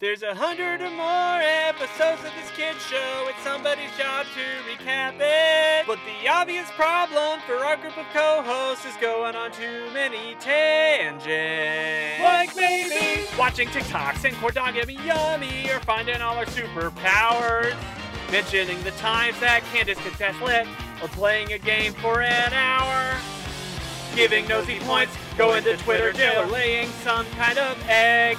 There's 0.00 0.22
a 0.22 0.34
hundred 0.34 0.80
or 0.80 0.88
more 0.88 1.42
episodes 1.42 2.24
of 2.24 2.32
this 2.32 2.50
kid's 2.56 2.82
show. 2.86 3.26
It's 3.28 3.42
somebody's 3.44 3.94
job 3.98 4.24
to 4.32 4.40
recap 4.64 5.16
it. 5.20 5.86
But 5.86 5.98
the 6.06 6.26
obvious 6.26 6.70
problem 6.70 7.38
for 7.40 7.56
our 7.56 7.76
group 7.76 7.98
of 7.98 8.06
co-hosts 8.10 8.86
is 8.86 8.94
going 8.98 9.36
on 9.36 9.52
too 9.52 9.90
many 9.92 10.36
tangents. 10.40 11.26
Like 12.22 12.56
maybe 12.56 13.26
watching 13.38 13.68
TikToks 13.68 14.24
and 14.24 14.34
corn 14.36 14.54
yummy 14.74 14.96
yummy, 15.04 15.68
or 15.68 15.80
finding 15.80 16.22
all 16.22 16.38
our 16.38 16.46
superpowers. 16.46 17.76
Mentioning 18.32 18.82
the 18.84 18.92
times 18.92 19.38
that 19.40 19.62
Candace 19.70 19.98
could 19.98 20.14
test 20.14 20.40
lit, 20.40 20.66
or 21.02 21.08
playing 21.08 21.52
a 21.52 21.58
game 21.58 21.92
for 21.92 22.22
an 22.22 22.54
hour. 22.54 23.20
Giving 24.16 24.48
nosy 24.48 24.78
points, 24.80 25.14
going 25.36 25.62
to 25.64 25.76
Twitter 25.76 26.10
jail, 26.14 26.44
or 26.44 26.46
laying 26.46 26.88
some 27.04 27.26
kind 27.36 27.58
of 27.58 27.76
egg. 27.86 28.38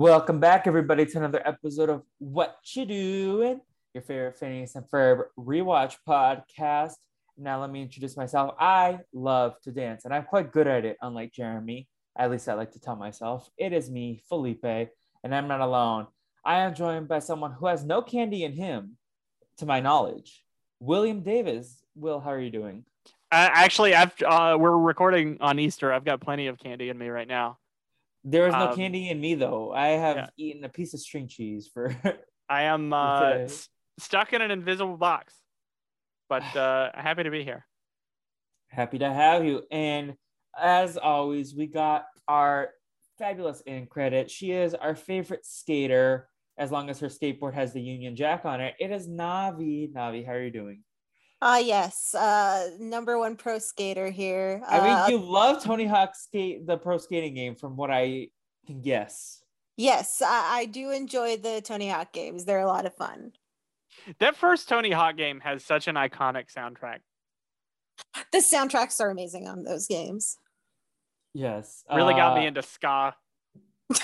Welcome 0.00 0.40
back, 0.40 0.66
everybody, 0.66 1.04
to 1.04 1.18
another 1.18 1.46
episode 1.46 1.90
of 1.90 2.04
What 2.16 2.56
You 2.72 2.86
Doing, 2.86 3.60
your 3.92 4.02
favorite 4.02 4.38
Phineas 4.38 4.74
and 4.74 4.86
Ferb 4.86 5.24
rewatch 5.38 5.96
podcast. 6.08 6.94
Now, 7.36 7.60
let 7.60 7.70
me 7.70 7.82
introduce 7.82 8.16
myself. 8.16 8.54
I 8.58 9.00
love 9.12 9.60
to 9.64 9.70
dance, 9.70 10.06
and 10.06 10.14
I'm 10.14 10.22
quite 10.22 10.52
good 10.52 10.66
at 10.66 10.86
it, 10.86 10.96
unlike 11.02 11.34
Jeremy. 11.34 11.86
At 12.18 12.30
least 12.30 12.48
I 12.48 12.54
like 12.54 12.72
to 12.72 12.80
tell 12.80 12.96
myself. 12.96 13.50
It 13.58 13.74
is 13.74 13.90
me, 13.90 14.22
Felipe, 14.26 14.64
and 14.64 15.34
I'm 15.34 15.48
not 15.48 15.60
alone. 15.60 16.06
I 16.46 16.60
am 16.60 16.74
joined 16.74 17.06
by 17.06 17.18
someone 17.18 17.52
who 17.52 17.66
has 17.66 17.84
no 17.84 18.00
candy 18.00 18.44
in 18.44 18.54
him, 18.54 18.96
to 19.58 19.66
my 19.66 19.80
knowledge. 19.80 20.42
William 20.80 21.20
Davis. 21.20 21.82
Will, 21.94 22.20
how 22.20 22.30
are 22.30 22.40
you 22.40 22.50
doing? 22.50 22.86
Uh, 23.30 23.50
actually, 23.52 23.92
uh, 23.92 24.56
we're 24.56 24.78
recording 24.78 25.36
on 25.42 25.58
Easter. 25.58 25.92
I've 25.92 26.06
got 26.06 26.22
plenty 26.22 26.46
of 26.46 26.58
candy 26.58 26.88
in 26.88 26.96
me 26.96 27.10
right 27.10 27.28
now. 27.28 27.58
There 28.24 28.46
is 28.46 28.52
no 28.52 28.68
Um, 28.70 28.76
candy 28.76 29.08
in 29.08 29.20
me, 29.20 29.34
though. 29.34 29.72
I 29.72 29.88
have 29.88 30.16
yeah. 30.16 30.26
eaten 30.36 30.64
a 30.64 30.68
piece 30.68 30.92
of 30.94 31.00
string 31.00 31.26
cheese 31.28 31.68
for. 31.72 31.94
I 32.48 32.62
am 32.64 32.92
uh, 32.92 33.22
s- 33.44 33.68
stuck 33.98 34.32
in 34.32 34.42
an 34.42 34.50
invisible 34.50 34.96
box, 34.96 35.34
but 36.28 36.42
uh, 36.56 36.90
happy 36.94 37.22
to 37.22 37.30
be 37.30 37.44
here. 37.44 37.66
Happy 38.68 38.98
to 38.98 39.12
have 39.12 39.44
you. 39.44 39.62
And 39.70 40.14
as 40.58 40.96
always, 40.96 41.54
we 41.54 41.66
got 41.66 42.04
our 42.28 42.70
fabulous 43.18 43.60
in 43.62 43.86
credit. 43.86 44.30
She 44.30 44.52
is 44.52 44.74
our 44.74 44.94
favorite 44.94 45.44
skater, 45.46 46.28
as 46.58 46.70
long 46.70 46.90
as 46.90 47.00
her 47.00 47.08
skateboard 47.08 47.54
has 47.54 47.72
the 47.72 47.80
Union 47.80 48.14
Jack 48.16 48.44
on 48.44 48.60
it. 48.60 48.74
It 48.78 48.90
is 48.90 49.08
Navi. 49.08 49.92
Navi, 49.92 50.24
how 50.26 50.32
are 50.32 50.42
you 50.42 50.50
doing? 50.50 50.82
Ah, 51.42 51.58
yes. 51.58 52.14
Uh, 52.14 52.70
number 52.78 53.18
one 53.18 53.34
pro 53.36 53.58
skater 53.58 54.10
here. 54.10 54.62
I 54.68 54.78
Uh, 54.78 54.84
mean, 55.08 55.10
you 55.20 55.26
love 55.26 55.62
Tony 55.64 55.86
Hawk 55.86 56.14
skate, 56.14 56.66
the 56.66 56.76
pro 56.76 56.98
skating 56.98 57.34
game, 57.34 57.54
from 57.54 57.76
what 57.76 57.90
I 57.90 58.28
can 58.66 58.82
guess. 58.82 59.42
yes, 59.76 60.20
I, 60.20 60.58
I 60.60 60.64
do 60.66 60.90
enjoy 60.90 61.38
the 61.38 61.62
Tony 61.62 61.88
Hawk 61.88 62.12
games. 62.12 62.44
They're 62.44 62.60
a 62.60 62.66
lot 62.66 62.84
of 62.84 62.94
fun. 62.94 63.32
That 64.18 64.36
first 64.36 64.68
Tony 64.68 64.90
Hawk 64.90 65.16
game 65.16 65.40
has 65.40 65.64
such 65.64 65.88
an 65.88 65.94
iconic 65.94 66.52
soundtrack. 66.54 66.98
The 68.32 68.38
soundtracks 68.38 69.00
are 69.00 69.10
amazing 69.10 69.48
on 69.48 69.64
those 69.64 69.86
games. 69.86 70.36
Yes, 71.32 71.84
Really 71.94 72.14
got 72.14 72.36
me 72.36 72.44
Uh, 72.44 72.48
into 72.48 72.62
ska. 72.62 73.14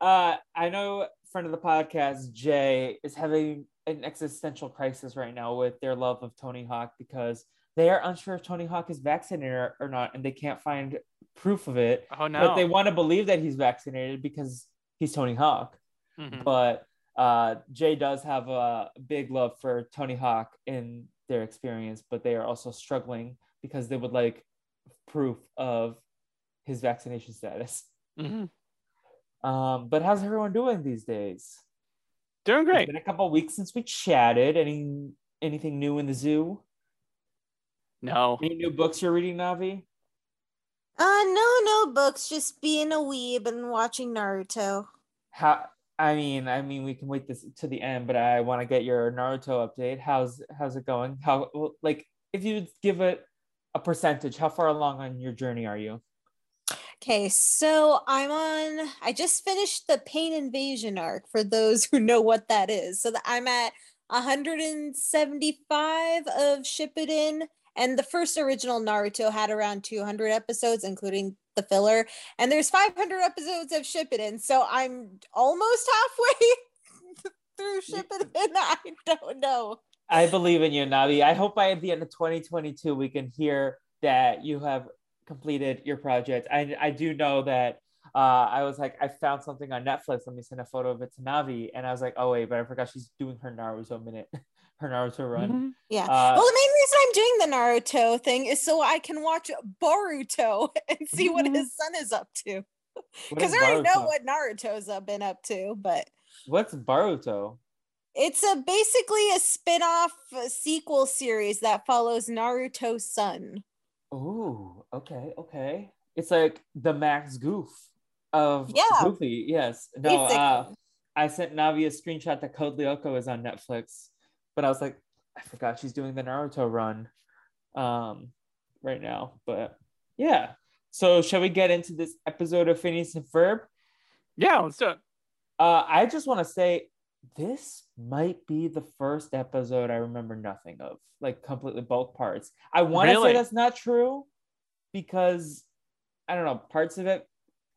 Uh, 0.00 0.34
I 0.56 0.68
know 0.68 1.06
friend 1.30 1.46
of 1.46 1.52
the 1.52 1.58
podcast, 1.58 2.32
Jay, 2.32 2.98
is 3.04 3.14
having 3.14 3.66
an 3.86 4.04
existential 4.04 4.68
crisis 4.68 5.16
right 5.16 5.34
now 5.34 5.54
with 5.54 5.80
their 5.80 5.94
love 5.94 6.22
of 6.22 6.36
Tony 6.36 6.64
Hawk 6.64 6.92
because 6.98 7.44
they 7.76 7.88
are 7.90 8.00
unsure 8.04 8.34
if 8.34 8.42
Tony 8.42 8.66
Hawk 8.66 8.90
is 8.90 8.98
vaccinated 8.98 9.52
or, 9.52 9.76
or 9.80 9.88
not, 9.88 10.14
and 10.14 10.24
they 10.24 10.30
can't 10.30 10.60
find 10.60 10.98
proof 11.36 11.68
of 11.68 11.76
it. 11.76 12.06
Oh 12.18 12.26
no! 12.26 12.48
But 12.48 12.54
they 12.56 12.64
want 12.64 12.86
to 12.86 12.94
believe 12.94 13.26
that 13.26 13.40
he's 13.40 13.56
vaccinated 13.56 14.22
because 14.22 14.66
he's 14.98 15.12
Tony 15.12 15.34
Hawk. 15.34 15.76
Mhm. 16.18 16.44
But 16.44 16.86
uh, 17.16 17.56
Jay 17.72 17.94
does 17.96 18.22
have 18.22 18.48
a 18.48 18.90
big 19.06 19.30
love 19.30 19.58
for 19.60 19.88
Tony 19.94 20.14
Hawk 20.14 20.56
in 20.66 21.08
their 21.28 21.42
experience, 21.42 22.02
but 22.10 22.22
they 22.22 22.34
are 22.34 22.44
also 22.44 22.70
struggling 22.70 23.36
because 23.62 23.88
they 23.88 23.96
would 23.96 24.12
like 24.12 24.44
proof 25.08 25.38
of 25.56 25.96
his 26.64 26.80
vaccination 26.80 27.32
status. 27.32 27.84
Mhm. 28.18 28.50
Um, 29.42 29.88
but 29.88 30.02
how's 30.02 30.22
everyone 30.22 30.52
doing 30.52 30.82
these 30.82 31.04
days? 31.04 31.58
Doing 32.44 32.64
great. 32.64 32.82
It's 32.82 32.86
been 32.86 32.96
a 32.96 33.04
couple 33.04 33.30
weeks 33.30 33.54
since 33.54 33.74
we 33.74 33.82
chatted. 33.82 34.56
Any 34.56 35.10
anything 35.40 35.78
new 35.78 35.98
in 35.98 36.06
the 36.06 36.14
zoo? 36.14 36.60
No, 38.04 38.38
Any 38.42 38.56
new 38.56 38.70
books 38.70 39.00
you're 39.00 39.12
reading, 39.12 39.36
Navi? 39.36 39.84
Uh, 40.98 41.22
no, 41.24 41.58
no 41.64 41.92
books. 41.92 42.28
Just 42.28 42.60
being 42.60 42.90
a 42.90 42.96
weeb 42.96 43.46
and 43.46 43.70
watching 43.70 44.12
Naruto. 44.12 44.86
How? 45.30 45.66
I 46.00 46.16
mean, 46.16 46.48
I 46.48 46.62
mean, 46.62 46.82
we 46.82 46.94
can 46.94 47.06
wait 47.06 47.28
this 47.28 47.46
to 47.58 47.68
the 47.68 47.80
end, 47.80 48.08
but 48.08 48.16
I 48.16 48.40
want 48.40 48.60
to 48.60 48.66
get 48.66 48.82
your 48.82 49.12
Naruto 49.12 49.68
update. 49.68 50.00
How's 50.00 50.42
how's 50.58 50.74
it 50.74 50.84
going? 50.84 51.18
How 51.22 51.50
like 51.80 52.06
if 52.32 52.42
you 52.42 52.66
give 52.82 53.00
it 53.00 53.24
a 53.74 53.78
percentage, 53.78 54.36
how 54.36 54.48
far 54.48 54.66
along 54.66 55.00
on 55.00 55.20
your 55.20 55.32
journey 55.32 55.64
are 55.66 55.78
you? 55.78 56.02
Okay, 57.02 57.28
so 57.30 57.98
I'm 58.06 58.30
on. 58.30 58.88
I 59.02 59.12
just 59.12 59.42
finished 59.42 59.88
the 59.88 60.00
Pain 60.06 60.32
Invasion 60.32 60.98
arc. 60.98 61.24
For 61.32 61.42
those 61.42 61.84
who 61.90 61.98
know 61.98 62.20
what 62.20 62.46
that 62.48 62.70
is, 62.70 63.02
so 63.02 63.10
that 63.10 63.22
I'm 63.24 63.48
at 63.48 63.72
175 64.06 66.22
of 66.28 66.60
Shippuden, 66.60 67.48
and 67.76 67.98
the 67.98 68.04
first 68.04 68.38
original 68.38 68.80
Naruto 68.80 69.32
had 69.32 69.50
around 69.50 69.82
200 69.82 70.28
episodes, 70.28 70.84
including 70.84 71.36
the 71.56 71.64
filler. 71.64 72.06
And 72.38 72.52
there's 72.52 72.70
500 72.70 73.20
episodes 73.20 73.72
of 73.72 73.82
Shippuden, 73.82 74.40
so 74.40 74.64
I'm 74.70 75.18
almost 75.34 75.90
halfway 75.92 76.54
through 77.58 77.80
Shippuden. 77.80 78.30
I 78.54 78.76
don't 79.06 79.40
know. 79.40 79.80
I 80.08 80.28
believe 80.28 80.62
in 80.62 80.72
you, 80.72 80.86
Navi. 80.86 81.24
I 81.24 81.34
hope 81.34 81.56
by 81.56 81.74
the 81.74 81.90
end 81.90 82.04
of 82.04 82.10
2022 82.10 82.94
we 82.94 83.08
can 83.08 83.32
hear 83.36 83.78
that 84.02 84.44
you 84.44 84.60
have 84.60 84.86
completed 85.26 85.82
your 85.84 85.96
project. 85.96 86.48
I 86.50 86.74
I 86.80 86.90
do 86.90 87.14
know 87.14 87.42
that 87.42 87.78
uh, 88.14 88.18
I 88.50 88.64
was 88.64 88.78
like, 88.78 88.96
I 89.00 89.08
found 89.08 89.42
something 89.42 89.72
on 89.72 89.84
Netflix. 89.84 90.22
Let 90.26 90.34
me 90.36 90.42
send 90.42 90.60
a 90.60 90.64
photo 90.66 90.90
of 90.90 91.02
it 91.02 91.14
to 91.14 91.22
Navi, 91.22 91.70
and 91.74 91.86
I 91.86 91.92
was 91.92 92.00
like, 92.02 92.14
oh 92.16 92.32
wait, 92.32 92.48
but 92.48 92.58
I 92.58 92.64
forgot 92.64 92.90
she's 92.90 93.10
doing 93.18 93.38
her 93.42 93.50
Naruto 93.50 94.02
minute, 94.04 94.28
her 94.80 94.88
Naruto 94.88 95.30
run. 95.30 95.48
Mhm. 95.50 95.72
Yeah. 95.88 96.04
Uh, 96.04 96.32
well, 96.36 96.46
the 96.46 96.54
main 96.54 96.70
reason 96.74 96.98
I'm 97.02 97.12
doing 97.12 97.38
the 97.38 97.56
Naruto 97.56 98.22
thing 98.22 98.46
is 98.46 98.62
so 98.62 98.82
I 98.82 98.98
can 98.98 99.22
watch 99.22 99.50
Boruto 99.80 100.68
and 100.88 101.08
see 101.08 101.28
what 101.28 101.46
Mhm. 101.46 101.54
his 101.54 101.74
son 101.74 101.92
is 101.96 102.12
up 102.12 102.28
to. 102.46 102.62
Because 103.30 103.52
I 103.52 103.56
already 103.56 103.82
know 103.82 104.02
what 104.06 104.26
Naruto's 104.26 104.90
been 105.06 105.22
up 105.22 105.42
to, 105.44 105.74
but 105.78 106.08
What's 106.46 106.74
Boruto? 106.74 107.58
it's 108.14 108.42
a 108.42 108.56
basically 108.56 109.30
a 109.34 109.38
spin-off 109.38 110.12
uh, 110.36 110.48
sequel 110.48 111.06
series 111.06 111.60
that 111.60 111.86
follows 111.86 112.26
Naruto's 112.26 113.08
son. 113.08 113.64
Ooh, 114.12 114.81
okay, 114.92 115.32
okay. 115.38 115.90
It's 116.16 116.30
like 116.30 116.60
the 116.74 116.92
Max 116.92 117.36
Goof 117.38 117.68
of 118.32 118.70
Yeah. 118.74 118.82
Goofy. 119.02 119.46
Yes. 119.48 119.88
No, 119.96 120.26
uh, 120.26 120.72
I 121.16 121.26
sent 121.28 121.54
Navi 121.54 121.86
a 121.86 121.90
screenshot 121.90 122.40
that 122.40 122.54
Code 122.54 122.78
Lyoko 122.78 123.16
is 123.18 123.28
on 123.28 123.42
Netflix, 123.42 124.08
but 124.56 124.64
I 124.64 124.68
was 124.68 124.80
like, 124.80 124.96
I 125.36 125.40
forgot 125.42 125.78
she's 125.78 125.92
doing 125.92 126.14
the 126.14 126.22
Naruto 126.22 126.70
run 126.70 127.08
um 127.74 128.28
right 128.82 129.00
now. 129.00 129.40
But 129.46 129.76
yeah. 130.18 130.52
So 130.90 131.22
shall 131.22 131.40
we 131.40 131.48
get 131.48 131.70
into 131.70 131.94
this 131.94 132.14
episode 132.26 132.68
of 132.68 132.78
Phineas 132.78 133.14
and 133.14 133.24
Ferb? 133.24 133.60
Yeah, 134.36 134.58
let's 134.60 134.76
do 134.76 134.88
it. 134.90 134.98
Uh 135.58 135.84
I 135.88 136.04
just 136.06 136.26
want 136.26 136.40
to 136.40 136.44
say 136.44 136.88
this 137.36 137.84
might 137.96 138.46
be 138.46 138.68
the 138.68 138.82
first 138.98 139.32
episode 139.32 139.90
I 139.90 139.96
remember 139.96 140.36
nothing 140.36 140.78
of, 140.80 140.98
like 141.20 141.42
completely 141.42 141.80
both 141.82 142.14
parts. 142.14 142.50
I 142.74 142.82
want 142.82 143.08
to 143.08 143.12
Really? 143.14 143.30
say 143.30 143.38
that's 143.38 143.52
not 143.52 143.76
true 143.76 144.24
because 144.92 145.64
I 146.28 146.34
don't 146.34 146.44
know, 146.44 146.56
parts 146.56 146.98
of 146.98 147.06
it 147.06 147.26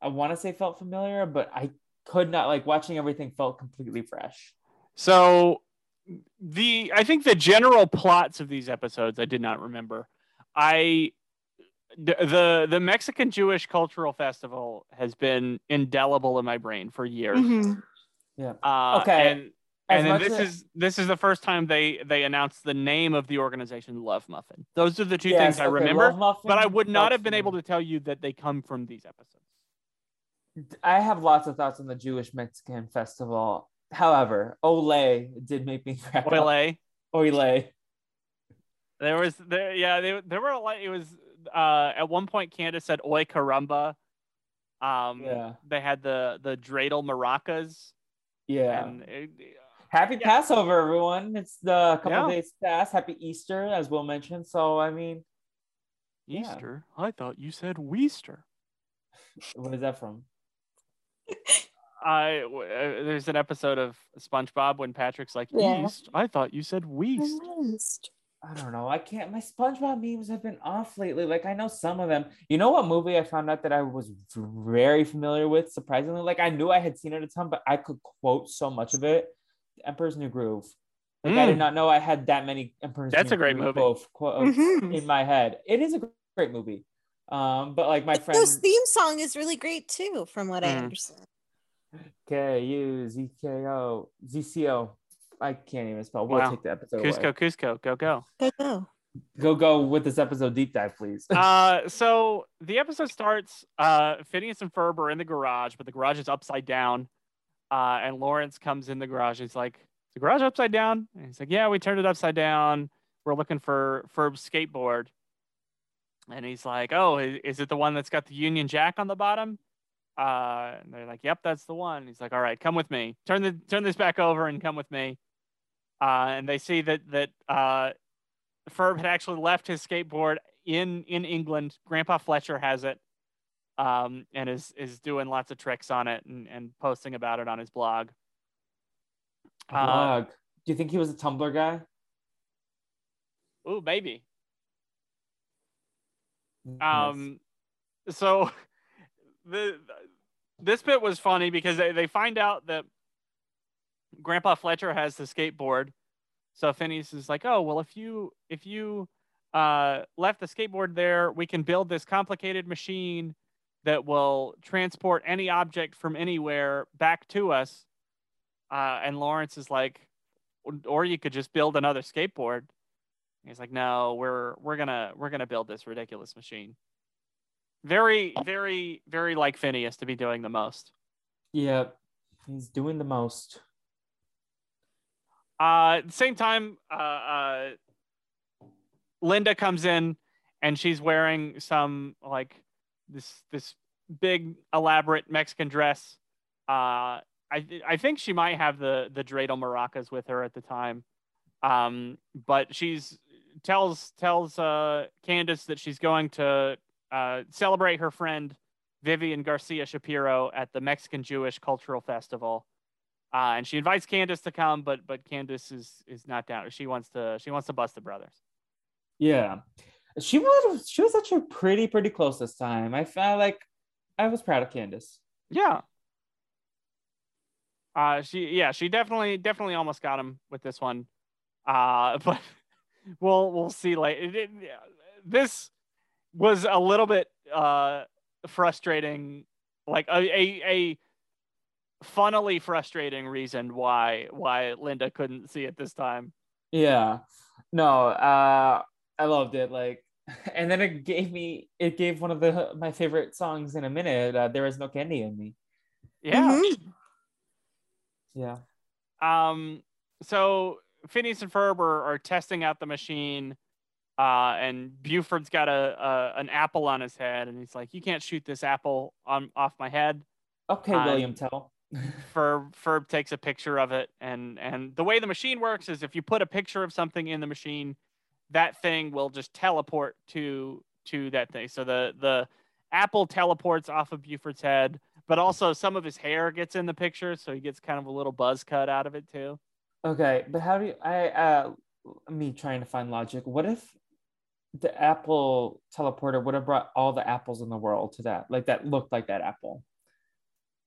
I 0.01 0.07
want 0.09 0.31
to 0.31 0.37
say 0.37 0.51
felt 0.51 0.77
familiar, 0.77 1.25
but 1.25 1.49
I 1.53 1.71
could 2.05 2.29
not 2.29 2.47
like 2.47 2.65
watching 2.65 2.97
everything 2.97 3.31
felt 3.31 3.57
completely 3.57 4.01
fresh. 4.01 4.53
So 4.95 5.61
the 6.39 6.91
I 6.95 7.03
think 7.03 7.23
the 7.23 7.35
general 7.35 7.87
plots 7.87 8.39
of 8.39 8.47
these 8.47 8.69
episodes 8.69 9.19
I 9.19 9.25
did 9.25 9.41
not 9.41 9.59
remember. 9.61 10.07
I 10.55 11.13
the 11.97 12.15
the, 12.19 12.67
the 12.69 12.79
Mexican 12.79 13.31
Jewish 13.31 13.65
Cultural 13.65 14.13
Festival 14.13 14.85
has 14.91 15.15
been 15.15 15.59
indelible 15.69 16.37
in 16.39 16.45
my 16.45 16.57
brain 16.57 16.89
for 16.89 17.05
years. 17.05 17.39
Mhm. 17.39 17.81
Yeah. 18.37 18.53
Uh, 18.61 18.99
Okay. 19.01 19.31
And 19.31 19.51
As 19.87 20.03
and 20.03 20.07
then 20.11 20.19
this 20.19 20.39
as- 20.39 20.47
is 20.47 20.65
this 20.73 20.99
is 20.99 21.07
the 21.07 21.17
first 21.17 21.43
time 21.43 21.67
they 21.67 21.99
they 22.03 22.23
announced 22.23 22.63
the 22.63 22.73
name 22.73 23.13
of 23.13 23.27
the 23.27 23.37
organization, 23.37 24.01
Love 24.01 24.27
Muffin. 24.27 24.65
Those 24.75 24.99
are 24.99 25.05
the 25.05 25.17
two 25.17 25.29
Yes, 25.29 25.39
things 25.57 25.59
I 25.59 25.65
okay, 25.67 25.73
remember. 25.73 26.11
Muffin 26.13 26.47
But 26.47 26.57
I 26.57 26.65
would 26.65 26.89
not 26.89 27.11
have 27.11 27.21
been 27.21 27.35
able 27.35 27.51
to 27.51 27.61
tell 27.61 27.79
you 27.81 27.99
that 28.01 28.19
they 28.21 28.33
come 28.33 28.61
from 28.63 28.87
these 28.87 29.05
episodes. 29.05 29.43
I 30.81 31.01
have 31.01 31.21
lots 31.21 31.47
of 31.47 31.55
thoughts 31.57 31.79
on 31.79 31.85
the 31.85 31.95
Jewish 31.95 32.33
Mexican 32.33 32.87
festival. 32.87 33.69
However, 33.91 34.57
Olay 34.63 35.29
did 35.45 35.65
make 35.65 35.85
me 35.85 35.95
crack 36.01 36.25
up. 36.25 36.33
Oile. 36.33 36.77
Olay. 37.13 37.67
There 38.99 39.17
was 39.19 39.35
there 39.35 39.75
yeah 39.75 40.01
they, 40.01 40.21
there 40.25 40.41
were 40.41 40.49
a 40.49 40.59
lot. 40.59 40.81
It 40.81 40.89
was 40.89 41.05
uh 41.53 41.91
at 41.95 42.09
one 42.09 42.25
point 42.25 42.51
Candace 42.51 42.85
said 42.85 43.01
"Oi 43.05 43.25
caramba." 43.25 43.93
Um, 44.81 45.21
Yeah. 45.21 45.53
they 45.67 45.79
had 45.79 46.01
the 46.01 46.39
the 46.41 46.57
dreidel 46.57 47.03
maracas. 47.03 47.91
Yeah. 48.47 48.83
And 48.85 49.01
it, 49.03 49.29
Happy 49.89 50.17
yeah. 50.19 50.27
Passover, 50.27 50.81
everyone. 50.81 51.35
It's 51.35 51.57
the 51.61 51.99
couple 52.03 52.11
Yeah. 52.11 52.27
days 52.35 52.53
past. 52.63 52.93
Happy 52.93 53.15
Easter, 53.19 53.65
as 53.65 53.89
Will 53.89 54.03
mentioned. 54.03 54.45
So, 54.47 54.79
I 54.79 54.91
mean, 54.91 55.23
Yeah. 56.27 56.41
Easter. 56.41 56.85
I 56.97 57.11
thought 57.11 57.37
you 57.39 57.51
said 57.51 57.77
Weester. 57.77 58.43
what 59.55 59.73
is 59.73 59.81
that 59.81 59.99
from? 59.99 60.23
I 62.03 62.39
w- 62.43 62.61
uh, 62.63 63.03
there's 63.03 63.27
an 63.27 63.35
episode 63.35 63.77
of 63.77 63.97
SpongeBob 64.19 64.77
when 64.77 64.93
Patrick's 64.93 65.35
like 65.35 65.49
Yeah. 65.51 65.83
East. 65.85 66.09
I 66.13 66.27
thought 66.27 66.53
you 66.53 66.61
said 66.63 66.85
Weast. 66.85 68.11
I 68.43 68.53
don't 68.53 68.71
know. 68.71 68.87
I 68.87 68.99
can't. 68.99 69.31
My 69.31 69.39
SpongeBob 69.39 70.01
memes 70.01 70.29
have 70.29 70.43
been 70.43 70.59
off 70.63 70.97
lately. 70.99 71.25
Like 71.25 71.45
I 71.47 71.53
know 71.55 71.67
some 71.67 71.99
of 71.99 72.09
them. 72.09 72.25
You 72.47 72.59
know 72.59 72.69
what 72.69 72.85
movie 72.85 73.17
I 73.17 73.23
found 73.23 73.49
out 73.49 73.63
that 73.63 73.73
I 73.73 73.81
was 73.81 74.11
very 74.35 75.03
familiar 75.03 75.47
with? 75.49 75.71
Surprisingly, 75.71 76.21
like 76.21 76.39
I 76.39 76.49
knew 76.51 76.69
I 76.69 76.77
had 76.79 76.97
seen 76.97 77.13
it 77.13 77.23
a 77.23 77.27
ton, 77.27 77.49
but 77.49 77.63
I 77.65 77.77
could 77.77 77.99
quote 78.21 78.49
so 78.49 78.69
much 78.69 78.93
of 78.93 79.03
it. 79.03 79.34
Emperor's 79.83 80.17
New 80.17 80.29
Groove. 80.29 80.65
Like 81.23 81.35
I 81.37 81.45
did 81.47 81.55
Mm. 81.55 81.59
not 81.59 81.73
know 81.73 81.89
I 81.89 81.97
had 81.99 82.27
that 82.27 82.45
many 82.45 82.75
Emperor's 82.83 83.11
That's 83.11 83.31
New 83.31 83.35
a 83.35 83.37
great 83.37 83.55
Groove 83.57 83.75
movie. 83.75 83.79
quote- 84.13 84.13
quotes 84.13 84.57
Mhm. 84.57 84.95
in 84.95 85.05
my 85.07 85.23
head. 85.23 85.59
It 85.65 85.81
is 85.81 85.93
a 85.95 86.01
great 86.37 86.51
movie. 86.51 86.85
Um, 87.29 87.73
but 87.73 87.87
like 87.87 88.05
my 88.05 88.13
But 88.13 88.23
friend 88.23 88.39
Those 88.39 88.57
theme 88.57 88.81
song 88.85 89.19
is 89.19 89.35
really 89.35 89.55
great 89.55 89.87
too, 89.87 90.27
from 90.31 90.47
what 90.47 90.63
I 90.63 90.67
Mm. 90.73 90.83
understand. 90.83 91.25
K 92.27 92.59
U 92.63 93.07
Z 93.09 93.29
K 93.41 93.47
O 93.47 94.09
Z 94.27 94.41
C 94.41 94.67
O. 94.69 94.95
I 95.41 95.53
can't 95.53 95.89
even 95.89 96.03
spell. 96.03 96.27
We'll 96.27 96.39
Wow. 96.39 96.51
take 96.51 96.61
the 96.63 96.71
episode. 96.71 97.01
Kuzco, 97.03 97.23
away. 97.23 97.33
Kuzco, 97.33 97.81
go 97.81 97.95
go. 97.95 98.25
Go 98.39 98.51
go. 98.59 98.87
Go 99.39 99.55
go 99.55 99.81
with 99.81 100.03
this 100.03 100.17
episode 100.17 100.53
deep 100.55 100.73
dive, 100.73 100.95
please. 100.97 101.25
uh, 101.29 101.87
so 101.87 102.45
the 102.61 102.79
episode 102.79 103.09
starts. 103.09 103.65
Uh, 103.77 104.23
Phineas 104.25 104.61
and 104.61 104.73
Ferb 104.73 104.97
are 104.99 105.09
in 105.09 105.17
the 105.17 105.23
garage, 105.25 105.75
but 105.77 105.85
the 105.85 105.91
garage 105.91 106.19
is 106.19 106.27
upside 106.29 106.65
down. 106.65 107.07
Uh, 107.71 107.99
and 108.03 108.19
Lawrence 108.19 108.57
comes 108.57 108.89
in 108.89 108.99
the 108.99 109.07
garage. 109.07 109.39
He's 109.39 109.55
like, 109.55 109.75
"Is 109.77 110.13
the 110.15 110.19
garage 110.19 110.41
upside 110.41 110.71
down?" 110.71 111.07
And 111.15 111.25
he's 111.25 111.39
like, 111.39 111.51
"Yeah, 111.51 111.67
we 111.67 111.79
turned 111.79 111.99
it 111.99 112.05
upside 112.05 112.35
down. 112.35 112.89
We're 113.25 113.35
looking 113.35 113.59
for 113.59 114.05
Ferb's 114.15 114.47
skateboard." 114.47 115.07
And 116.31 116.45
he's 116.45 116.65
like, 116.65 116.93
"Oh, 116.93 117.17
is 117.17 117.59
it 117.59 117.69
the 117.69 117.77
one 117.77 117.93
that's 117.93 118.09
got 118.09 118.25
the 118.25 118.35
Union 118.35 118.67
Jack 118.67 118.95
on 118.97 119.07
the 119.07 119.15
bottom?" 119.15 119.59
Uh, 120.17 120.75
and 120.81 120.93
they're 120.93 121.05
like, 121.05 121.21
"Yep, 121.23 121.39
that's 121.43 121.65
the 121.65 121.73
one." 121.73 122.07
He's 122.07 122.21
like, 122.21 122.33
"All 122.33 122.41
right, 122.41 122.59
come 122.59 122.75
with 122.75 122.89
me. 122.89 123.15
Turn 123.25 123.41
the 123.41 123.53
turn 123.67 123.83
this 123.83 123.95
back 123.95 124.19
over 124.19 124.47
and 124.47 124.61
come 124.61 124.75
with 124.75 124.89
me." 124.91 125.17
Uh, 126.01 126.27
and 126.37 126.47
they 126.47 126.57
see 126.57 126.81
that 126.81 127.01
that 127.11 127.29
uh, 127.49 127.91
Ferb 128.69 128.97
had 128.97 129.05
actually 129.05 129.41
left 129.41 129.67
his 129.67 129.85
skateboard 129.85 130.37
in 130.65 131.03
in 131.03 131.25
England. 131.25 131.77
Grandpa 131.85 132.17
Fletcher 132.17 132.59
has 132.59 132.83
it, 132.83 132.99
um, 133.77 134.25
and 134.33 134.49
is 134.49 134.73
is 134.77 134.99
doing 134.99 135.27
lots 135.27 135.51
of 135.51 135.57
tricks 135.57 135.91
on 135.91 136.07
it 136.07 136.25
and, 136.25 136.47
and 136.47 136.71
posting 136.79 137.15
about 137.15 137.39
it 137.39 137.47
on 137.47 137.59
his 137.59 137.69
blog. 137.69 138.09
Uh, 139.69 139.85
Blog. 139.85 140.25
Do 140.65 140.71
you 140.71 140.75
think 140.75 140.91
he 140.91 140.97
was 140.97 141.09
a 141.09 141.13
Tumblr 141.13 141.53
guy? 141.53 141.81
ooh, 143.67 143.81
maybe. 143.83 144.23
Yes. 146.65 146.77
Um, 146.81 147.39
so 148.09 148.51
the 149.45 149.79
this 150.59 150.81
bit 150.81 151.01
was 151.01 151.19
funny 151.19 151.49
because 151.49 151.77
they, 151.77 151.91
they 151.91 152.07
find 152.07 152.37
out 152.37 152.67
that 152.67 152.85
Grandpa 154.21 154.55
Fletcher 154.55 154.93
has 154.93 155.15
the 155.15 155.25
skateboard. 155.25 155.89
So 156.53 156.71
Phineas 156.71 157.13
is 157.13 157.27
like, 157.27 157.45
oh 157.45 157.61
well, 157.61 157.79
if 157.79 157.97
you 157.97 158.31
if 158.49 158.65
you 158.65 159.07
uh, 159.53 160.03
left 160.17 160.39
the 160.39 160.47
skateboard 160.47 160.95
there, 160.95 161.31
we 161.31 161.45
can 161.45 161.63
build 161.63 161.89
this 161.89 162.05
complicated 162.05 162.67
machine 162.67 163.35
that 163.85 164.05
will 164.05 164.55
transport 164.61 165.23
any 165.25 165.49
object 165.49 165.95
from 165.95 166.15
anywhere 166.15 166.87
back 166.97 167.27
to 167.29 167.51
us. 167.51 167.85
Uh, 168.71 168.99
and 169.03 169.19
Lawrence 169.19 169.57
is 169.57 169.69
like, 169.69 170.07
or 170.85 171.05
you 171.05 171.17
could 171.17 171.33
just 171.33 171.53
build 171.53 171.77
another 171.77 172.01
skateboard. 172.01 172.63
He's 173.45 173.59
like, 173.59 173.71
no, 173.71 174.15
we're 174.15 174.55
we're 174.59 174.75
gonna 174.75 175.11
we're 175.15 175.29
gonna 175.29 175.45
build 175.45 175.67
this 175.67 175.85
ridiculous 175.85 176.35
machine. 176.35 176.75
Very, 177.83 178.33
very, 178.43 179.03
very 179.07 179.35
like 179.35 179.55
Phineas 179.57 179.97
to 179.97 180.07
be 180.07 180.15
doing 180.15 180.41
the 180.41 180.49
most. 180.49 180.91
yeah, 181.53 181.85
he's 182.47 182.67
doing 182.67 182.97
the 182.97 183.03
most. 183.03 183.61
Uh, 185.59 185.97
at 185.99 186.07
the 186.07 186.13
same 186.13 186.35
time, 186.35 186.77
uh, 186.91 186.95
uh, 186.95 187.69
Linda 189.21 189.55
comes 189.55 189.85
in 189.85 190.17
and 190.61 190.77
she's 190.77 190.99
wearing 190.99 191.59
some 191.59 192.15
like 192.23 192.64
this 193.09 193.43
this 193.51 193.75
big 194.21 194.55
elaborate 194.73 195.29
Mexican 195.29 195.67
dress. 195.67 196.17
Uh, 196.67 197.21
I 197.51 197.81
I 197.87 197.97
think 197.97 198.19
she 198.19 198.33
might 198.33 198.57
have 198.57 198.79
the 198.79 199.09
the 199.13 199.23
dreidel 199.23 199.59
maracas 199.59 200.11
with 200.11 200.27
her 200.27 200.43
at 200.43 200.53
the 200.53 200.61
time. 200.61 201.03
Um, 201.63 202.17
but 202.47 202.75
she's 202.75 203.17
tells 203.63 204.11
tells 204.19 204.59
uh 204.59 205.05
Candace 205.25 205.65
that 205.65 205.79
she's 205.79 205.99
going 205.99 206.29
to 206.29 206.77
uh 207.11 207.43
celebrate 207.49 207.99
her 207.99 208.11
friend 208.11 208.55
Vivian 209.03 209.43
Garcia 209.43 209.85
Shapiro 209.85 210.51
at 210.53 210.73
the 210.73 210.81
Mexican 210.81 211.23
Jewish 211.23 211.59
Cultural 211.59 212.01
Festival. 212.01 212.65
Uh, 213.33 213.55
and 213.57 213.67
she 213.67 213.77
invites 213.77 214.05
Candace 214.05 214.41
to 214.41 214.51
come, 214.51 214.81
but 214.81 215.05
but 215.05 215.23
Candace 215.25 215.71
is 215.71 215.91
is 216.07 216.27
not 216.27 216.47
down. 216.47 216.69
She 216.69 216.87
wants 216.87 217.09
to 217.09 217.37
she 217.39 217.51
wants 217.51 217.67
to 217.67 217.73
bust 217.73 217.95
the 217.95 218.01
brothers. 218.01 218.33
Yeah, 219.19 219.59
she 220.19 220.39
was 220.39 220.87
she 220.89 221.01
was 221.01 221.15
actually 221.15 221.41
pretty 221.49 221.87
pretty 221.87 222.09
close 222.09 222.39
this 222.39 222.55
time. 222.55 222.93
I 222.93 223.05
felt 223.05 223.39
like 223.39 223.59
I 224.17 224.27
was 224.27 224.41
proud 224.41 224.63
of 224.63 224.71
Candace. 224.71 225.19
Yeah. 225.49 225.81
Uh, 227.95 228.21
she 228.21 228.47
yeah 228.47 228.71
she 228.71 228.89
definitely 228.89 229.37
definitely 229.37 229.75
almost 229.75 230.01
got 230.01 230.19
him 230.19 230.39
with 230.49 230.61
this 230.61 230.81
one. 230.81 231.05
Uh, 231.67 232.17
but 232.23 232.39
we'll 233.19 233.51
we'll 233.51 233.69
see 233.69 233.95
later. 233.95 234.21
It- 234.23 234.35
it- 234.35 234.49
this 235.27 235.71
was 236.35 236.67
a 236.69 236.77
little 236.77 237.07
bit 237.07 237.27
uh 237.51 238.03
frustrating, 238.45 239.45
like 239.87 240.07
a 240.07 240.17
a, 240.17 240.61
a 240.65 240.97
funnily 242.03 242.59
frustrating 242.59 243.27
reason 243.27 243.73
why 243.73 244.27
why 244.29 244.73
Linda 244.73 245.09
couldn't 245.09 245.49
see 245.49 245.63
it 245.65 245.75
this 245.77 245.93
time. 245.93 246.31
Yeah, 246.71 247.19
no, 247.71 248.07
uh, 248.09 248.83
I 249.17 249.25
loved 249.25 249.55
it. 249.55 249.71
Like, 249.71 250.04
and 250.55 250.69
then 250.69 250.81
it 250.81 251.03
gave 251.03 251.31
me 251.31 251.69
it 251.79 251.97
gave 251.97 252.21
one 252.21 252.31
of 252.31 252.39
the 252.39 252.73
my 252.75 252.91
favorite 252.91 253.35
songs 253.35 253.75
in 253.75 253.83
a 253.83 253.89
minute. 253.89 254.35
Uh, 254.35 254.47
there 254.47 254.65
is 254.65 254.77
no 254.77 254.87
candy 254.87 255.21
in 255.21 255.37
me. 255.37 255.55
Yeah. 256.21 256.59
Mhm. 256.59 256.93
Yeah, 258.33 258.57
Um, 259.21 259.81
so 260.21 260.79
Phineas 261.07 261.41
and 261.41 261.51
Ferb 261.51 261.79
are, 261.79 262.03
are 262.03 262.17
testing 262.17 262.65
out 262.65 262.81
the 262.81 262.85
machine, 262.85 263.55
uh, 264.19 264.57
and 264.59 265.01
Buford's 265.01 265.49
got 265.49 265.69
a, 265.69 266.33
a 266.35 266.39
an 266.39 266.49
apple 266.49 266.87
on 266.87 266.99
his 266.99 267.15
head, 267.15 267.47
and 267.47 267.57
he's 267.57 267.73
like, 267.73 267.93
"You 267.93 268.01
can't 268.01 268.21
shoot 268.21 268.43
this 268.43 268.61
apple 268.61 269.13
on 269.25 269.51
off 269.55 269.73
my 269.79 269.87
head." 269.87 270.21
okay, 270.69 270.93
Um, 270.93 271.05
William 271.05 271.33
Tell. 271.33 271.71
Ferb 272.33 272.73
Ferb 272.75 273.07
takes 273.07 273.31
a 273.31 273.37
picture 273.37 273.77
of 273.79 273.93
it, 273.93 274.09
and 274.19 274.59
and 274.59 274.93
the 274.97 275.03
way 275.05 275.19
the 275.19 275.27
machine 275.27 275.61
works 275.61 275.87
is 275.87 276.03
if 276.03 276.13
you 276.13 276.21
put 276.21 276.41
a 276.41 276.45
picture 276.45 276.83
of 276.83 276.91
something 276.91 277.27
in 277.27 277.39
the 277.39 277.47
machine, 277.47 277.95
that 278.55 278.81
thing 278.81 279.11
will 279.11 279.29
just 279.29 279.53
teleport 279.53 280.15
to 280.29 280.81
to 281.05 281.29
that 281.29 281.51
thing. 281.51 281.67
So 281.67 281.83
the 281.83 282.13
the 282.19 282.47
apple 282.91 283.27
teleports 283.27 283.89
off 283.89 284.13
of 284.13 284.21
Buford's 284.23 284.61
head, 284.61 284.99
but 285.27 285.37
also 285.37 285.73
some 285.73 285.97
of 285.97 286.05
his 286.05 286.15
hair 286.15 286.51
gets 286.51 286.75
in 286.75 286.85
the 286.85 286.93
picture, 286.93 287.35
so 287.35 287.53
he 287.53 287.59
gets 287.59 287.81
kind 287.81 287.99
of 287.99 288.05
a 288.05 288.11
little 288.11 288.31
buzz 288.31 288.63
cut 288.63 288.87
out 288.87 289.07
of 289.07 289.13
it 289.13 289.25
too. 289.31 289.59
Okay, 290.05 290.45
but 290.47 290.61
how 290.61 290.77
do 290.77 290.85
you, 290.85 290.93
I, 291.01 291.29
uh, 291.29 291.71
me 292.29 292.53
trying 292.53 292.79
to 292.79 292.85
find 292.85 293.11
logic. 293.11 293.45
What 293.45 293.65
if 293.65 293.83
the 294.79 295.01
Apple 295.01 295.81
teleporter 295.97 296.41
would 296.41 296.53
have 296.53 296.65
brought 296.65 296.91
all 296.95 297.11
the 297.11 297.27
apples 297.27 297.61
in 297.61 297.69
the 297.69 297.77
world 297.77 298.13
to 298.13 298.21
that, 298.23 298.45
like 298.49 298.67
that 298.67 298.85
looked 298.85 299.11
like 299.11 299.27
that 299.27 299.41
apple? 299.41 299.83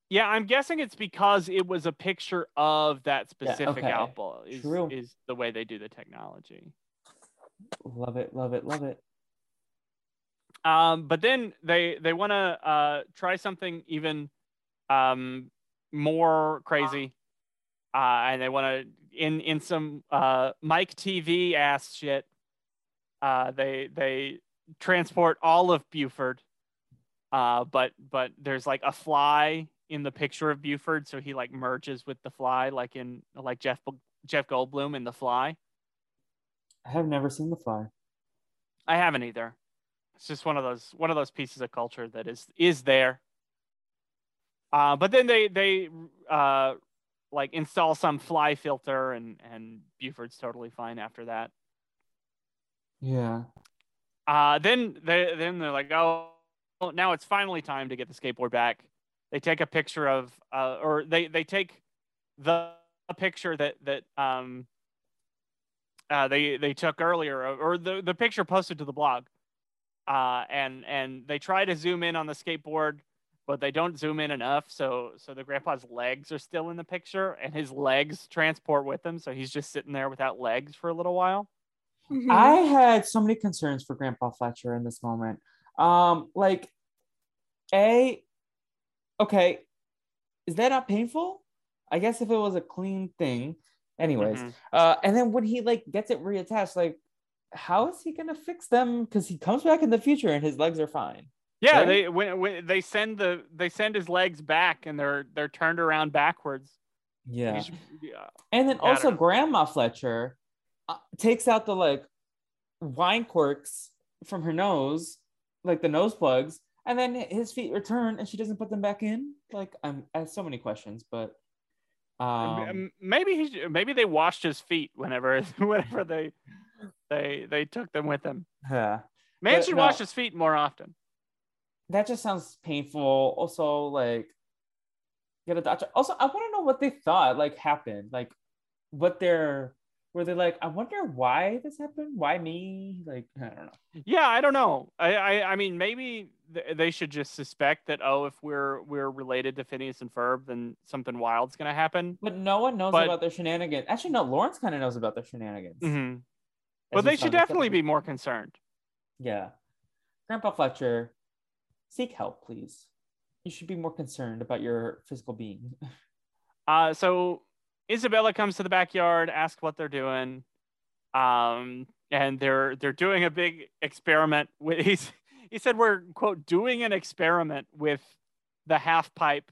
Yeah, 0.08 0.26
I'm 0.26 0.46
guessing 0.46 0.78
it's 0.78 0.94
because 0.94 1.50
it 1.50 1.66
was 1.66 1.84
a 1.84 1.92
picture 1.92 2.46
of 2.56 3.02
that 3.02 3.26
Yeah, 3.42 3.52
specific 3.52 3.84
okay. 3.84 3.92
apple. 3.92 4.44
Is 4.46 4.62
True. 4.62 4.88
is 4.90 5.14
the 5.26 5.34
way 5.34 5.50
they 5.50 5.64
do 5.64 5.78
the 5.78 5.90
technology. 5.90 6.72
Love 7.84 8.16
it, 8.16 8.34
love 8.34 8.54
it, 8.54 8.64
love 8.64 8.82
it. 8.82 9.00
Um, 10.64 11.06
but 11.06 11.20
then 11.20 11.52
they 11.62 11.98
they 12.00 12.12
want 12.12 12.30
to 12.30 12.36
uh, 12.68 13.02
try 13.14 13.36
something 13.36 13.82
even 13.86 14.28
um, 14.90 15.50
more 15.92 16.62
crazy. 16.64 17.12
uh, 17.94 17.98
and 17.98 18.42
they 18.42 18.48
want 18.48 18.66
to 18.66 19.18
in 19.18 19.40
in 19.40 19.60
some 19.60 20.04
uh, 20.10 20.52
Mike 20.62 20.94
Teavee 20.94 21.54
ass 21.54 21.94
shit. 21.94 22.26
Uh, 23.22 23.50
they 23.50 23.88
they 23.92 24.38
transport 24.80 25.38
all 25.42 25.72
of 25.72 25.88
Buford, 25.90 26.42
uh, 27.32 27.64
but 27.64 27.92
but 28.10 28.32
there's 28.38 28.66
like 28.66 28.82
a 28.84 28.92
fly 28.92 29.68
in 29.88 30.02
the 30.02 30.12
picture 30.12 30.50
of 30.50 30.60
Buford, 30.60 31.08
so 31.08 31.20
he 31.20 31.34
like 31.34 31.50
merges 31.52 32.06
with 32.06 32.18
the 32.22 32.30
fly, 32.30 32.68
like 32.68 32.94
in 32.96 33.22
like 33.34 33.58
Jeff 33.58 33.80
Jeff 34.26 34.46
Goldblum 34.46 34.94
in 34.94 35.04
The 35.04 35.12
Fly. 35.12 35.56
I 36.88 36.92
have 36.92 37.06
never 37.06 37.28
seen 37.28 37.50
The 37.50 37.56
Fly. 37.56 37.86
I 38.86 38.96
haven't 38.96 39.22
either. 39.22 39.54
It's 40.16 40.26
just 40.26 40.46
one 40.46 40.56
of 40.56 40.64
those 40.64 40.92
one 40.96 41.10
of 41.10 41.16
those 41.16 41.30
pieces 41.30 41.60
of 41.60 41.70
culture 41.70 42.08
that 42.08 42.26
is 42.26 42.46
is 42.56 42.82
there. 42.82 43.20
Uh, 44.72 44.96
but 44.96 45.10
then 45.10 45.26
they 45.26 45.48
they 45.48 45.88
uh, 46.28 46.74
like 47.30 47.52
install 47.52 47.94
some 47.94 48.18
fly 48.18 48.54
filter 48.54 49.12
and 49.12 49.40
and 49.52 49.80
Buford's 50.00 50.36
totally 50.38 50.70
fine 50.70 50.98
after 50.98 51.26
that. 51.26 51.50
Yeah. 53.00 53.42
Uh, 54.26 54.58
then 54.58 54.96
they 55.04 55.34
then 55.36 55.58
they're 55.58 55.70
like, 55.70 55.92
oh, 55.92 56.30
now 56.94 57.12
it's 57.12 57.24
finally 57.24 57.62
time 57.62 57.90
to 57.90 57.96
get 57.96 58.08
the 58.08 58.14
skateboard 58.14 58.50
back. 58.50 58.80
They 59.30 59.40
take 59.40 59.60
a 59.60 59.66
picture 59.66 60.08
of, 60.08 60.32
uh, 60.52 60.78
or 60.82 61.04
they 61.04 61.28
they 61.28 61.44
take 61.44 61.82
the 62.38 62.72
picture 63.16 63.56
that 63.56 63.76
that 63.84 64.04
um 64.16 64.66
uh, 66.10 66.28
they 66.28 66.56
they 66.56 66.74
took 66.74 67.00
earlier, 67.00 67.44
or 67.46 67.78
the 67.78 68.02
the 68.02 68.14
picture 68.14 68.44
posted 68.44 68.78
to 68.78 68.84
the 68.84 68.92
blog, 68.92 69.24
uh, 70.06 70.44
and 70.48 70.84
and 70.86 71.26
they 71.26 71.38
try 71.38 71.64
to 71.64 71.76
zoom 71.76 72.02
in 72.02 72.16
on 72.16 72.26
the 72.26 72.32
skateboard, 72.32 73.00
but 73.46 73.60
they 73.60 73.70
don't 73.70 73.98
zoom 73.98 74.20
in 74.20 74.30
enough. 74.30 74.64
So 74.68 75.12
so 75.16 75.34
the 75.34 75.44
grandpa's 75.44 75.84
legs 75.90 76.32
are 76.32 76.38
still 76.38 76.70
in 76.70 76.76
the 76.76 76.84
picture, 76.84 77.32
and 77.32 77.54
his 77.54 77.70
legs 77.70 78.26
transport 78.28 78.84
with 78.84 79.04
him. 79.04 79.18
So 79.18 79.32
he's 79.32 79.50
just 79.50 79.70
sitting 79.70 79.92
there 79.92 80.08
without 80.08 80.40
legs 80.40 80.74
for 80.74 80.88
a 80.88 80.94
little 80.94 81.14
while. 81.14 81.48
Mhm. 82.10 82.30
I 82.30 82.54
had 82.56 83.06
so 83.06 83.20
many 83.20 83.34
concerns 83.34 83.84
for 83.84 83.94
Grandpa 83.94 84.30
Fletcher 84.30 84.74
in 84.74 84.82
this 84.82 85.02
moment. 85.02 85.40
Um, 85.78 86.30
like, 86.34 86.70
a, 87.72 88.24
okay, 89.20 89.60
is 90.46 90.54
that 90.54 90.70
not 90.70 90.88
painful? 90.88 91.42
I 91.92 91.98
guess 91.98 92.22
if 92.22 92.30
it 92.30 92.36
was 92.36 92.54
a 92.54 92.60
clean 92.62 93.10
thing, 93.18 93.56
anyways. 93.98 94.38
Mhm. 94.38 94.52
Uh, 94.72 94.96
and 95.02 95.16
then 95.16 95.32
when 95.32 95.44
he 95.44 95.60
like 95.60 95.84
gets 95.90 96.10
it 96.10 96.22
reattached, 96.22 96.76
like, 96.76 96.98
how 97.52 97.88
is 97.88 98.02
he 98.02 98.12
gonna 98.12 98.34
fix 98.34 98.68
them? 98.68 99.04
Because 99.04 99.26
he 99.28 99.38
comes 99.38 99.62
back 99.64 99.82
in 99.82 99.90
the 99.90 99.98
future 99.98 100.28
and 100.28 100.44
his 100.44 100.58
legs 100.58 100.78
are 100.80 100.86
fine. 100.86 101.26
Yeah, 101.60 101.78
Right? 101.78 101.86
they 101.86 102.08
when, 102.08 102.38
when 102.38 102.66
they 102.66 102.80
send 102.80 103.18
the 103.18 103.44
they 103.54 103.68
send 103.68 103.94
his 103.94 104.08
legs 104.08 104.40
back, 104.40 104.86
and 104.86 104.98
they're 104.98 105.26
they're 105.34 105.48
turned 105.48 105.80
around 105.80 106.12
backwards. 106.12 106.72
Yeah. 107.26 107.62
Yeah. 108.00 108.28
And 108.52 108.68
then 108.68 108.78
also. 108.80 109.10
Grandma 109.10 109.64
Fletcher 109.64 110.36
uh, 110.88 110.96
takes 111.18 111.46
out 111.48 111.66
the 111.66 111.74
like 111.76 112.04
wine 112.80 113.24
corks 113.24 113.90
from 114.24 114.42
her 114.42 114.52
nose, 114.52 115.18
like 115.64 115.82
the 115.82 115.88
nose 115.88 116.14
plugs, 116.14 116.60
and 116.86 116.98
then 116.98 117.14
his 117.14 117.52
feet 117.52 117.72
return 117.72 118.18
and 118.18 118.28
she 118.28 118.36
doesn't 118.36 118.56
put 118.56 118.70
them 118.70 118.80
back 118.80 119.02
in. 119.02 119.34
Like 119.52 119.74
I'm 119.82 120.04
I 120.14 120.20
have 120.20 120.30
so 120.30 120.42
many 120.42 120.58
questions, 120.58 121.04
but 121.10 121.32
um, 122.20 122.90
maybe 123.00 123.34
he 123.36 123.66
maybe 123.68 123.92
they 123.92 124.04
washed 124.04 124.42
his 124.42 124.60
feet 124.60 124.90
whenever 124.94 125.40
whenever 125.58 126.04
they 126.04 126.32
they 127.10 127.46
they 127.48 127.64
took 127.64 127.92
them 127.92 128.06
with 128.06 128.22
them. 128.22 128.46
yeah. 128.70 129.00
Man 129.40 129.56
But 129.56 129.64
should 129.64 129.76
no. 129.76 129.82
wash 129.82 129.98
his 129.98 130.12
feet 130.12 130.34
more 130.34 130.56
often. 130.56 130.94
That 131.90 132.06
just 132.06 132.22
sounds 132.22 132.58
painful. 132.64 133.34
Also, 133.36 133.86
like 133.86 134.28
get 135.46 135.56
a 135.56 135.60
doctor. 135.60 135.86
Also, 135.94 136.14
I 136.18 136.26
want 136.26 136.42
to 136.46 136.52
know 136.52 136.62
what 136.64 136.80
they 136.80 136.90
thought 136.90 137.38
like 137.38 137.56
happened. 137.56 138.10
Like 138.12 138.30
what 138.90 139.20
their 139.20 139.74
were 140.18 140.24
they 140.24 140.34
like, 140.34 140.58
I 140.60 140.66
wonder 140.66 141.02
why 141.04 141.60
this 141.62 141.78
happened? 141.78 142.18
Why 142.18 142.36
me? 142.38 142.98
Like, 143.06 143.24
I 143.40 143.46
don't 143.46 143.56
know. 143.66 144.02
Yeah, 144.04 144.26
I 144.28 144.40
don't 144.40 144.52
know. 144.52 144.90
I 144.98 145.14
I, 145.14 145.52
I 145.52 145.56
mean 145.56 145.78
maybe 145.78 146.28
th- 146.52 146.76
they 146.76 146.90
should 146.90 147.10
just 147.10 147.34
suspect 147.34 147.86
that 147.86 148.00
oh 148.04 148.26
if 148.26 148.34
we're 148.42 148.82
we're 148.82 149.08
related 149.10 149.56
to 149.56 149.64
Phineas 149.64 150.00
and 150.02 150.12
Ferb 150.12 150.44
then 150.46 150.76
something 150.84 151.18
wild's 151.18 151.56
gonna 151.56 151.72
happen. 151.72 152.18
But 152.20 152.36
no 152.36 152.60
one 152.60 152.76
knows 152.76 152.92
But- 152.92 153.04
about 153.04 153.20
their 153.20 153.30
shenanigans. 153.30 153.86
Actually, 153.88 154.10
no, 154.10 154.22
Lawrence 154.24 154.58
kind 154.58 154.74
of 154.74 154.80
knows 154.80 154.96
about 154.96 155.14
their 155.14 155.24
shenanigans. 155.24 155.76
hmm 155.80 156.14
Well, 156.92 157.02
we 157.02 157.10
they 157.10 157.16
should 157.16 157.32
definitely 157.32 157.68
be 157.70 157.80
more 157.82 158.02
concerned. 158.02 158.56
Yeah. 159.20 159.50
Grandpa 160.28 160.50
Fletcher, 160.50 161.12
seek 161.88 162.12
help, 162.12 162.44
please. 162.44 162.86
You 163.44 163.50
should 163.50 163.66
be 163.68 163.76
more 163.76 163.92
concerned 163.92 164.42
about 164.42 164.60
your 164.60 165.02
physical 165.08 165.32
being. 165.34 165.74
Uh, 166.68 166.92
so 166.92 167.40
Isabella 167.90 168.32
comes 168.32 168.56
to 168.56 168.62
the 168.62 168.68
backyard, 168.68 169.30
asks 169.30 169.62
what 169.62 169.76
they're 169.76 169.88
doing, 169.88 170.44
um, 171.14 171.86
and 172.10 172.38
they're 172.38 172.76
they're 172.76 172.92
doing 172.92 173.24
a 173.24 173.30
big 173.30 173.68
experiment. 173.82 174.50
With 174.60 174.78
he's 174.86 175.12
he 175.50 175.58
said 175.58 175.76
we're 175.78 176.02
quote 176.14 176.46
doing 176.46 176.82
an 176.82 176.92
experiment 176.92 177.66
with 177.76 178.02
the 178.66 178.78
half 178.78 179.14
pipe 179.14 179.50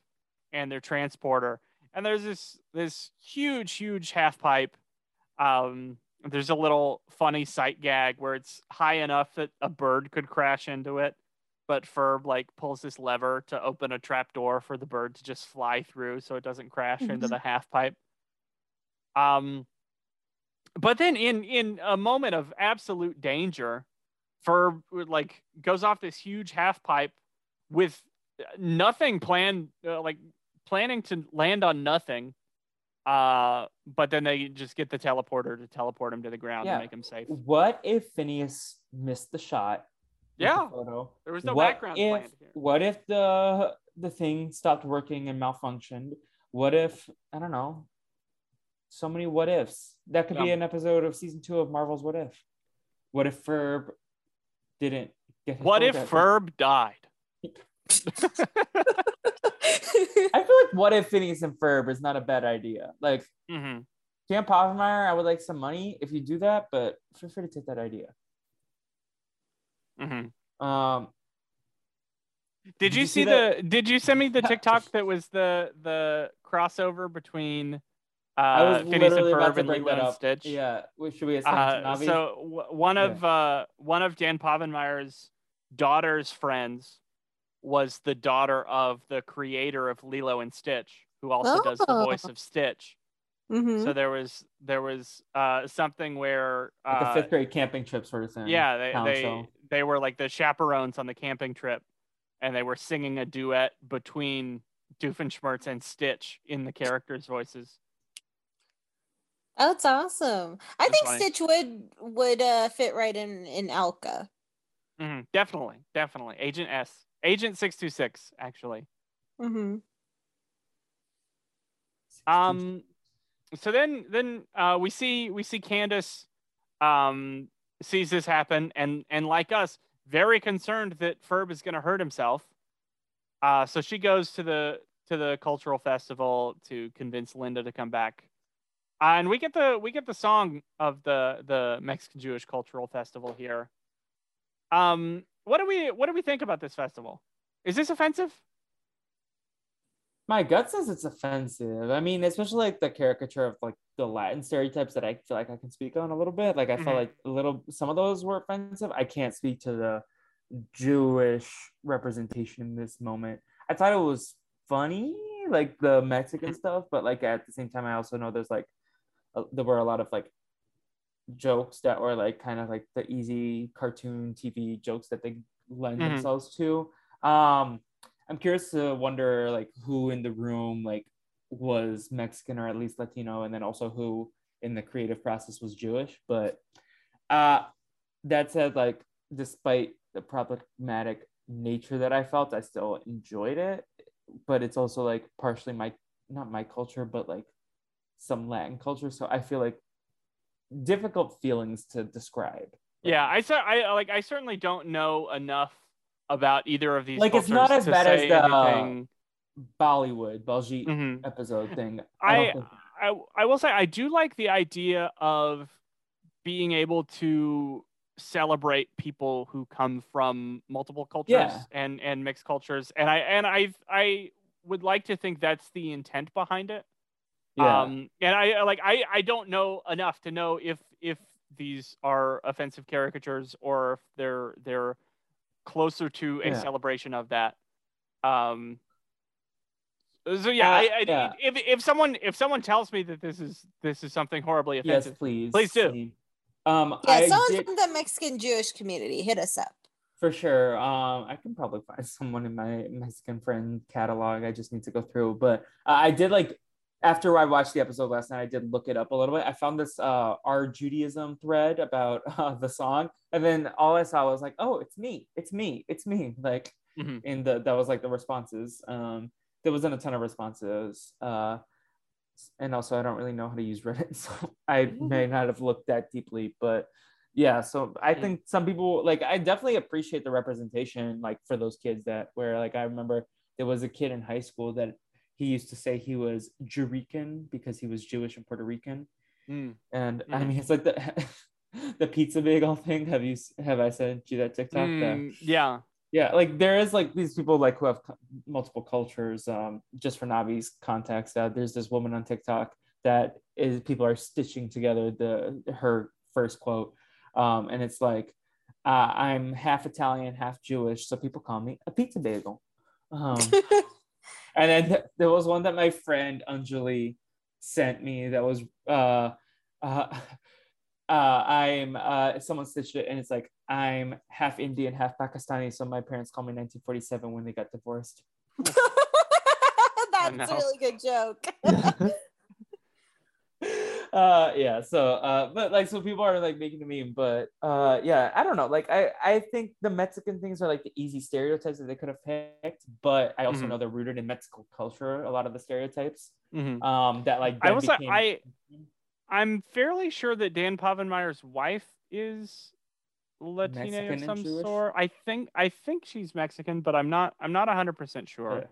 and 0.52 0.70
their 0.70 0.80
transporter, 0.80 1.60
and 1.94 2.04
there's 2.04 2.24
this 2.24 2.58
this 2.74 3.10
huge 3.20 3.72
huge 3.72 4.12
half 4.12 4.38
pipe. 4.38 4.76
Um, 5.38 5.98
there's 6.24 6.50
a 6.50 6.54
little 6.54 7.02
funny 7.10 7.44
sight 7.44 7.80
gag 7.80 8.16
where 8.18 8.34
it's 8.34 8.60
high 8.72 8.94
enough 8.94 9.34
that 9.36 9.50
a 9.60 9.68
bird 9.68 10.10
could 10.10 10.28
crash 10.28 10.66
into 10.68 10.98
it 10.98 11.14
but 11.68 11.82
Ferb 11.84 12.24
like 12.24 12.46
pulls 12.56 12.80
this 12.80 12.96
lever 12.98 13.42
to 13.48 13.60
open 13.60 13.90
a 13.90 13.98
trap 13.98 14.32
door 14.32 14.60
for 14.60 14.76
the 14.76 14.86
bird 14.86 15.16
to 15.16 15.22
just 15.24 15.46
fly 15.48 15.82
through 15.82 16.20
so 16.20 16.36
it 16.36 16.44
doesn't 16.44 16.70
crash 16.70 17.00
into 17.02 17.26
Mhm. 17.26 17.30
the 17.30 17.38
half 17.40 17.68
pipe. 17.70 17.96
Um 19.16 19.66
but 20.78 20.98
then 20.98 21.16
in 21.16 21.42
in 21.42 21.80
a 21.82 21.96
moment 21.96 22.34
of 22.34 22.52
absolute 22.58 23.20
danger, 23.20 23.84
Ferb 24.46 24.82
like 24.92 25.42
goes 25.60 25.82
off 25.82 26.00
this 26.00 26.16
huge 26.16 26.52
half 26.52 26.82
pipe 26.82 27.10
with 27.70 28.00
nothing 28.58 29.18
planned 29.18 29.68
uh, 29.86 30.00
like 30.02 30.18
planning 30.66 31.02
to 31.02 31.24
land 31.32 31.64
on 31.64 31.82
nothing. 31.82 32.34
Uh 33.06 33.66
but 33.86 34.10
then 34.10 34.24
they 34.24 34.48
just 34.48 34.76
get 34.76 34.90
the 34.90 34.98
teleporter 34.98 35.58
to 35.58 35.66
teleport 35.66 36.12
him 36.12 36.22
to 36.24 36.30
the 36.30 36.36
ground 36.36 36.66
Yeah. 36.66 36.74
and 36.74 36.82
make 36.82 36.92
him 36.92 37.02
safe. 37.02 37.26
What 37.28 37.80
if 37.82 38.08
Phineas 38.14 38.78
missed 38.92 39.32
the 39.32 39.38
shot? 39.38 39.86
the 40.38 40.44
Yeah. 40.44 40.68
photo? 40.68 41.10
There 41.24 41.32
was 41.32 41.44
no 41.44 41.54
what 41.54 41.68
background 41.68 41.98
if, 41.98 42.10
planned 42.10 42.32
here. 42.38 42.50
What 42.52 42.82
if 42.82 43.06
the 43.06 43.74
the 43.96 44.10
thing 44.10 44.52
stopped 44.52 44.84
working 44.84 45.28
and 45.30 45.40
malfunctioned? 45.40 46.12
What 46.50 46.74
if 46.74 47.08
I 47.32 47.38
don't 47.38 47.50
know? 47.52 47.86
So 48.88 49.08
many 49.08 49.26
what 49.26 49.48
ifs. 49.48 49.94
That 50.08 50.28
could 50.28 50.38
be 50.38 50.50
an 50.50 50.62
episode 50.62 51.04
of 51.04 51.16
season 51.16 51.40
two 51.42 51.58
of 51.58 51.70
Marvel's 51.70 52.02
What 52.02 52.14
If. 52.14 52.32
What 53.12 53.26
if 53.26 53.44
Ferb 53.44 53.90
didn't 54.80 55.10
get 55.46 55.56
his 55.56 55.64
What 55.64 55.82
if 55.82 55.94
photograph? 55.94 56.10
Ferb 56.10 56.56
died? 56.56 56.94
I 60.34 60.42
feel 60.42 60.56
like 60.62 60.72
what 60.72 60.92
if 60.92 61.08
Phineas 61.08 61.42
and 61.42 61.54
Ferb 61.54 61.90
is 61.90 62.00
not 62.00 62.16
a 62.16 62.20
bad 62.20 62.44
idea. 62.44 62.92
Like 63.00 63.26
hmm 63.50 63.78
Dan 64.28 64.44
Povenmire, 64.44 65.08
I 65.08 65.12
would 65.12 65.24
like 65.24 65.40
some 65.40 65.56
money 65.58 65.98
if 66.00 66.10
you 66.10 66.20
do 66.20 66.38
that, 66.40 66.66
but 66.72 66.96
feel 67.16 67.30
free 67.30 67.44
to 67.44 67.48
take 67.48 67.66
that 67.66 67.78
idea. 67.78 68.08
hmm 69.98 70.26
Um, 70.64 71.08
Did 72.80 72.96
you, 72.96 73.06
see, 73.06 73.24
the? 73.24 73.62
Did 73.66 73.88
you 73.88 74.00
send 74.00 74.18
me 74.18 74.28
the 74.28 74.42
TikTok 74.50 74.90
that 74.92 75.06
was 75.06 75.28
the 75.28 75.70
the 75.80 76.30
crossover 76.44 77.12
between 77.12 77.80
uh, 78.36 78.40
I 78.40 78.62
was 78.64 78.82
Phineas 78.82 78.92
and 78.92 79.24
literally 79.24 79.32
about 79.32 79.52
Ferb 79.52 79.54
to 79.54 79.60
and 79.60 79.68
Lilo 79.68 80.06
and. 80.06 80.14
Stitch? 80.14 80.44
Yeah, 80.46 80.82
Wait, 80.98 81.14
should 81.16 81.28
we 81.28 81.36
assign 81.36 81.84
Uh, 81.84 81.96
so 81.96 82.34
w- 82.42 82.62
one 82.70 82.96
of 82.98 83.24
uh, 83.24 83.66
one 83.78 84.02
of 84.02 84.16
Dan 84.16 84.38
Povenmire's 84.38 85.30
daughter's 85.74 86.30
friends 86.30 87.00
was 87.62 88.00
the 88.04 88.14
daughter 88.14 88.62
of 88.64 89.00
the 89.08 89.22
creator 89.22 89.88
of 89.88 90.02
Lilo 90.04 90.40
and 90.40 90.52
Stitch, 90.54 91.06
who 91.22 91.32
also 91.32 91.62
does 91.62 91.78
the 91.78 92.04
voice 92.04 92.24
Oh. 92.24 92.30
of 92.30 92.38
Stitch. 92.38 92.96
Mhm. 93.50 93.84
So 93.84 93.92
there 93.92 94.10
was 94.10 94.44
there 94.60 94.82
was 94.82 95.22
uh, 95.34 95.66
something 95.66 96.16
where 96.16 96.72
like 96.84 97.00
a 97.02 97.06
uh, 97.06 97.14
fifth 97.14 97.30
grade 97.30 97.50
camping 97.50 97.84
trip 97.84 98.04
sort 98.06 98.24
of 98.24 98.32
thing. 98.32 98.48
yeah 98.48 98.76
they 98.76 98.92
they, 99.14 99.22
show. 99.22 99.46
they 99.70 99.82
were 99.84 99.98
like 100.00 100.16
the 100.18 100.28
chaperones 100.28 100.98
on 100.98 101.06
the 101.06 101.14
camping 101.14 101.54
trip 101.54 101.82
and 102.42 102.54
they 102.56 102.62
were 102.64 102.74
singing 102.76 103.18
a 103.18 103.24
duet 103.24 103.72
between 103.86 104.62
doofenshmirtz 105.00 105.66
and 105.68 105.82
stitch 105.82 106.40
in 106.46 106.64
the 106.64 106.72
characters 106.72 107.26
voices 107.26 107.78
Oh, 109.58 109.68
that's 109.68 109.84
awesome. 109.84 110.58
I 110.78 110.88
think 110.88 111.06
funny. 111.06 111.20
Stitch 111.20 111.40
would 111.40 111.88
would 112.00 112.42
uh, 112.42 112.68
fit 112.68 112.94
right 112.94 113.16
in 113.16 113.46
in 113.46 113.70
Alka. 113.70 114.28
hmm 114.98 115.20
definitely 115.32 115.76
definitely 115.94 116.36
agent 116.38 116.70
s 116.70 117.04
agent 117.22 117.58
626 117.58 118.32
actually 118.38 118.86
Mm-hmm. 119.40 119.76
um 122.26 122.82
so 123.54 123.70
then 123.70 124.04
then 124.10 124.42
uh 124.54 124.76
we 124.80 124.90
see 124.90 125.30
we 125.30 125.42
see 125.42 125.58
candace 125.60 126.26
um 126.80 127.48
sees 127.82 128.10
this 128.10 128.26
happen 128.26 128.72
and 128.74 129.04
and 129.10 129.26
like 129.26 129.52
us 129.52 129.78
very 130.08 130.40
concerned 130.40 130.92
that 130.98 131.22
ferb 131.22 131.50
is 131.50 131.62
going 131.62 131.74
to 131.74 131.80
hurt 131.80 132.00
himself 132.00 132.42
uh 133.42 133.66
so 133.66 133.80
she 133.80 133.98
goes 133.98 134.32
to 134.32 134.42
the 134.42 134.80
to 135.08 135.16
the 135.16 135.38
cultural 135.40 135.78
festival 135.78 136.56
to 136.68 136.90
convince 136.96 137.36
Linda 137.36 137.62
to 137.62 137.70
come 137.70 137.90
back. 137.90 138.24
Uh, 139.00 139.16
and 139.18 139.28
we 139.28 139.38
get 139.38 139.52
the 139.52 139.78
we 139.80 139.92
get 139.92 140.06
the 140.06 140.14
song 140.14 140.62
of 140.80 141.02
the 141.02 141.38
the 141.44 141.78
Mexican 141.82 142.20
Jewish 142.20 142.44
cultural 142.46 142.86
festival 142.86 143.34
here. 143.36 143.68
Um, 144.72 145.24
what 145.44 145.58
do 145.58 145.66
we 145.66 145.90
what 145.90 146.06
do 146.06 146.12
we 146.14 146.22
think 146.22 146.42
about 146.42 146.60
this 146.60 146.74
festival? 146.74 147.20
Is 147.64 147.76
this 147.76 147.90
offensive? 147.90 148.32
My 150.28 150.42
gut 150.42 150.70
says 150.70 150.88
it's 150.88 151.04
offensive. 151.04 151.90
I 151.90 152.00
mean, 152.00 152.24
especially 152.24 152.58
like 152.58 152.80
the 152.80 152.90
caricature 152.90 153.44
of 153.44 153.56
like 153.62 153.74
the 153.96 154.06
Latin 154.06 154.42
stereotypes 154.42 154.94
that 154.94 155.04
I 155.04 155.14
feel 155.14 155.36
like 155.36 155.50
I 155.50 155.56
can 155.56 155.70
speak 155.70 155.96
on 155.96 156.10
a 156.10 156.16
little 156.16 156.32
bit. 156.32 156.56
Like 156.56 156.70
I 156.70 156.76
Mhm. 156.76 156.84
felt 156.84 156.96
like 156.96 157.14
a 157.24 157.28
little 157.28 157.64
some 157.70 157.90
of 157.90 157.96
those 157.96 158.24
were 158.24 158.38
offensive. 158.38 158.90
I 158.92 159.04
can't 159.04 159.34
speak 159.34 159.60
to 159.60 159.72
the 159.72 160.02
Jewish 160.72 161.52
representation 161.84 162.62
in 162.64 162.76
this 162.76 163.00
moment. 163.00 163.40
I 163.68 163.74
thought 163.74 163.92
it 163.92 163.96
was 163.96 164.34
funny, 164.68 165.14
like 165.48 165.78
the 165.78 166.02
Mexican 166.02 166.54
stuff, 166.54 166.84
but 166.90 167.04
like 167.04 167.22
at 167.22 167.46
the 167.46 167.52
same 167.52 167.68
time, 167.68 167.84
I 167.84 167.94
also 167.94 168.16
know 168.16 168.30
there's 168.30 168.50
like 168.50 168.66
there 169.52 169.64
were 169.64 169.78
a 169.78 169.84
lot 169.84 170.00
of 170.00 170.08
like 170.12 170.30
jokes 171.34 171.80
that 171.80 172.00
were 172.00 172.14
like 172.14 172.38
kind 172.42 172.60
of 172.60 172.68
like 172.68 172.86
the 172.94 173.10
easy 173.10 173.70
cartoon 173.74 174.34
TV 174.34 174.80
jokes 174.80 175.08
that 175.08 175.22
they 175.22 175.38
lend 175.68 176.00
Mhm. 176.00 176.10
themselves 176.12 176.54
to. 176.56 176.90
Um, 177.22 177.80
I'm 178.28 178.38
curious 178.38 178.70
to 178.70 178.94
wonder 178.94 179.50
like 179.50 179.70
who 179.84 180.10
in 180.10 180.22
the 180.22 180.32
room 180.32 180.82
like 180.84 181.06
was 181.50 182.08
Mexican 182.10 182.58
or 182.58 182.68
at 182.68 182.76
least 182.76 182.98
Latino, 182.98 183.42
and 183.42 183.52
then 183.52 183.62
also 183.62 183.90
who 183.90 184.32
in 184.62 184.74
the 184.74 184.82
creative 184.82 185.22
process 185.22 185.60
was 185.60 185.74
Jewish. 185.74 186.20
But 186.28 186.58
uh, 187.30 187.64
that 188.24 188.50
said, 188.50 188.76
like 188.76 189.00
despite 189.34 189.94
the 190.14 190.22
problematic 190.22 191.28
nature 191.48 191.98
that 191.98 192.12
I 192.12 192.24
felt, 192.24 192.54
I 192.54 192.60
still 192.60 193.00
enjoyed 193.06 193.58
it. 193.58 193.84
But 194.46 194.62
it's 194.62 194.76
also 194.76 195.02
like 195.04 195.28
partially 195.40 195.72
my 195.72 195.92
not 196.28 196.50
my 196.50 196.64
culture, 196.64 197.04
but 197.04 197.28
like 197.28 197.44
some 198.18 198.48
Latin 198.48 198.78
culture. 198.78 199.10
So 199.10 199.26
I 199.30 199.40
feel 199.40 199.58
like 199.60 199.78
difficult 200.82 201.38
feelings 201.40 201.84
to 201.86 202.04
describe. 202.04 202.68
Yeah, 203.02 203.24
I 203.24 203.42
I 203.50 203.92
like 203.92 204.10
I 204.10 204.20
certainly 204.20 204.56
don't 204.56 204.88
know 204.88 205.30
enough 205.30 205.72
about 206.28 206.66
either 206.66 206.96
of 206.96 207.06
these. 207.06 207.20
Like, 207.20 207.34
it's 207.34 207.48
not 207.48 207.70
as 207.70 207.86
bad 207.86 208.06
as 208.06 208.20
the- 208.22 208.44
anything. 208.44 209.08
Bollywood, 209.80 210.40
Baljeet 210.44 210.86
Mhm. 210.86 211.24
episode 211.26 211.74
thing. 211.74 212.00
I 212.20 212.36
don't 212.36 212.52
think- 212.52 212.64
I 213.00 213.12
I 213.36 213.44
will 213.46 213.58
say 213.58 213.70
I 213.70 213.84
do 213.86 214.08
like 214.10 214.36
the 214.36 214.48
idea 214.50 215.12
of 215.18 215.70
being 216.44 216.72
able 216.72 217.04
to 217.04 217.84
celebrate 218.18 218.88
people 218.96 219.46
who 219.46 219.66
come 219.66 220.00
from 220.12 220.62
multiple 220.68 221.06
cultures 221.06 221.30
Yeah. 221.32 221.62
and 221.70 222.00
and 222.00 222.24
mixed 222.24 222.44
cultures 222.44 222.90
and 222.96 223.08
I 223.08 223.18
and 223.18 223.46
I 223.46 223.72
I 223.88 224.30
would 224.64 224.82
like 224.82 225.04
to 225.04 225.16
think 225.16 225.40
that's 225.40 225.70
the 225.70 225.92
intent 225.92 226.32
behind 226.34 226.70
it. 226.70 226.84
Yeah. 227.56 227.82
Um 227.82 228.10
and 228.20 228.34
I 228.34 228.62
like 228.62 228.80
I 228.82 229.04
I 229.12 229.20
don't 229.22 229.48
know 229.48 229.82
enough 229.90 230.20
to 230.22 230.30
know 230.30 230.58
if 230.62 230.78
if 231.00 231.18
these 231.56 231.96
are 232.02 232.40
offensive 232.44 232.86
caricatures 232.86 233.56
or 233.60 233.94
if 233.94 234.00
they're 234.16 234.54
they're 234.64 234.96
closer 235.64 236.08
to 236.10 236.42
a 236.44 236.48
Yeah. 236.48 236.60
celebration 236.60 237.14
of 237.14 237.28
that. 237.30 237.54
Um 238.24 238.78
so 240.42 240.50
yeah, 240.50 240.68
Uh, 240.70 240.72
I, 240.74 240.80
I, 240.80 241.04
yeah. 241.06 241.32
if 241.38 241.56
if 241.66 241.80
someone 241.82 242.16
if 242.20 242.34
someone 242.34 242.60
tells 242.60 242.92
me 242.92 243.02
that 243.04 243.20
this 243.20 243.38
is 243.40 243.64
this 243.82 244.02
is 244.02 244.12
something 244.12 244.42
horribly 244.42 244.76
yes, 244.78 244.84
offensive, 244.84 245.18
please. 245.18 245.52
Please 245.52 245.72
do. 245.72 246.10
Um, 246.66 246.98
Yeah, 247.06 247.12
I 247.14 247.28
someone 247.28 247.52
did, 247.52 247.64
from 247.64 247.76
the 247.76 247.88
Mexican 247.92 248.38
Jewish 248.38 248.72
community, 248.72 249.22
hit 249.22 249.38
us 249.38 249.56
up. 249.56 249.72
for 250.18 250.32
sure. 250.32 250.76
Um, 250.78 251.24
I 251.28 251.36
can 251.36 251.54
probably 251.54 251.80
find 251.86 252.04
someone 252.18 252.44
in 252.44 252.56
my 252.56 252.86
Mexican 252.90 253.38
friend 253.40 253.82
catalog. 253.88 254.42
I 254.42 254.50
just 254.50 254.72
need 254.72 254.82
to 254.84 254.90
go 254.90 255.00
through. 255.02 255.34
But 255.34 255.60
uh, 255.86 255.92
I 255.92 256.10
did 256.10 256.32
like 256.32 256.58
after 257.02 257.38
I 257.38 257.44
watched 257.44 257.74
the 257.74 257.80
episode 257.80 258.10
last 258.10 258.30
night. 258.30 258.40
I 258.40 258.46
did 258.46 258.72
look 258.72 258.88
it 258.88 258.96
up 258.96 259.10
a 259.10 259.14
little 259.14 259.36
bit. 259.36 259.46
I 259.46 259.52
found 259.52 259.78
this 259.78 259.98
uh 259.98 260.34
our 260.44 260.66
Judaism 260.66 261.36
thread 261.40 261.78
about 261.78 262.22
uh, 262.38 262.54
the 262.54 262.68
song, 262.68 263.08
and 263.32 263.44
then 263.44 263.70
all 263.78 263.94
I 263.96 264.02
saw 264.02 264.30
was 264.30 264.42
like, 264.42 264.54
oh, 264.58 264.78
it's 264.78 264.96
me, 264.98 265.28
it's 265.36 265.52
me, 265.52 265.84
it's 265.88 266.06
me. 266.06 266.34
Like 266.42 266.72
Mhm. 266.98 267.20
in 267.24 267.44
the 267.44 267.58
that 267.60 267.72
was 267.72 267.88
like 267.88 268.00
the 268.00 268.08
responses. 268.08 268.80
Um, 268.88 269.30
there 269.62 269.72
wasn't 269.72 269.92
a 269.94 269.98
ton 269.98 270.14
of 270.14 270.20
responses. 270.22 271.12
Uh, 271.20 271.58
and 272.58 272.74
also 272.74 272.98
I 272.98 273.02
don't 273.02 273.16
really 273.16 273.32
know 273.32 273.48
how 273.48 273.56
to 273.56 273.62
use 273.62 273.82
Reddit, 273.82 274.14
so 274.24 274.32
I 274.66 274.92
may 274.98 275.26
not 275.26 275.46
have 275.48 275.60
looked 275.60 275.88
that 275.88 276.10
deeply, 276.10 276.56
but 276.60 276.88
yeah. 277.34 277.60
So 277.60 277.92
I 278.00 278.14
Mhm. 278.14 278.20
think 278.20 278.40
some 278.46 278.64
people 278.64 279.04
like 279.04 279.22
I 279.22 279.36
definitely 279.38 279.76
appreciate 279.76 280.24
the 280.24 280.30
representation, 280.30 281.20
like 281.20 281.38
for 281.46 281.56
those 281.58 281.76
kids 281.76 282.04
that 282.04 282.28
where 282.34 282.58
like 282.58 282.74
I 282.74 282.84
remember 282.84 283.26
there 283.58 283.66
was 283.66 283.82
a 283.82 283.88
kid 283.88 284.10
in 284.12 284.22
high 284.22 284.40
school 284.40 284.72
that 284.74 284.94
he 285.36 285.46
used 285.46 285.68
to 285.70 285.76
say 285.76 285.98
he 285.98 286.16
was 286.16 286.50
Jurican 286.64 287.48
because 287.50 287.78
he 287.78 287.86
was 287.86 288.04
Jewish 288.04 288.36
and 288.36 288.46
Puerto 288.46 288.64
Rican, 288.64 289.06
Mm. 289.48 289.74
and 289.92 290.24
I 290.32 290.38
Mhm. 290.38 290.46
mean 290.48 290.58
it's 290.58 290.70
like 290.70 290.82
the 290.84 290.96
the 292.00 292.06
pizza 292.06 292.40
bagel 292.42 292.74
thing. 292.74 293.06
Have 293.06 293.22
you 293.22 293.36
have 293.62 293.78
I 293.80 293.90
sent 293.90 294.30
you 294.30 294.38
that 294.38 294.54
TikTok? 294.54 294.88
Mm, 294.88 295.36
yeah. 295.40 295.80
yeah 296.12 296.32
like 296.32 296.56
there 296.58 296.78
is 296.78 296.92
like 296.92 297.12
these 297.14 297.34
people 297.34 297.58
like 297.58 297.76
who 297.78 297.86
have 297.86 298.00
multiple 298.46 298.82
cultures 298.94 299.48
um 299.48 299.82
just 299.98 300.18
for 300.18 300.26
navi's 300.26 300.68
context 300.80 301.36
uh, 301.36 301.48
there's 301.54 301.74
this 301.74 301.90
woman 301.90 302.14
on 302.14 302.22
tiktok 302.24 302.68
that 303.02 303.28
is 303.56 303.80
people 303.80 304.06
are 304.06 304.14
stitching 304.16 304.68
together 304.76 305.10
the 305.10 305.32
her 305.82 305.96
first 306.32 306.60
quote 306.60 306.94
um 307.34 307.62
and 307.72 307.82
it's 307.82 308.00
like 308.00 308.28
uh, 308.92 309.10
i'm 309.28 309.52
half 309.52 309.84
italian 309.84 310.32
half 310.44 310.56
jewish 310.62 311.00
so 311.08 311.16
people 311.16 311.40
call 311.48 311.60
me 311.60 311.72
a 311.88 311.90
pizza 311.90 312.20
bagel 312.20 312.62
um 313.10 313.42
and 314.56 314.70
then 314.70 314.88
th- 314.88 315.04
there 315.18 315.30
was 315.30 315.46
one 315.46 315.62
that 315.64 315.74
my 315.74 315.90
friend 315.90 316.42
Anjali 316.48 317.16
sent 317.60 318.02
me 318.02 318.28
that 318.28 318.42
was 318.42 318.62
uh 318.88 319.30
uh 319.82 320.06
uh 321.08 321.12
I'm 321.12 321.96
uh 321.96 322.40
someone 322.40 322.66
stitched 322.66 322.96
it 322.96 323.06
and 323.08 323.18
it's 323.18 323.30
like 323.30 323.50
I'm 323.68 324.16
half 324.28 324.60
Indian, 324.60 324.94
half 324.94 325.18
Pakistani, 325.18 325.72
so 325.72 325.84
my 325.84 326.00
parents 326.00 326.30
call 326.30 326.44
me 326.44 326.52
1947 326.52 327.32
when 327.32 327.44
they 327.44 327.52
got 327.52 327.70
divorced. 327.72 328.22
That's 330.12 330.36
no. 330.36 330.44
a 330.44 330.56
really 330.56 330.78
good 330.78 331.00
joke. 331.00 331.46
uh 334.16 334.52
yeah 334.56 334.80
so 334.80 335.14
uh 335.14 335.50
but 335.52 335.70
like 335.72 335.88
so 335.88 336.00
people 336.00 336.24
are 336.24 336.40
like 336.40 336.56
making 336.56 336.78
the 336.78 336.86
meme 336.86 337.12
but 337.14 337.48
uh 337.62 338.00
yeah 338.02 338.30
i 338.34 338.42
don't 338.42 338.56
know 338.56 338.66
like 338.66 338.88
i 338.90 339.10
i 339.22 339.38
think 339.38 339.72
the 339.82 339.90
mexican 339.90 340.40
things 340.40 340.62
are 340.62 340.68
like 340.68 340.82
the 340.82 340.92
easy 340.96 341.20
stereotypes 341.20 341.78
that 341.78 341.84
they 341.86 341.94
could 341.94 342.08
have 342.08 342.22
picked 342.24 342.84
but 343.02 343.34
i 343.38 343.44
also 343.44 343.64
Mhm. 343.64 343.68
know 343.68 343.78
they're 343.78 343.88
rooted 343.88 344.16
in 344.16 344.26
mexican 344.26 344.64
culture 344.74 345.22
a 345.22 345.30
lot 345.30 345.46
of 345.46 345.52
the 345.52 345.58
stereotypes 345.58 346.30
Mhm. 346.54 346.82
um 346.82 347.24
that 347.24 347.40
like 347.40 347.58
I 347.60 347.78
say 347.78 347.96
became- 347.98 348.10
I 348.10 348.40
I'm 349.28 349.62
fairly 349.74 350.10
sure 350.10 350.34
that 350.36 350.54
Dan 350.54 350.76
Povenmire's 350.76 351.42
wife 351.44 351.86
is 352.12 352.72
Latina 353.40 353.90
Mexican 354.02 354.14
of 354.30 354.38
some 354.38 354.62
sort. 354.62 354.94
I 354.96 355.08
think 355.26 355.50
I 355.54 355.68
think 355.68 356.04
she's 356.06 356.32
Mexican, 356.34 356.80
but 356.80 356.94
I'm 356.94 357.10
not 357.10 357.34
I'm 357.40 357.52
not 357.52 357.68
100% 357.68 358.28
sure. 358.28 358.58
Yeah. 358.60 358.66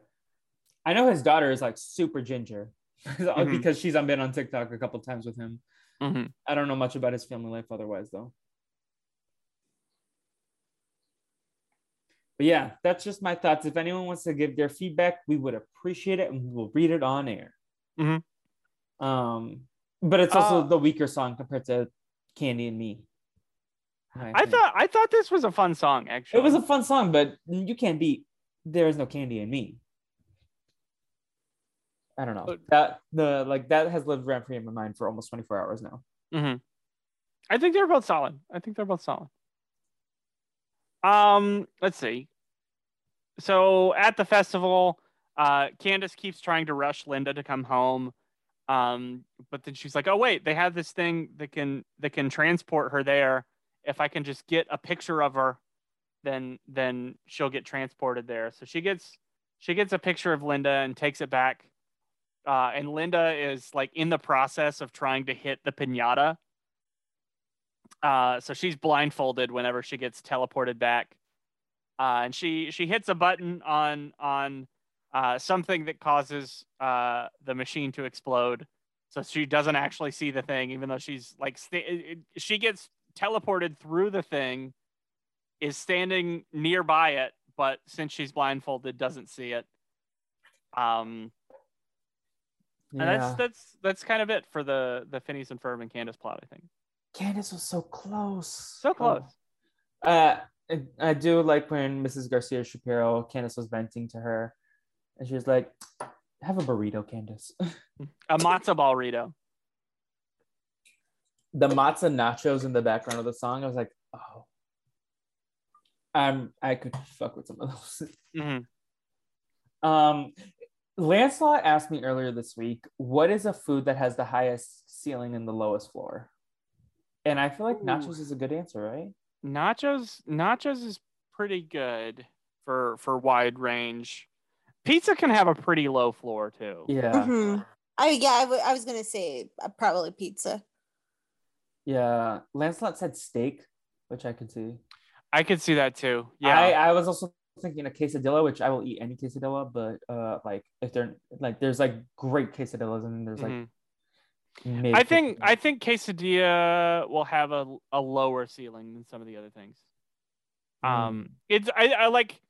I 0.87 0.93
know 0.95 1.11
his 1.11 1.23
daughter 1.23 1.51
is 1.51 1.61
like 1.61 1.77
super 1.77 2.23
ginger 2.23 2.71
Mhm. 3.19 3.51
because 3.51 3.79
she's 3.79 3.93
been 3.95 4.21
on 4.21 4.33
TikTok 4.33 4.73
a 4.73 4.79
couple 4.79 4.99
times 5.01 5.27
with 5.27 5.37
him. 5.37 5.61
Mhm. 6.03 6.33
I 6.47 6.55
don't 6.55 6.69
know 6.69 6.77
much 6.77 6.97
about 6.97 7.13
his 7.13 7.25
family 7.25 7.51
life 7.51 7.67
otherwise 7.71 8.11
though. 8.11 8.33
But 12.39 12.47
yeah, 12.47 12.73
that's 12.83 13.05
just 13.05 13.23
my 13.23 13.35
thoughts. 13.35 13.65
If 13.65 13.77
anyone 13.77 14.07
wants 14.07 14.25
to 14.25 14.35
give 14.35 14.57
their 14.57 14.69
feedback, 14.69 15.19
we 15.29 15.37
would 15.37 15.55
appreciate 15.55 16.19
it 16.19 16.31
and 16.33 16.43
we 16.43 16.51
will 16.53 16.71
read 16.75 16.91
it 16.91 17.03
on 17.03 17.29
air. 17.29 17.55
Mhm. 17.99 18.23
Um, 18.99 19.69
but 20.03 20.21
it's 20.21 20.35
also 20.35 20.63
Uh, 20.63 20.67
the 20.67 20.79
weaker 20.79 21.07
song 21.07 21.37
compared 21.37 21.65
to 21.67 21.89
Candy 22.35 22.67
and 22.69 22.77
Me. 22.79 23.05
I 24.17 24.47
thought 24.47 24.73
I 24.77 24.87
thought 24.87 25.11
this 25.11 25.31
was 25.31 25.43
a 25.45 25.51
fun 25.51 25.75
song 25.75 26.09
actually. 26.09 26.39
it 26.41 26.43
was 26.45 26.55
a 26.55 26.63
fun 26.63 26.85
song, 26.85 27.11
but 27.13 27.37
you 27.47 27.75
can't 27.75 27.99
beat 27.99 28.25
There 28.65 28.87
Is 28.89 28.97
No 28.97 29.07
Candy 29.07 29.41
in 29.41 29.51
Me. 29.51 29.77
I 32.17 32.25
don't 32.25 32.35
know. 32.35 32.45
But- 32.47 32.61
that 32.69 33.01
the 33.13 33.45
like 33.47 33.69
that 33.69 33.91
has 33.91 34.07
lived 34.07 34.27
rent 34.27 34.47
free 34.47 34.57
in 34.57 34.65
my 34.65 34.73
mind 34.73 34.97
for 34.97 35.09
almost 35.09 35.31
24 35.31 35.61
hours 35.61 35.83
now. 35.83 36.03
Mhm. 36.33 36.61
I 37.51 37.59
think 37.59 37.75
they're 37.75 37.87
both 37.87 38.05
solid. 38.05 38.41
I 38.53 38.59
think 38.61 38.77
they're 38.77 38.87
both 38.87 39.03
solid. 39.03 39.29
Um, 41.03 41.67
let's 41.83 41.99
see. 41.99 42.29
So 43.39 43.95
at 43.95 44.17
the 44.17 44.25
festival, 44.25 44.99
uh, 45.37 45.69
Candace 45.79 46.15
keeps 46.15 46.41
trying 46.41 46.67
to 46.67 46.75
rush 46.75 47.07
Linda 47.07 47.35
to 47.35 47.43
come 47.43 47.65
home. 47.65 48.13
Um, 48.69 49.25
but 49.51 49.65
then 49.65 49.75
she's 49.75 49.95
like, 49.95 50.09
"Oh 50.09 50.17
wait, 50.17 50.45
they 50.45 50.55
have 50.55 50.73
this 50.75 50.93
thing 50.93 51.29
that 51.37 51.53
can 51.53 51.85
that 51.99 52.11
can 52.15 52.31
transport 52.31 52.93
her 52.93 53.03
there. 53.03 53.45
If 53.83 54.01
I 54.01 54.09
can 54.09 54.25
just 54.25 54.47
get 54.47 54.67
a 54.71 54.79
picture 54.79 55.23
of 55.23 55.35
her, 55.35 55.59
then 56.23 56.59
then 56.67 57.19
she'll 57.27 57.51
get 57.51 57.67
transported 57.67 58.27
there." 58.27 58.51
So 58.53 58.65
she 58.65 58.81
gets 58.81 59.19
she 59.59 59.75
gets 59.75 59.93
a 59.93 59.99
picture 59.99 60.33
of 60.33 60.43
Linda 60.43 60.71
and 60.71 60.97
takes 60.97 61.21
it 61.21 61.29
back. 61.29 61.69
Uh, 62.47 62.73
and 62.75 62.89
Linda 62.91 63.33
is 63.33 63.71
like 63.75 63.91
in 63.95 64.11
the 64.11 64.19
process 64.19 64.81
of 64.81 64.93
trying 64.93 65.27
to 65.27 65.35
hit 65.35 65.61
the 65.65 65.73
pinata. 65.73 66.37
Uh, 68.03 68.41
so 68.41 68.53
she's 68.53 68.77
blindfolded 68.77 69.51
whenever 69.51 69.83
she 69.83 69.97
gets 69.97 70.21
teleported 70.21 70.79
back. 70.79 71.17
Uh, 71.99 72.23
and 72.25 72.35
she 72.35 72.71
she 72.71 72.87
hits 72.87 73.09
a 73.09 73.15
button 73.15 73.63
on 73.63 74.13
on 74.19 74.67
uh, 75.15 75.39
something 75.39 75.85
that 75.85 76.01
causes 76.01 76.65
uh, 76.81 77.29
the 77.45 77.55
machine 77.55 77.93
to 77.93 78.05
explode. 78.05 78.67
So 79.11 79.23
she 79.23 79.47
doesn't 79.47 79.77
actually 79.77 80.11
see 80.11 80.33
the 80.33 80.43
thing, 80.43 80.73
even 80.73 80.89
though 80.89 80.99
she's 80.99 81.37
like, 81.39 81.57
sta- 81.57 82.17
she 82.37 82.59
gets 82.59 82.89
teleported 83.17 83.79
through 83.79 84.11
the 84.11 84.23
thing, 84.23 84.75
is 85.61 85.77
standing 85.77 86.45
nearby 86.53 87.11
it, 87.11 87.33
but 87.57 87.79
since 87.87 88.13
she's 88.13 88.33
blindfolded, 88.33 88.99
doesn't 88.99 89.31
see 89.31 89.53
it. 89.53 89.67
Um, 90.77 91.31
and 93.01 93.09
that's 93.09 93.35
that's 93.35 93.77
that's 93.83 94.05
kind 94.05 94.23
of 94.23 94.31
it 94.31 94.45
for 94.53 94.63
the 94.63 95.07
the 95.11 95.21
Phineas 95.21 95.51
and 95.51 95.61
Ferb 95.61 95.83
and 95.83 95.93
Candace 95.93 96.17
plot, 96.17 96.41
I 96.43 96.47
think. 96.47 96.65
Candace 97.13 97.53
was 97.53 97.63
so 97.63 97.83
close. 97.83 98.79
So 98.81 98.95
close. 98.95 99.23
Oh. 100.05 100.11
Uh, 100.11 100.41
I, 100.71 100.83
I 100.99 101.15
do 101.15 101.41
like 101.43 101.71
when 101.71 102.05
Mrs. 102.05 102.31
Garcia 102.31 102.65
Shapiro, 102.65 103.23
Candace 103.23 103.57
was 103.57 103.67
venting 103.67 104.09
to 104.09 104.19
her, 104.19 104.55
and 105.19 105.29
she 105.29 105.35
was 105.35 105.47
like, 105.47 105.71
"Have 106.43 106.59
a 106.59 106.63
burrito, 106.63 107.09
Candace." 107.09 107.53
a 108.29 108.39
matzo 108.39 108.77
burrito. 108.77 109.33
The 111.53 111.69
matzo 111.69 112.13
nachos 112.13 112.65
in 112.65 112.73
the 112.73 112.83
background 112.83 113.19
of 113.19 113.25
the 113.25 113.33
song, 113.33 113.65
I 113.65 113.67
was 113.67 113.77
like, 113.77 113.91
"Oh, 114.15 114.45
I'm 116.15 116.53
I 116.63 116.77
could 116.77 116.97
fuck 117.19 117.37
with 117.37 117.47
some 117.47 117.61
of 117.61 117.71
those." 117.71 118.11
Mm-hmm. 118.37 119.89
Um, 119.89 120.33
Lancelot 120.97 121.63
asked 121.65 121.91
me 121.91 122.03
earlier 122.05 122.31
this 122.31 122.57
week, 122.57 122.87
"What 122.97 123.31
is 123.31 123.47
a 123.47 123.53
food 123.53 123.87
that 123.87 123.97
has 123.97 124.17
the 124.17 124.25
highest 124.25 125.03
ceiling 125.03 125.35
and 125.35 125.47
the 125.49 125.53
lowest 125.53 125.91
floor?" 125.93 126.31
And 127.25 127.41
I 127.41 127.49
feel 127.49 127.67
like 127.67 127.81
Ooh. 127.81 127.85
nachos 127.85 128.21
is 128.21 128.31
a 128.31 128.37
good 128.37 128.53
answer, 128.53 128.81
right? 128.83 129.13
Nachos 129.45 130.23
nachos 130.29 130.85
is 130.85 131.01
pretty 131.33 131.63
good 131.63 132.27
for 132.65 132.97
for 132.99 133.19
wide 133.19 133.59
range. 133.59 134.29
Pizza 134.85 135.17
can 135.17 135.31
have 135.31 135.49
a 135.49 135.55
pretty 135.55 135.89
low 135.89 136.13
floor 136.13 136.51
too. 136.51 136.85
Yeah, 136.89 137.13
Mhm. 137.27 137.67
I 137.99 138.11
yeah, 138.11 138.29
I, 138.31 138.41
w- 138.43 138.63
I 138.63 138.73
was 138.73 138.85
gonna 138.85 139.05
say 139.05 139.51
uh, 139.63 139.69
probably 139.71 140.11
pizza. 140.13 140.63
yeah. 141.87 142.41
Lancelot 142.55 142.99
said 142.99 143.17
steak, 143.17 143.65
which 144.09 144.25
I 144.25 144.33
could 144.33 144.51
see. 144.51 144.79
I 145.33 145.43
could 145.43 145.61
see 145.61 145.75
that 145.75 145.97
too. 145.97 146.31
Yeah. 146.39 146.59
I, 146.59 146.71
I 146.73 146.93
was 146.93 147.09
also 147.09 147.35
thinking 147.61 147.87
a 147.87 147.91
quesadilla, 147.91 148.43
which 148.43 148.61
I 148.61 148.71
will 148.71 148.83
eat 148.85 148.99
any 149.01 149.17
quesadilla, 149.17 149.73
but 149.73 149.99
uh, 150.13 150.39
like 150.45 150.65
if 150.83 150.93
they're 150.93 151.17
like 151.39 151.61
there's 151.61 151.79
like 151.79 151.95
great 152.17 152.53
quesadillas 152.53 153.05
and 153.05 153.27
there's 153.27 153.43
like 153.43 153.69
Mhm. 154.65 154.95
I 154.95 155.03
think 155.03 155.39
I 155.41 155.57
think 155.57 155.83
quesadilla 155.83 157.09
will 157.09 157.25
have 157.25 157.51
a 157.53 157.77
a 157.93 158.01
lower 158.01 158.47
ceiling 158.47 158.95
than 158.95 159.05
some 159.05 159.21
of 159.21 159.27
the 159.27 159.37
other 159.37 159.51
things. 159.51 159.77
Mm. 160.85 160.89
Um, 160.89 161.31
it's 161.49 161.69
I, 161.77 161.89
I 161.89 162.07
like 162.07 162.41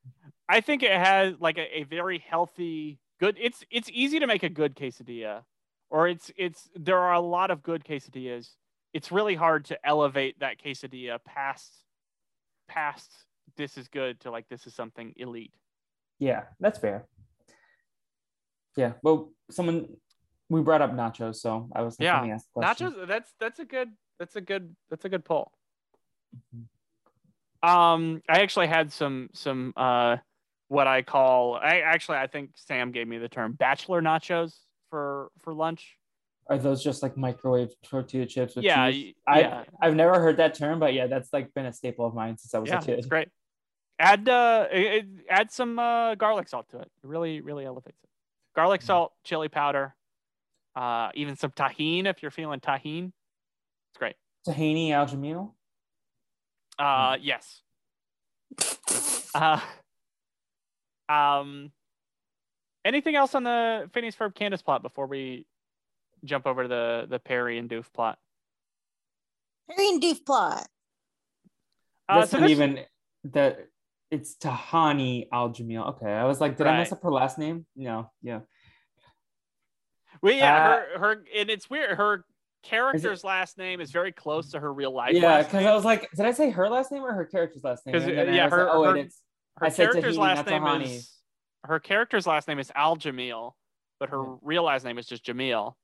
I 0.48 0.60
think 0.60 0.82
it 0.82 0.92
has 0.92 1.34
like 1.40 1.56
a, 1.58 1.78
a 1.78 1.82
very 1.84 2.18
healthy 2.18 2.98
good. 3.20 3.38
It's 3.40 3.64
it's 3.70 3.88
easy 3.90 4.20
to 4.20 4.26
make 4.26 4.42
a 4.42 4.50
good 4.50 4.76
quesadilla, 4.76 5.44
or 5.90 6.08
it's 6.08 6.30
it's 6.36 6.68
there 6.74 6.98
are 6.98 7.14
a 7.14 7.20
lot 7.20 7.50
of 7.50 7.62
good 7.62 7.84
quesadillas. 7.84 8.50
It's 8.92 9.10
really 9.10 9.34
hard 9.34 9.64
to 9.66 9.86
elevate 9.86 10.40
that 10.40 10.62
quesadilla 10.62 11.18
past 11.24 11.72
past 12.68 13.10
this 13.56 13.76
is 13.76 13.88
good 13.88 14.20
to 14.20 14.30
like 14.30 14.48
this 14.48 14.66
is 14.66 14.74
something 14.74 15.12
elite. 15.16 15.54
yeah, 16.18 16.44
that's 16.60 16.78
fair. 16.78 17.06
Yeah, 18.76 18.94
well, 19.02 19.32
someone 19.50 19.88
we 20.48 20.60
brought 20.62 20.82
up 20.82 20.92
nachos, 20.92 21.36
so 21.36 21.68
I 21.74 21.82
was 21.82 21.96
Yeah, 21.98 22.22
ask. 22.24 22.46
Nachos. 22.56 23.06
That's 23.06 23.32
that's 23.38 23.58
a 23.60 23.64
good 23.64 23.90
that's 24.18 24.36
a 24.36 24.40
good 24.40 24.74
that's 24.90 25.04
a 25.04 25.08
good 25.08 25.24
pull. 25.24 25.52
Mhm. 26.54 26.66
Um, 27.68 28.22
I 28.28 28.40
actually 28.42 28.66
had 28.66 28.92
some 28.92 29.30
some 29.32 29.72
uh, 29.76 30.18
what 30.68 30.86
I 30.86 31.02
call 31.02 31.54
I 31.54 31.80
actually 31.80 32.18
I 32.18 32.26
think 32.26 32.50
Sam 32.56 32.90
gave 32.92 33.08
me 33.08 33.18
the 33.18 33.28
term 33.28 33.52
bachelor 33.52 34.02
nachos 34.02 34.54
for 34.90 35.30
for 35.40 35.54
lunch. 35.54 35.96
Are 36.50 36.58
those 36.58 36.84
just 36.84 37.02
like 37.02 37.16
microwave 37.16 37.70
tortilla 37.82 38.26
chips 38.26 38.54
with 38.56 38.66
Yeah, 38.66 38.90
cheese? 38.90 39.14
I 39.26 39.40
yeah. 39.40 39.64
I've 39.80 39.94
never 39.94 40.20
heard 40.20 40.36
that 40.38 40.54
term, 40.54 40.78
but 40.78 40.92
yeah, 40.92 41.06
that's 41.06 41.32
like 41.32 41.54
been 41.54 41.66
a 41.66 41.72
staple 41.72 42.04
of 42.04 42.14
mine 42.14 42.36
since 42.36 42.54
I 42.54 42.58
was 42.58 42.68
Yeah, 42.70 42.80
a 42.80 42.84
kid. 42.84 42.98
it's 42.98 43.06
great. 43.06 43.28
Add 43.98 44.28
uh, 44.28 44.66
it, 44.72 44.80
it- 44.82 45.06
add 45.30 45.50
some 45.52 45.78
uh, 45.78 46.14
garlic 46.16 46.48
salt 46.48 46.68
to 46.70 46.78
it. 46.78 46.90
It 47.02 47.06
really 47.08 47.40
really 47.40 47.64
elevates 47.64 47.98
it. 48.02 48.08
Garlic 48.56 48.80
Mm. 48.82 48.86
salt, 48.86 49.12
chili 49.24 49.48
powder, 49.48 49.94
uh, 50.76 51.10
even 51.14 51.36
some 51.36 51.50
Tajín 51.52 52.06
if 52.06 52.22
you're 52.22 52.30
feeling 52.30 52.60
Tajín. 52.60 53.12
It's 53.90 53.98
great. 53.98 54.16
Tahini 54.46 54.90
al 54.92 55.06
jamil. 55.06 55.52
Uh, 56.78 57.16
yes. 57.20 57.62
Uh, 59.34 59.58
um, 61.08 61.72
anything 62.84 63.16
else 63.16 63.34
on 63.34 63.42
the 63.42 63.90
Phineas 63.92 64.14
Ferb 64.14 64.32
Candace 64.32 64.62
plot 64.62 64.80
before 64.80 65.06
we 65.08 65.44
jump 66.24 66.46
over 66.46 66.62
to 66.62 66.68
the 66.68 67.06
the 67.10 67.18
Perry 67.18 67.58
and 67.58 67.68
Doof 67.68 67.92
plot? 67.92 68.16
Perry 69.68 69.88
and 69.88 70.00
Doof 70.00 70.24
plot. 70.24 70.68
Uh, 72.08 72.20
That's 72.20 72.30
so 72.30 72.38
not 72.38 72.44
this- 72.44 72.50
even 72.52 72.78
that. 73.24 73.66
It's 74.14 74.36
Tahani 74.36 75.26
al 75.32 75.50
jamil. 75.50 75.88
Okay, 75.90 76.10
I 76.10 76.24
was 76.24 76.40
like, 76.40 76.56
did 76.56 76.66
I 76.66 76.76
mess 76.78 76.92
up 76.92 77.02
her 77.02 77.10
last 77.10 77.36
name? 77.38 77.66
No, 77.74 78.10
yeah. 78.22 78.40
well, 80.22 80.32
yeah, 80.32 80.56
uh, 80.56 80.68
her 80.68 80.98
her 80.98 81.24
and 81.36 81.50
it's 81.50 81.68
weird. 81.68 81.96
Her 81.96 82.24
character's 82.62 83.24
last 83.24 83.58
name 83.58 83.80
is 83.80 83.90
very 83.90 84.12
close 84.12 84.52
to 84.52 84.60
her 84.60 84.72
real 84.72 84.94
life. 84.94 85.14
Yeah, 85.14 85.42
because. 85.42 85.66
I 85.66 85.74
was 85.74 85.84
like, 85.84 86.08
did 86.12 86.24
I 86.26 86.30
say 86.32 86.50
her 86.50 86.68
last 86.68 86.92
name 86.92 87.02
or 87.02 87.12
her 87.12 87.24
character's 87.26 87.64
last 87.64 87.84
name? 87.86 87.94
'Cause, 87.94 88.04
And 88.04 88.16
then 88.16 88.28
I 88.30 88.36
yeah, 88.36 88.44
was 88.44 88.52
like, 88.52 88.60
her- 88.60 88.70
oh, 88.70 88.84
her- 88.84 88.92
wait, 88.94 89.06
it's 89.06 89.20
her 89.58 89.66
I 89.66 89.68
said 89.68 89.90
character's 89.90 90.16
Tahini, 90.16 90.20
last 90.20 90.46
name 90.46 90.62
Tahani. 90.62 90.84
is 90.96 91.10
her 91.64 91.80
character's 91.80 92.26
last 92.26 92.46
name 92.48 92.58
is 92.58 92.70
Al 92.74 92.96
Jamil, 92.96 93.52
but 93.98 94.10
her 94.10 94.22
Yeah. 94.22 94.36
real 94.42 94.62
last 94.64 94.84
name 94.84 94.98
is 94.98 95.06
just 95.06 95.24
Jamil. 95.26 95.74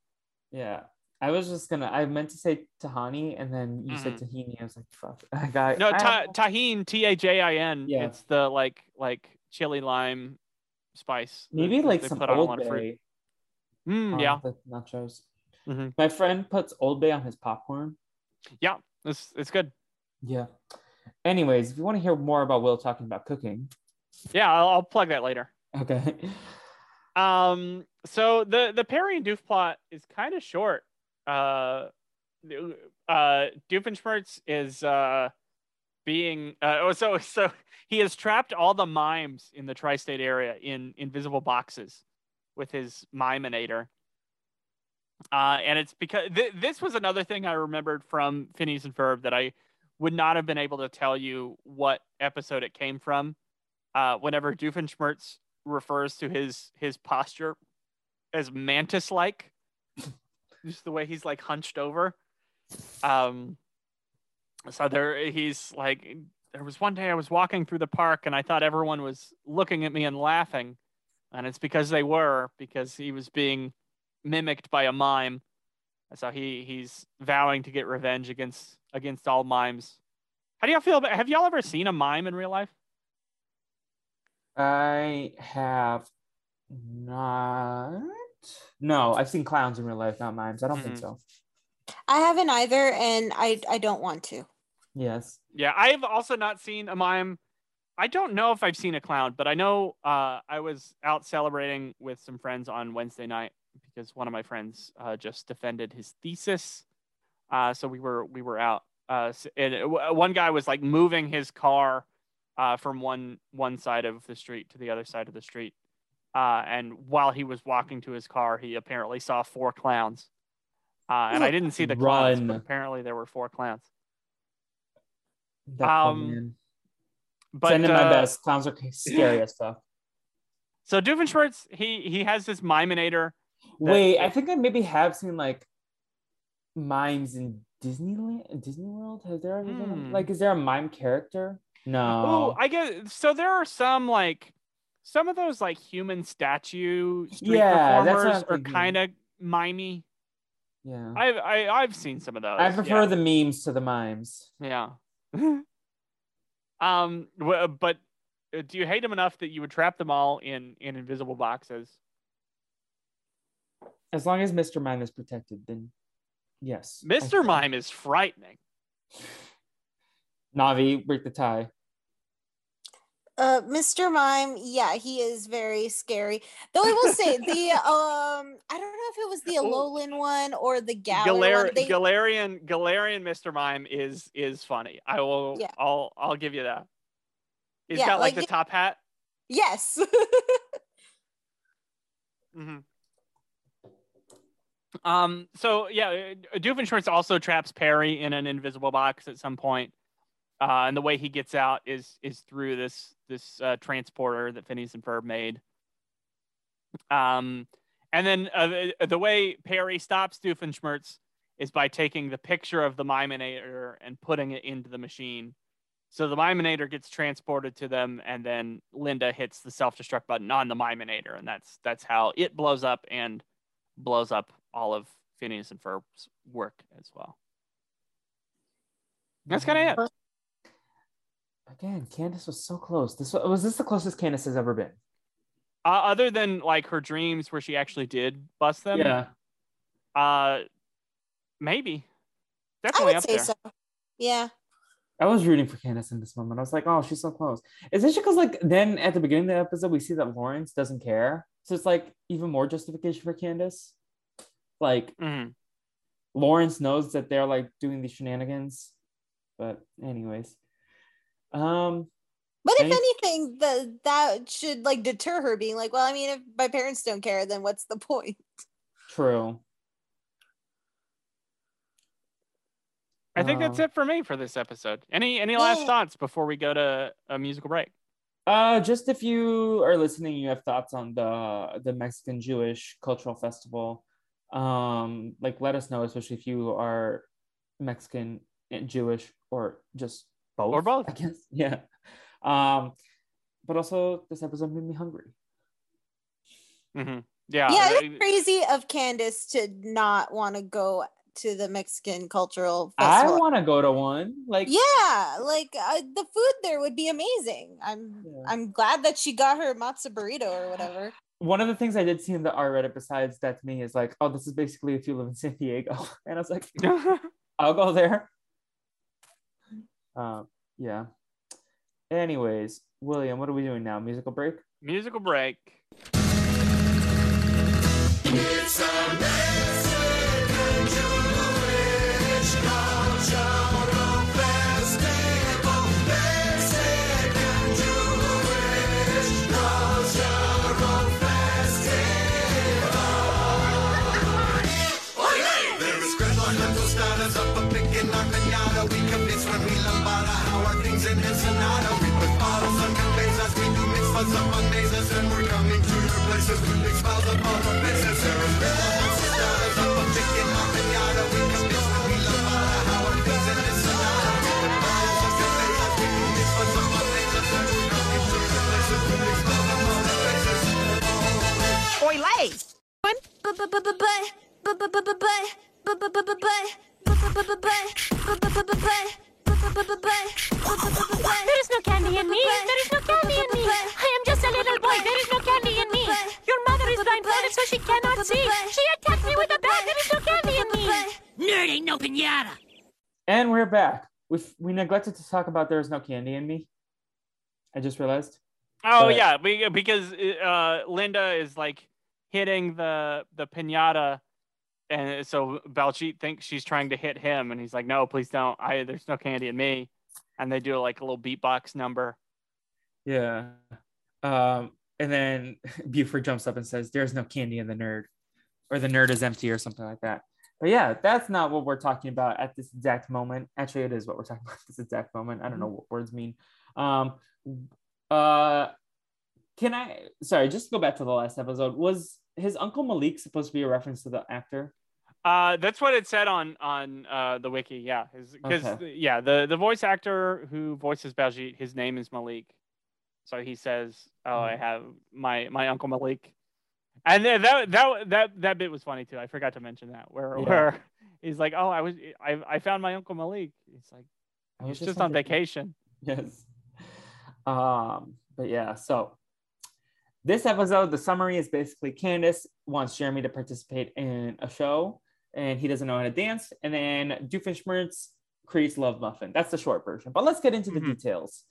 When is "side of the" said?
113.79-114.37, 115.05-115.43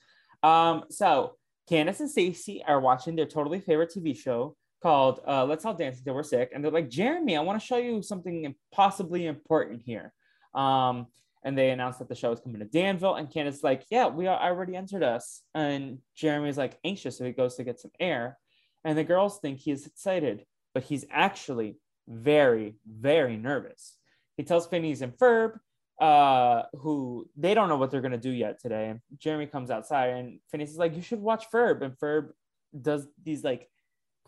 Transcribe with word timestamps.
Um, 0.43 0.83
so 0.89 1.37
Candace 1.67 1.99
and 1.99 2.09
Stacy 2.09 2.63
are 2.67 2.79
watching 2.79 3.15
their 3.15 3.25
totally 3.25 3.59
favorite 3.59 3.89
TV 3.91 4.13
show 4.13 4.55
called 4.81 5.21
uh, 5.27 5.45
Let's 5.45 5.65
All 5.65 5.73
Dance 5.73 5.99
Until 5.99 6.15
We're 6.15 6.23
Sick. 6.23 6.51
And 6.53 6.63
they're 6.63 6.71
like, 6.71 6.89
Jeremy, 6.89 7.37
I 7.37 7.41
want 7.41 7.59
to 7.59 7.65
show 7.65 7.77
you 7.77 8.01
something 8.01 8.55
possibly 8.71 9.25
important 9.25 9.81
here. 9.85 10.13
Um, 10.53 11.07
and 11.43 11.57
they 11.57 11.69
announced 11.69 11.99
that 11.99 12.09
the 12.09 12.15
show 12.15 12.31
is 12.31 12.39
coming 12.39 12.59
to 12.59 12.65
Danville. 12.65 13.15
And 13.15 13.31
Candace 13.31 13.57
is 13.57 13.63
like, 13.63 13.85
yeah, 13.89 14.07
we 14.07 14.27
are 14.27 14.39
already 14.39 14.75
entered 14.75 15.03
us. 15.03 15.41
And 15.53 15.99
Jeremy's 16.15 16.57
like 16.57 16.77
anxious, 16.83 17.17
so 17.17 17.25
he 17.25 17.31
goes 17.31 17.55
to 17.55 17.63
get 17.63 17.79
some 17.79 17.91
air. 17.99 18.37
And 18.83 18.97
the 18.97 19.03
girls 19.03 19.39
think 19.39 19.59
he's 19.59 19.85
excited, 19.85 20.45
but 20.73 20.83
he's 20.83 21.05
actually 21.11 21.77
very, 22.07 22.75
very 22.87 23.37
nervous. 23.37 23.97
He 24.37 24.43
tells 24.43 24.67
Phineas 24.67 25.01
and 25.01 25.13
Ferb, 25.13 25.59
uh, 25.99 26.63
who 26.73 27.29
they 27.35 27.53
don't 27.53 27.67
know 27.67 27.77
what 27.77 27.91
they're 27.91 28.01
gonna 28.01 28.17
do 28.17 28.31
yet 28.31 28.61
today. 28.61 28.89
And 28.89 29.01
Jeremy 29.17 29.47
comes 29.47 29.69
outside, 29.69 30.11
and 30.11 30.39
Phineas 30.49 30.71
is 30.71 30.77
like, 30.77 30.95
"You 30.95 31.01
should 31.01 31.19
watch 31.19 31.51
Ferb." 31.51 31.81
And 31.81 31.97
Ferb 31.97 32.29
does 32.79 33.07
these 33.21 33.43
like 33.43 33.69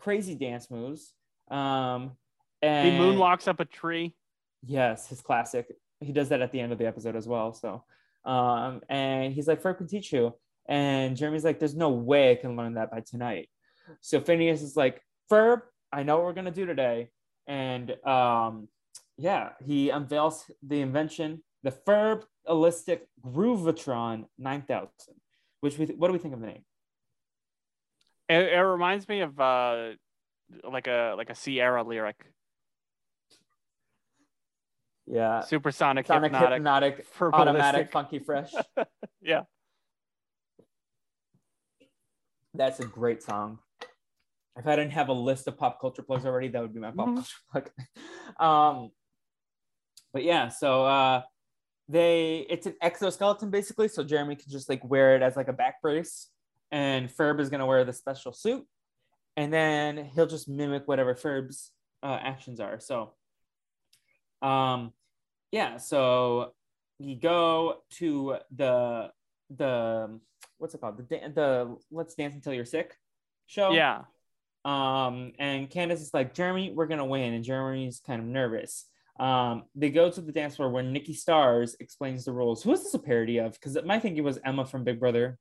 crazy 0.02 0.34
dance 0.34 0.70
moves. 0.70 1.14
Um, 1.50 2.12
He 2.60 2.68
and 2.68 3.00
moonwalks 3.00 3.46
up 3.46 3.60
a 3.60 3.64
tree. 3.64 4.14
Yes, 4.64 5.08
his 5.08 5.20
classic. 5.20 5.66
He 6.00 6.12
does 6.12 6.28
that 6.30 6.42
at 6.42 6.52
the 6.52 6.60
end 6.60 6.72
of 6.72 6.78
the 6.78 6.86
episode 6.86 7.16
as 7.16 7.26
well. 7.26 7.52
So, 7.54 7.84
um, 8.24 8.80
and 8.88 9.32
he's 9.32 9.46
like, 9.46 9.62
Ferb 9.62 9.78
can 9.78 9.86
teach 9.86 10.12
you. 10.12 10.34
And 10.66 11.16
Jeremy's 11.16 11.44
like, 11.44 11.58
there's 11.58 11.74
no 11.74 11.90
way 11.90 12.32
I 12.32 12.34
can 12.36 12.56
learn 12.56 12.74
that 12.74 12.90
by 12.90 13.00
tonight. 13.00 13.48
So 14.00 14.20
Phineas 14.20 14.62
is 14.62 14.76
like, 14.76 15.00
Ferb, 15.30 15.62
I 15.92 16.02
know 16.02 16.16
what 16.16 16.24
we're 16.24 16.32
gonna 16.32 16.50
do 16.50 16.66
today. 16.66 17.10
And 17.46 17.90
um, 18.06 18.68
yeah, 19.18 19.50
he 19.64 19.90
unveils 19.90 20.50
the 20.62 20.80
invention, 20.80 21.42
the 21.62 21.72
Ferb 21.72 22.22
Elastic 22.48 23.06
Groovatron 23.24 24.26
9000. 24.38 24.88
Which 25.60 25.78
we 25.78 25.86
what 25.86 26.08
do 26.08 26.12
we 26.12 26.18
think 26.18 26.34
of 26.34 26.40
the 26.40 26.46
name? 26.46 26.64
It, 28.28 28.52
it 28.52 28.60
reminds 28.60 29.08
me 29.08 29.20
of 29.20 29.38
uh, 29.38 29.90
like 30.64 30.86
a 30.86 31.14
like 31.16 31.30
a 31.30 31.34
Sierra 31.34 31.82
lyric, 31.82 32.16
Yeah, 35.06 35.40
supersonic 35.40 36.06
Sonic 36.06 36.32
hypnotic. 36.32 36.56
hypnotic, 36.58 37.06
automatic, 37.20 37.90
funky, 37.90 38.18
fresh. 38.18 38.52
Yeah. 39.20 39.42
That's 42.54 42.80
a 42.80 42.84
great 42.84 43.22
song. 43.22 43.60
If 44.58 44.66
I 44.66 44.76
didn't 44.76 44.92
have 44.92 45.08
a 45.08 45.12
list 45.14 45.46
of 45.46 45.56
pop 45.56 45.80
culture 45.80 46.02
plugs 46.02 46.26
already, 46.26 46.48
that 46.48 46.60
would 46.60 46.74
be 46.74 46.80
my 46.80 46.90
pop 46.90 47.08
Mhm. 47.08 47.14
culture 47.14 47.38
plug. 47.50 47.70
um, 48.40 48.90
but 50.12 50.24
yeah, 50.24 50.48
so 50.48 50.84
uh, 50.84 51.22
they 51.88 52.46
it's 52.50 52.66
an 52.66 52.74
exoskeleton 52.82 53.50
basically, 53.50 53.88
so 53.88 54.02
Jeremy 54.04 54.36
can 54.36 54.50
just 54.50 54.68
like 54.68 54.84
wear 54.84 55.14
it 55.16 55.22
as 55.22 55.36
like 55.36 55.48
a 55.48 55.52
back 55.52 55.80
brace, 55.80 56.28
and 56.72 57.08
Ferb 57.08 57.38
is 57.38 57.50
gonna 57.50 57.66
wear 57.66 57.84
the 57.84 57.92
special 57.92 58.32
suit, 58.32 58.66
and 59.36 59.52
then 59.52 60.10
he'll 60.14 60.26
just 60.26 60.48
mimic 60.48 60.88
whatever 60.88 61.14
Ferb's 61.14 61.70
uh, 62.02 62.18
actions 62.20 62.58
are. 62.58 62.80
So, 62.80 63.12
um, 64.40 64.92
yeah, 65.52 65.76
so 65.76 66.52
you 66.98 67.16
go 67.16 67.82
to 67.98 68.38
the 68.56 69.10
the 69.54 70.18
what's 70.58 70.74
it 70.74 70.80
called 70.80 70.96
the 70.96 71.04
the 71.08 71.76
Let's 71.90 72.14
Dance 72.14 72.34
Until 72.34 72.54
You're 72.54 72.64
Sick 72.64 72.96
show. 73.46 73.70
Yeah. 73.72 74.02
Um, 74.64 75.32
and 75.40 75.68
Candace 75.68 76.00
is 76.00 76.14
like, 76.14 76.34
Jeremy, 76.34 76.72
we're 76.74 76.86
gonna 76.86 77.04
win, 77.04 77.34
and 77.34 77.44
Jeremy's 77.44 78.00
kind 78.04 78.20
of 78.20 78.26
nervous. 78.26 78.86
Um, 79.20 79.64
they 79.74 79.90
go 79.90 80.10
to 80.10 80.20
the 80.20 80.32
dance 80.32 80.56
floor 80.56 80.70
where 80.70 80.82
Nikki 80.82 81.12
Stars 81.12 81.76
explains 81.80 82.24
the 82.24 82.32
rules. 82.32 82.62
Who 82.62 82.72
is 82.72 82.82
this 82.82 82.94
a 82.94 82.98
parody 82.98 83.38
of? 83.38 83.52
Because 83.52 83.76
my 83.84 83.98
thinking 83.98 84.24
was 84.24 84.38
Emma 84.44 84.64
from 84.64 84.84
Big 84.84 84.98
Brother 84.98 85.38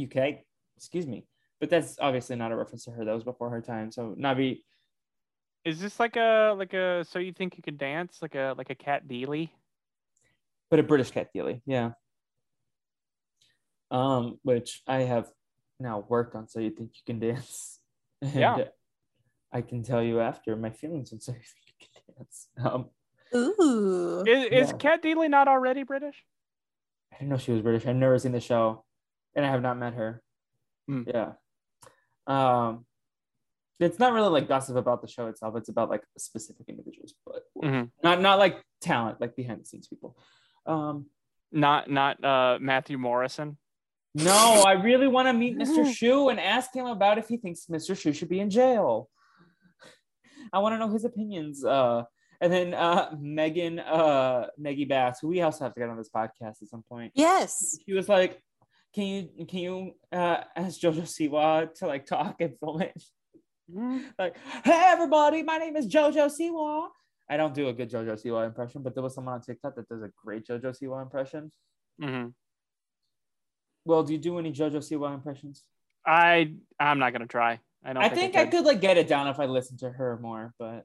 UK. 0.00 0.44
Excuse 0.76 1.06
me, 1.06 1.26
but 1.60 1.70
that's 1.70 1.96
obviously 2.00 2.36
not 2.36 2.52
a 2.52 2.56
reference 2.56 2.84
to 2.84 2.90
her. 2.92 3.04
That 3.04 3.14
was 3.14 3.24
before 3.24 3.50
her 3.50 3.60
time. 3.60 3.90
So 3.92 4.14
Navi, 4.18 4.62
Is 5.64 5.80
this 5.80 6.00
like 6.00 6.16
a 6.16 6.54
like 6.58 6.72
a 6.74 7.04
so 7.08 7.18
you 7.18 7.32
think 7.32 7.56
you 7.56 7.62
can 7.62 7.76
dance 7.76 8.18
like 8.20 8.34
a 8.34 8.54
like 8.58 8.70
a 8.70 8.74
Cat 8.74 9.06
Deeley? 9.08 9.50
but 10.70 10.78
a 10.80 10.82
British 10.82 11.10
Cat 11.10 11.28
Deeley, 11.36 11.60
yeah. 11.66 11.90
Um, 13.90 14.38
which 14.42 14.82
I 14.86 15.00
have 15.02 15.28
now 15.78 16.04
worked 16.08 16.34
on. 16.34 16.48
So 16.48 16.60
you 16.60 16.70
think 16.70 16.92
you 16.94 17.02
can 17.06 17.18
dance? 17.20 17.78
And 18.22 18.34
Yeah. 18.34 18.64
I 19.52 19.60
can 19.62 19.82
tell 19.82 20.02
you 20.02 20.20
after 20.20 20.56
my 20.56 20.70
feelings 20.70 21.12
on 21.12 21.20
so 21.20 21.32
you 21.32 21.38
think 21.38 21.76
you 21.80 21.86
can 22.06 22.14
dance. 22.16 22.48
Um, 22.64 22.86
Ooh. 23.34 24.24
Is, 24.26 24.44
is 24.46 24.70
Yeah. 24.70 24.76
Cat 24.78 25.02
Deeley 25.02 25.28
not 25.28 25.46
already 25.48 25.82
British? 25.82 26.24
I 27.12 27.16
didn't 27.18 27.30
know 27.30 27.36
she 27.36 27.52
was 27.52 27.60
British. 27.60 27.86
I've 27.86 27.96
never 27.96 28.18
seen 28.18 28.32
the 28.32 28.40
show, 28.40 28.84
and 29.34 29.44
I 29.44 29.50
have 29.50 29.60
not 29.60 29.76
met 29.76 29.92
her. 29.94 30.22
Hmm. 30.88 31.02
Yeah. 31.06 31.32
Um, 32.26 32.86
it's 33.80 33.98
not 33.98 34.12
really 34.12 34.28
like 34.28 34.48
gossip 34.48 34.76
about 34.76 35.02
the 35.02 35.08
show 35.08 35.26
itself. 35.26 35.56
It's 35.56 35.68
about 35.68 35.90
like 35.90 36.04
specific 36.16 36.68
individuals, 36.68 37.14
but 37.26 37.42
Mhm. 37.62 37.90
not 38.02 38.20
not 38.20 38.38
like 38.38 38.62
talent, 38.80 39.20
like 39.20 39.34
behind 39.34 39.60
the 39.60 39.64
scenes 39.64 39.88
people. 39.88 40.16
Um, 40.66 41.06
Not 41.50 41.90
not 41.90 42.22
uh 42.24 42.58
Matthew 42.60 42.96
Morrison. 42.98 43.58
no, 44.14 44.62
I 44.66 44.72
really 44.72 45.08
want 45.08 45.26
to 45.28 45.32
meet 45.32 45.56
Mr. 45.58 45.84
Schue 45.84 46.30
and 46.30 46.38
ask 46.38 46.74
him 46.74 46.86
about 46.86 47.18
if 47.18 47.28
he 47.28 47.36
thinks 47.38 47.66
Mr. 47.66 47.92
Schue 47.96 48.14
should 48.14 48.28
be 48.28 48.40
in 48.40 48.50
jail. 48.50 49.08
I 50.52 50.58
want 50.60 50.74
to 50.74 50.78
know 50.78 50.90
his 50.92 51.04
opinions. 51.04 51.64
Uh, 51.64 52.04
and 52.40 52.52
then 52.52 52.74
uh, 52.74 53.14
Megan, 53.20 53.78
uh, 53.80 54.48
Maggie 54.58 54.84
Bass, 54.84 55.20
who 55.20 55.28
we 55.28 55.40
also 55.42 55.64
have 55.64 55.74
to 55.74 55.80
get 55.80 55.88
on 55.88 55.96
this 55.96 56.10
podcast 56.10 56.62
at 56.62 56.68
some 56.68 56.82
point. 56.88 57.12
Yes. 57.14 57.78
she 57.86 57.92
was 57.94 58.08
like, 58.08 58.42
"Can 58.94 59.04
you 59.04 59.46
can 59.46 59.58
you 59.58 59.94
uh, 60.12 60.44
ask 60.56 60.80
JoJo 60.80 61.02
Siwa 61.02 61.72
to 61.74 61.86
like 61.86 62.06
talk 62.06 62.36
and 62.40 62.58
film 62.58 62.82
it?" 62.82 63.02
like, 64.18 64.36
"Hey 64.64 64.82
everybody, 64.86 65.42
my 65.42 65.58
name 65.58 65.76
is 65.76 65.86
JoJo 65.86 66.30
Siwa." 66.30 66.88
I 67.30 67.36
don't 67.36 67.54
do 67.54 67.68
a 67.68 67.72
good 67.72 67.90
JoJo 67.90 68.22
Siwa 68.22 68.46
impression, 68.46 68.82
but 68.82 68.94
there 68.94 69.02
was 69.02 69.14
someone 69.14 69.34
on 69.34 69.40
TikTok 69.40 69.76
that 69.76 69.88
does 69.88 70.02
a 70.02 70.10
great 70.22 70.46
JoJo 70.46 70.76
Siwa 70.78 71.02
impression. 71.02 71.50
hmm 72.00 72.26
Well, 73.84 74.02
do 74.02 74.12
you 74.12 74.18
do 74.18 74.38
any 74.38 74.52
JoJo 74.52 74.78
Siwa 74.78 75.14
impressions? 75.14 75.64
I 76.06 76.54
I'm 76.78 76.98
not 76.98 77.12
gonna 77.12 77.26
try. 77.26 77.60
I 77.84 77.92
don't. 77.92 78.02
I 78.02 78.08
think, 78.08 78.34
think 78.34 78.36
I 78.36 78.50
could 78.50 78.64
like 78.64 78.80
get 78.80 78.96
it 78.98 79.08
down 79.08 79.28
if 79.28 79.38
I 79.40 79.46
listened 79.46 79.80
to 79.80 79.90
her 79.90 80.18
more, 80.20 80.52
but 80.58 80.84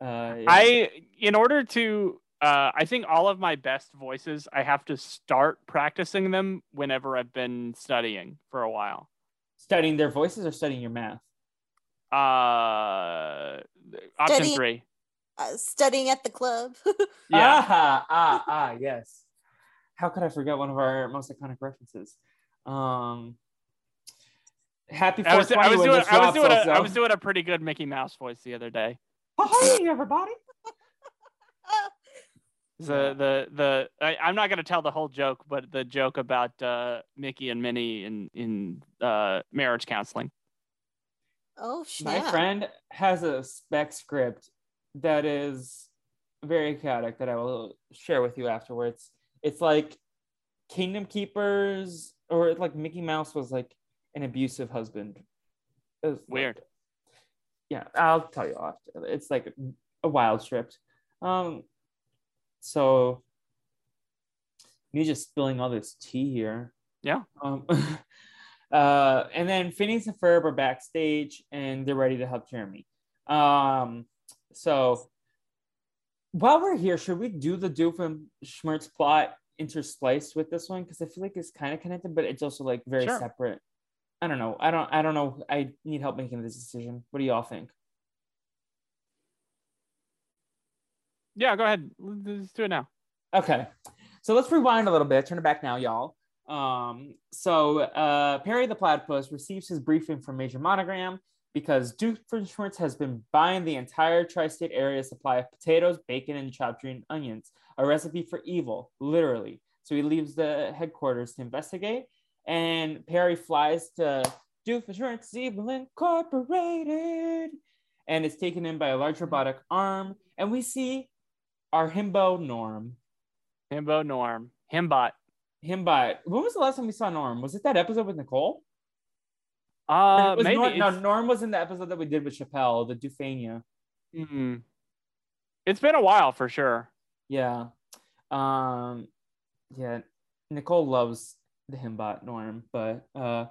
uh, 0.00 0.34
yeah. 0.38 0.44
I 0.46 0.90
in 1.18 1.34
order 1.34 1.64
to 1.64 2.20
uh, 2.46 2.72
I 2.74 2.84
think 2.84 3.04
all 3.08 3.28
of 3.28 3.38
my 3.38 3.56
best 3.56 3.92
voices 3.92 4.46
I 4.52 4.62
have 4.62 4.84
to 4.86 4.96
start 4.96 5.58
practicing 5.66 6.30
them 6.30 6.62
whenever 6.72 7.16
I've 7.16 7.32
been 7.32 7.74
studying 7.76 8.38
for 8.50 8.62
a 8.62 8.70
while. 8.70 9.08
studying 9.56 9.96
their 9.96 10.10
voices 10.10 10.44
or 10.46 10.52
studying 10.52 10.80
your 10.80 10.90
math. 10.90 11.20
Uh, 12.12 13.60
option 14.18 14.34
Studying- 14.36 14.56
three. 14.56 14.82
Uh, 15.38 15.56
studying 15.56 16.08
at 16.08 16.22
the 16.24 16.30
club. 16.30 16.74
Yeah. 17.28 17.64
Ah, 17.68 18.06
ah, 18.08 18.44
ah, 18.46 18.76
yes. 18.78 19.24
How 19.96 20.08
could 20.10 20.22
I 20.22 20.28
forget 20.28 20.56
one 20.56 20.70
of 20.70 20.78
our 20.78 21.08
most 21.08 21.30
iconic 21.32 21.56
references? 21.60 22.16
Um, 22.64 23.36
happy 24.88 25.24
I 25.26 25.36
was, 25.36 25.50
I 25.50 25.68
was 25.68 25.80
doing 25.82 26.02
I 26.08 26.18
was 26.26 26.34
doing 26.34 26.52
a, 26.52 26.80
was 26.82 26.92
doing 26.92 27.10
a 27.10 27.16
pretty 27.16 27.42
good 27.42 27.60
Mickey 27.60 27.84
Mouse 27.86 28.14
voice 28.16 28.40
the 28.44 28.54
other 28.54 28.70
day. 28.70 28.98
Hey, 29.42 29.88
everybody. 29.88 30.30
The 32.78 33.14
the 33.16 33.46
the 33.52 33.88
I, 34.04 34.16
I'm 34.22 34.34
not 34.34 34.50
gonna 34.50 34.62
tell 34.62 34.82
the 34.82 34.90
whole 34.90 35.08
joke, 35.08 35.44
but 35.48 35.70
the 35.72 35.82
joke 35.82 36.18
about 36.18 36.60
uh, 36.62 37.00
Mickey 37.16 37.48
and 37.48 37.62
Minnie 37.62 38.04
in 38.04 38.30
in 38.34 38.82
uh, 39.00 39.40
marriage 39.50 39.86
counseling. 39.86 40.30
Oh 41.56 41.78
my 42.04 42.18
snap! 42.18 42.30
friend 42.30 42.68
has 42.92 43.22
a 43.22 43.42
spec 43.42 43.92
script 43.94 44.50
that 44.96 45.24
is 45.24 45.88
very 46.44 46.74
chaotic 46.74 47.18
that 47.18 47.30
I 47.30 47.36
will 47.36 47.78
share 47.92 48.20
with 48.20 48.36
you 48.36 48.48
afterwards. 48.48 49.10
It's 49.42 49.62
like 49.62 49.96
Kingdom 50.68 51.06
Keepers, 51.06 52.12
or 52.28 52.54
like 52.54 52.74
Mickey 52.74 53.00
Mouse 53.00 53.34
was 53.34 53.50
like 53.50 53.74
an 54.14 54.22
abusive 54.22 54.68
husband. 54.70 55.18
It 56.02 56.06
was 56.08 56.18
like- 56.18 56.28
Weird. 56.28 56.60
yeah, 57.70 57.84
I'll 57.94 58.28
tell 58.28 58.46
you 58.46 58.56
after. 58.60 59.06
It's 59.06 59.30
like 59.30 59.52
a 60.02 60.08
wild 60.08 60.42
script. 60.42 60.78
Um, 61.22 61.62
so 62.66 63.22
me 64.92 65.04
just 65.04 65.28
spilling 65.28 65.60
all 65.60 65.70
this 65.70 65.94
tea 66.00 66.32
here. 66.32 66.72
Yeah. 67.02 67.22
Um, 67.40 67.64
uh, 68.72 69.24
and 69.32 69.48
then 69.48 69.70
Phineas 69.70 70.06
and 70.06 70.18
Ferb 70.18 70.44
are 70.44 70.52
backstage 70.52 71.44
and 71.52 71.86
they're 71.86 71.94
ready 71.94 72.18
to 72.18 72.26
help 72.26 72.50
Jeremy. 72.50 72.86
Um, 73.26 74.06
so 74.52 75.08
while 76.32 76.60
we're 76.60 76.76
here, 76.76 76.98
should 76.98 77.18
we 77.18 77.28
do 77.28 77.56
the 77.56 77.70
Doofenshmirtz 77.70 78.92
plot 78.92 79.34
interspliced 79.60 80.34
with 80.34 80.50
this 80.50 80.68
one? 80.68 80.82
Because 80.82 81.00
I 81.00 81.06
feel 81.06 81.22
like 81.22 81.36
it's 81.36 81.50
kind 81.50 81.72
of 81.72 81.80
connected, 81.80 82.14
but 82.14 82.24
it's 82.24 82.42
also 82.42 82.64
like 82.64 82.82
very 82.86 83.06
Sure. 83.06 83.18
separate. 83.18 83.60
I 84.22 84.28
don't 84.28 84.38
know. 84.38 84.56
I 84.58 84.70
don't. 84.70 84.88
I 84.92 85.02
don't 85.02 85.12
know. 85.12 85.44
I 85.48 85.72
need 85.84 86.00
help 86.00 86.16
making 86.16 86.42
this 86.42 86.54
decision. 86.56 87.04
What 87.10 87.20
do 87.20 87.26
y'all 87.26 87.42
think? 87.42 87.68
Yeah, 91.36 91.54
go 91.54 91.64
ahead. 91.64 91.90
Let's 91.98 92.52
do 92.52 92.64
it 92.64 92.68
now. 92.68 92.88
Okay. 93.34 93.66
So 94.22 94.34
let's 94.34 94.50
rewind 94.50 94.88
a 94.88 94.90
little 94.90 95.06
bit. 95.06 95.26
Turn 95.26 95.38
it 95.38 95.44
back 95.44 95.62
now, 95.62 95.76
y'all. 95.76 96.16
Um, 96.48 97.14
so 97.32 97.80
uh, 97.80 98.38
Perry 98.38 98.66
the 98.66 98.74
Platypus 98.74 99.30
receives 99.30 99.68
his 99.68 99.78
briefing 99.78 100.20
from 100.20 100.36
Major 100.36 100.58
Monogram 100.58 101.20
because 101.54 101.96
Doofenshmirtz 101.96 102.76
has 102.76 102.94
been 102.94 103.22
buying 103.32 103.64
the 103.64 103.76
entire 103.76 104.24
tri-state 104.24 104.72
area 104.74 105.02
supply 105.02 105.38
of 105.38 105.50
potatoes, 105.50 105.98
bacon, 106.06 106.36
and 106.36 106.52
chopped 106.52 106.82
green 106.82 107.02
onions, 107.08 107.52
a 107.78 107.86
recipe 107.86 108.22
for 108.22 108.42
evil, 108.44 108.90
literally. 109.00 109.60
So 109.82 109.94
he 109.94 110.02
leaves 110.02 110.34
the 110.34 110.74
headquarters 110.76 111.34
to 111.34 111.42
investigate, 111.42 112.04
and 112.46 113.06
Perry 113.06 113.36
flies 113.36 113.90
to 113.96 114.22
Doofenshmirtz 114.68 115.34
Evil 115.34 115.70
Incorporated, 115.70 117.50
and 118.06 118.24
it's 118.24 118.36
taken 118.36 118.66
in 118.66 118.76
by 118.76 118.88
a 118.88 118.96
large 118.96 119.20
robotic 119.20 119.56
arm, 119.70 120.16
and 120.36 120.52
we 120.52 120.60
see 120.60 121.08
our 121.72 121.90
himbo 121.90 122.40
Norm. 122.40 122.96
Himbo 123.72 124.04
Norm. 124.04 124.50
Himbot. 124.72 125.12
Himbot. 125.64 126.18
When 126.24 126.42
was 126.42 126.54
the 126.54 126.60
last 126.60 126.76
time 126.76 126.86
we 126.86 126.92
saw 126.92 127.10
Norm? 127.10 127.40
Was 127.42 127.54
it 127.54 127.62
that 127.64 127.76
episode 127.76 128.06
with 128.06 128.16
Nicole? 128.16 128.62
Uh, 129.88 130.30
It 130.32 130.36
was 130.38 130.44
maybe. 130.44 130.56
Norm, 130.56 130.78
no, 130.78 130.90
Norm 131.00 131.26
was 131.28 131.42
in 131.42 131.50
the 131.50 131.58
episode 131.60 131.88
that 131.88 131.98
we 131.98 132.06
did 132.06 132.24
with 132.24 132.36
Chappelle, 132.38 132.86
the 132.88 132.94
Dufania. 132.96 133.62
Mhm. 134.14 134.62
It's 135.64 135.80
been 135.80 135.94
a 135.94 136.00
while 136.00 136.32
for 136.32 136.48
sure. 136.48 136.90
Yeah. 137.28 137.68
Um 138.30 139.08
yeah, 139.76 140.00
Nicole 140.50 140.86
loves 140.86 141.36
the 141.68 141.76
Himbot 141.76 142.22
Norm, 142.24 142.64
but 142.72 143.06
uh 143.14 143.46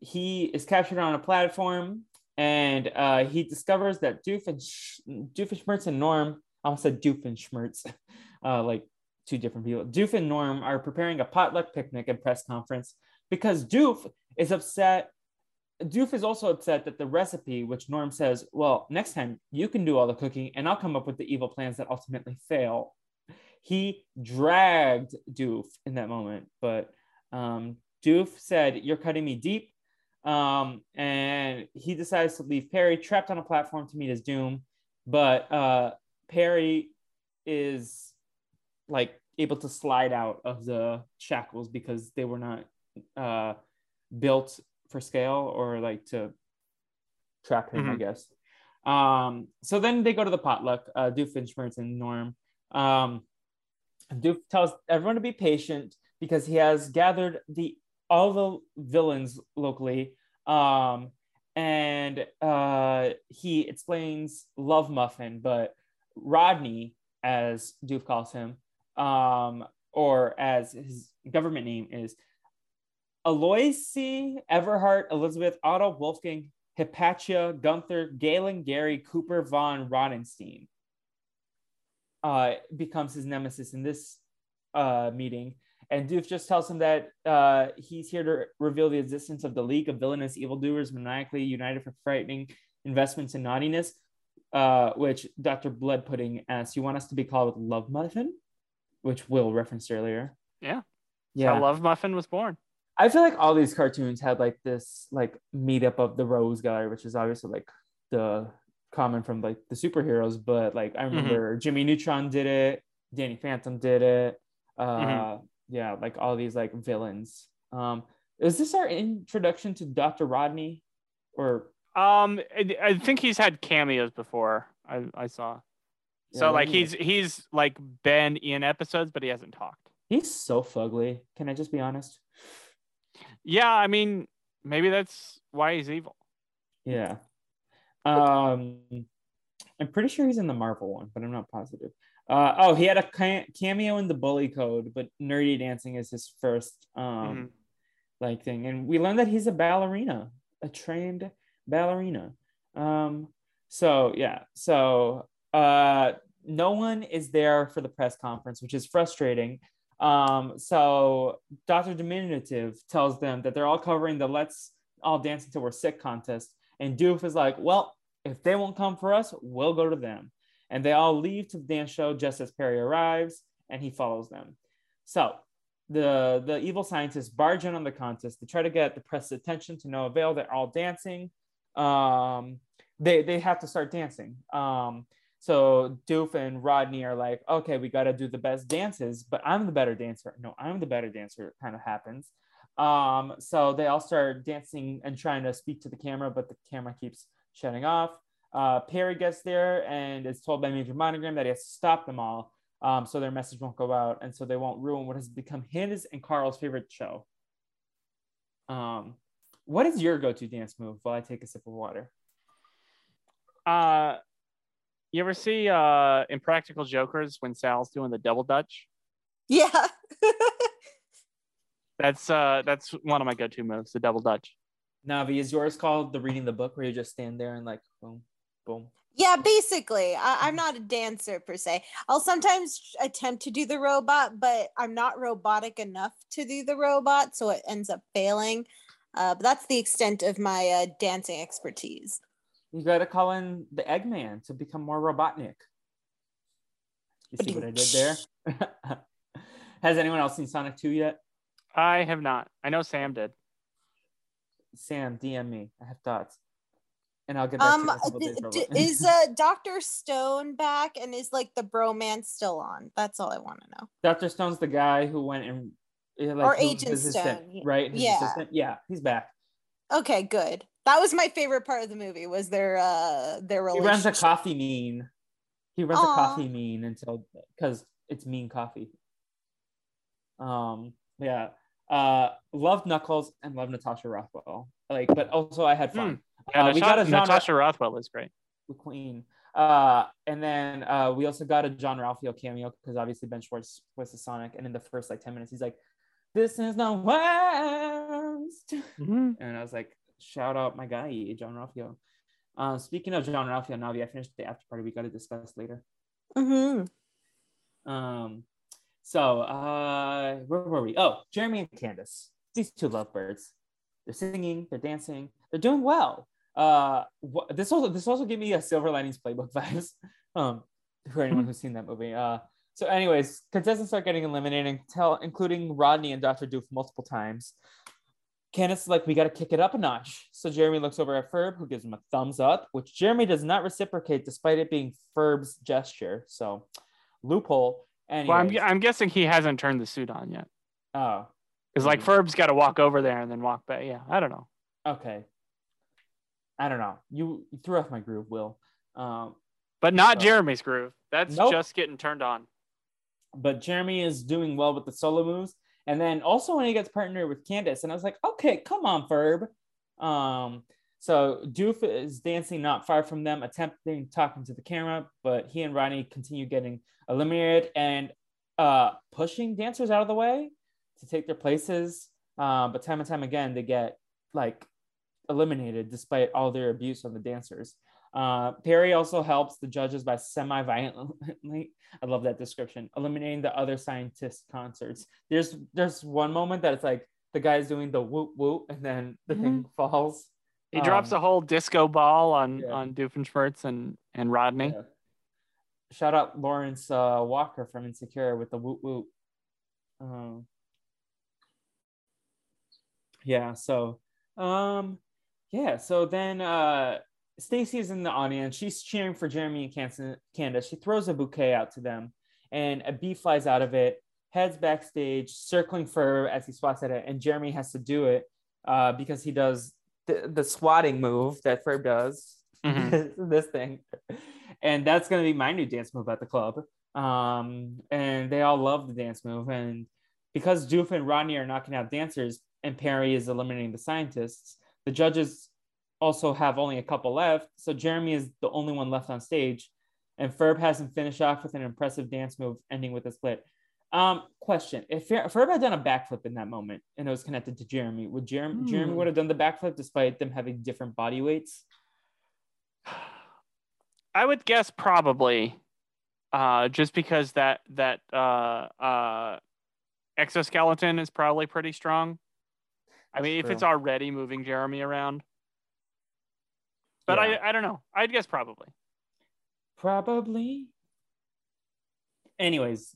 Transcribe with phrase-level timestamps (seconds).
[0.00, 2.02] he is captured on a platform
[2.36, 7.84] and uh he discovers that Doofensh- Doofenshmirtz and Norm, I almost said Doofenshmirtz,
[8.44, 8.84] uh like
[9.26, 9.84] two different people.
[9.84, 12.94] Doof and Norm are preparing a potluck picnic and press conference
[13.30, 15.10] because Doof is upset.
[15.82, 19.84] Doof is also upset that the recipe, which Norm says, well, next time you can
[19.84, 22.94] do all the cooking and I'll come up with the evil plans that ultimately fail.
[23.62, 26.90] He dragged Doof in that moment, but
[27.32, 29.70] um, Doof said, You're cutting me deep.
[30.24, 34.62] Um, and he decides to leave Perry trapped on a platform to meet his doom.
[35.06, 35.92] But uh,
[36.32, 36.88] Perry
[37.44, 38.12] is
[38.88, 42.64] like able to slide out of the shackles because they were not
[43.16, 43.54] uh,
[44.18, 44.58] built
[44.88, 46.32] for scale or like to
[47.44, 47.98] trap him, I Mhm.
[47.98, 48.26] guess.
[48.84, 52.34] Um, so then they go to the potluck, uh, Doofenshmirtz and Norm.
[52.72, 53.26] Um,
[54.10, 57.76] Doof tells everyone to be patient because he has gathered the
[58.10, 60.14] all the villains locally.
[60.46, 61.12] Um,
[61.56, 65.74] and uh, he explains Love Muffin, but
[66.16, 68.56] Rodney, as Doof calls him,
[68.96, 72.16] um, or as his government name is,
[73.26, 76.46] Aloysi, Everhart, Elizabeth, Otto, Wolfgang,
[76.76, 80.66] Hypatia, Gunther, Galen, Gary, Cooper, Von Rodenstein
[82.24, 84.18] uh, becomes his nemesis in this
[84.74, 85.54] uh, meeting.
[85.90, 89.62] And Doof just tells him that uh, he's here to reveal the existence of the
[89.62, 92.48] League of Villainous Evildoers, maniacally united for frightening
[92.84, 93.92] investments in naughtiness,
[94.52, 95.70] uh, which Dr.
[95.70, 98.32] Blood Pudding asks, You want us to be called Love Muffin?
[99.02, 100.36] Which Will referenced earlier.
[100.60, 100.82] Yeah.
[101.34, 101.54] Yeah.
[101.54, 102.56] How Love Muffin was born.
[102.98, 106.88] I feel like all these cartoons had like this like meetup of the Rogues Gallery,
[106.88, 107.68] which is obviously like
[108.10, 108.48] the
[108.94, 110.36] common from like the superheroes.
[110.44, 112.82] But like I remember Jimmy Neutron did it,
[113.14, 114.40] Danny Phantom did it.
[114.78, 115.38] Uh,
[115.70, 117.48] Yeah, like all these like villains.
[117.72, 118.02] Um,
[118.38, 120.26] is this our introduction to Dr.
[120.26, 120.82] Rodney,
[121.32, 124.66] or Um, I, I think he's had cameos before.
[124.88, 125.60] I, I saw.
[126.32, 129.90] So let like he's he's like been in episodes, but he hasn't talked.
[130.08, 131.20] he's so fugly?
[131.36, 132.18] Can I just be honest?
[133.44, 134.26] Yeah, I mean
[134.64, 136.16] maybe that's why he's evil.
[136.86, 137.16] Yeah.
[138.04, 138.78] Um,
[139.80, 141.90] I'm pretty sure he's in the Marvel one, but I'm not positive.
[142.30, 146.32] Uh, oh, he had a cameo in the Bully Code, but Nerdy Dancing is his
[146.40, 147.48] first um Mhm.
[148.20, 150.30] like thing, and we learned that he's a ballerina,
[150.62, 151.30] a trained
[151.66, 152.32] ballerina.
[152.74, 153.28] Um,
[153.68, 156.12] so yeah, so uh,
[156.44, 159.60] no one is there for the press conference, which is frustrating.
[160.00, 161.94] Um, so Dr.
[161.94, 166.52] Diminutive tells them that they're all covering the Let's All Dance Until We're Sick contest.
[166.80, 167.94] And Doof is like, well,
[168.24, 170.32] if they won't come for us, we'll go to them.
[170.70, 174.28] And they all leave to the dance show just as Perry arrives and he follows
[174.28, 174.56] them.
[175.04, 175.34] So
[175.88, 179.30] the, the evil scientists barge in on the contest to try to get the press
[179.32, 180.34] attention to no avail.
[180.34, 181.30] They're all dancing.
[181.76, 182.58] Um,
[183.00, 184.36] they, they have to start dancing.
[184.52, 185.06] Um,
[185.38, 189.40] so Doof and Rodney are like, okay, we got to do the best dances, but
[189.44, 190.34] I'm the better dancer.
[190.40, 191.54] No, I'm the better dancer.
[191.60, 192.30] Kind of happens.
[192.78, 196.54] Um, so they all start dancing and trying to speak to the camera, but the
[196.70, 198.10] camera keeps shutting off.
[198.54, 202.06] Uh, Perry gets there and is told by Major Monogram that he has to stop
[202.06, 202.52] them all,
[202.82, 205.64] um, so their message won't go out, and so they won't ruin what has become
[205.68, 207.26] his and Carl's favorite show.
[208.68, 209.14] Um,
[209.64, 210.98] what is your go-to dance move?
[211.02, 212.10] While I take a sip of water.
[213.64, 214.16] Uh,
[215.12, 218.86] you ever see uh Impractical Jokers when Sal's doing the double dutch?
[219.48, 219.70] Yeah.
[221.98, 224.56] That's uh that's one of my go-to moves, the double dutch.
[225.08, 227.80] Navi, is yours called the reading the book, where you just stand there and like
[228.00, 228.22] boom,
[228.66, 228.88] boom?
[229.14, 230.14] yeah, basically.
[230.16, 231.84] I, I'm not a dancer per se.
[232.08, 236.76] I'll sometimes attempt to do the robot, but I'm not robotic enough to do the
[236.76, 238.66] robot, so it ends up failing.
[239.14, 242.20] Uh, but that's the extent of my uh, dancing expertise.
[242.72, 245.54] You got to call in the Eggman to become more Robotnik.
[247.30, 248.16] You see what I did there?
[249.82, 251.18] Has anyone else seen Sonic 2 yet?
[251.74, 252.48] I have not.
[252.62, 253.30] I know Sam did.
[254.74, 255.70] Sam, DM me.
[255.82, 256.38] I have thoughts.
[257.28, 259.80] And I'll get back Um, to you in a couple d- d- is uh, Doctor
[259.80, 262.90] Stone back, and is like the bromance still on?
[262.96, 263.88] That's all I want to know.
[264.02, 264.28] Dr.
[264.28, 265.72] Stone's the guy who went and
[266.16, 267.62] yeah, like, Or who- Agent his assistant, Stone.
[267.64, 267.90] right?
[267.92, 268.16] His Yeah.
[268.16, 268.48] assistant?
[268.52, 269.28] Yeah, he's back.
[269.92, 270.66] Okay, good.
[270.84, 272.26] That was my favorite part of the movie.
[272.26, 273.84] Was their uh their relationship.
[273.84, 275.08] He runs a coffee mean.
[275.76, 276.12] He runs Aw.
[276.12, 278.90] a coffee mean until because it's mean coffee.
[280.38, 281.48] Um, yeah.
[281.88, 284.68] Uh, love Knuckles and love Natasha Rothwell.
[284.88, 286.20] Like, but also I had fun.
[286.54, 288.30] Yeah, Uh, we got a genre- Natasha Rothwell is great.
[288.68, 289.24] the queen.
[289.54, 294.10] Uh, and then uh, we also got a Jean-Ralphio cameo because obviously Ben Schwartz was
[294.12, 295.76] the Sonic, and in the first like ten minutes, he's like,
[296.34, 299.32] "This is the West," Mm-hmm.
[299.40, 301.08] and I was like, "Shout out my guy,
[301.38, 301.96] Jean-Ralphio."
[302.56, 304.82] Uh, speaking of Jean-Ralphio, Navi, I finished the after party.
[304.84, 305.82] We got to discuss later.
[306.36, 306.88] Mhm.
[307.86, 308.44] Um,
[309.02, 310.94] so uh, where were we?
[310.96, 312.30] Oh, Jeremy and Candace.
[312.54, 313.52] These two lovebirds.
[314.06, 314.66] They're singing.
[314.70, 315.30] They're dancing.
[315.50, 316.28] They're doing well.
[316.54, 319.90] Uh, wh- this also this also gave me a Silver Linings Playbook vibes.
[320.34, 320.62] Um,
[321.12, 322.14] for anyone who's seen that movie.
[322.14, 322.38] Uh,
[322.74, 326.46] so anyways, contestants start getting eliminated, tell including Rodney and Dr.
[326.46, 327.54] Doof multiple times.
[328.52, 330.28] Candace is like, we got to kick it up a notch.
[330.32, 333.42] So Jeremy looks over at Ferb, who gives him a thumbs up, which Jeremy does
[333.42, 336.24] not reciprocate despite it being Ferb's gesture.
[336.28, 336.66] So
[337.22, 337.86] loophole.
[338.10, 340.48] Anyways, Well, I'm, I'm guessing he hasn't turned the suit on yet.
[340.94, 341.28] oh,
[341.72, 342.04] Because like Mhm.
[342.04, 343.84] Ferb's got to walk over there and then walk back.
[343.84, 344.46] Yeah, I don't know.
[344.86, 345.24] okay.
[346.58, 346.98] I don't know.
[347.10, 348.58] You, you threw off my groove, Will.
[348.94, 349.34] Um,
[349.80, 350.92] But not So- Jeremy's groove.
[351.10, 351.50] That's Nope.
[351.52, 352.46] just getting turned on.
[353.36, 355.54] But Jeremy is doing well with the solo moves.
[355.86, 358.84] And then also when he gets partnered with Candace, and I was like, okay, come
[358.84, 359.48] on, Ferb.
[359.98, 360.62] Um,
[361.00, 365.62] so Doof is dancing not far from them, attempting talking to the camera, but he
[365.62, 368.12] and Ronnie continue getting eliminated and
[368.58, 370.50] uh, pushing dancers out of the way
[371.00, 372.08] to take their places.
[372.38, 373.98] Um, but time and time again, they get
[374.32, 374.64] like
[375.28, 377.74] eliminated despite all their abuse on the dancers.
[378.14, 381.72] Uh, Perry also helps the judges by semi-violently.
[382.02, 382.90] I love that description.
[382.96, 385.06] Eliminating the other scientist concerts.
[385.30, 389.18] There's there's one moment that it's like the guy's doing the whoop whoop, and then
[389.28, 390.26] the thing falls.
[390.70, 392.70] He drops Um, a whole disco ball on yeah.
[392.72, 394.68] on Doofenshmirtz and and Rodney.
[394.68, 394.82] Yeah.
[395.90, 399.06] Shout out Lawrence uh, Walker from Insecure with the whoop whoop.
[400.00, 400.46] Um,
[403.24, 403.52] yeah.
[403.52, 404.00] So,
[404.38, 404.98] um,
[405.50, 405.76] yeah.
[405.76, 406.98] So then uh,
[407.38, 408.56] Stacy is in the audience.
[408.56, 410.16] She's cheering for Jeremy and Candace.
[410.36, 410.68] Candace.
[410.68, 412.12] She throws a bouquet out to them,
[412.50, 416.90] and a bee flies out of it, heads backstage, circling Ferb as he swats at
[416.90, 418.24] it, and Jeremy has to do it
[418.66, 419.72] uh, because he does
[420.06, 422.36] the, the swatting move that Ferb does.
[422.64, 423.14] Mhm.
[423.28, 423.80] this thing,
[424.62, 426.62] and that's gonna be my new dance move at the club.
[426.94, 429.86] Um, and they all love the dance move, and
[430.32, 434.92] because Doof and Rodney are knocking out dancers, and Perry is eliminating the scientists, the
[434.92, 435.48] judges
[436.02, 437.46] also have only a couple left.
[437.56, 439.70] So Jeremy is the only one left on stage,
[440.18, 443.46] and Ferb has him finish off with an impressive dance move, ending with a split.
[443.92, 447.22] Um, question: If Fer- Ferb had done a backflip in that moment and it was
[447.22, 448.96] connected to Jeremy, would Jeremy Jeremy Hmm.
[448.98, 451.64] would have done the backflip despite them having different body weights?
[454.14, 455.54] I would guess probably,
[456.32, 459.38] uh, just because that that uh, uh,
[460.16, 462.18] exoskeleton is probably pretty strong.
[463.14, 465.22] I That's mean, if it's already moving Jeremy around,
[467.16, 467.38] but Yeah.
[467.42, 467.80] I I don't know.
[467.94, 468.68] I'd guess probably.
[469.78, 470.68] Probably.
[472.38, 472.94] Anyways,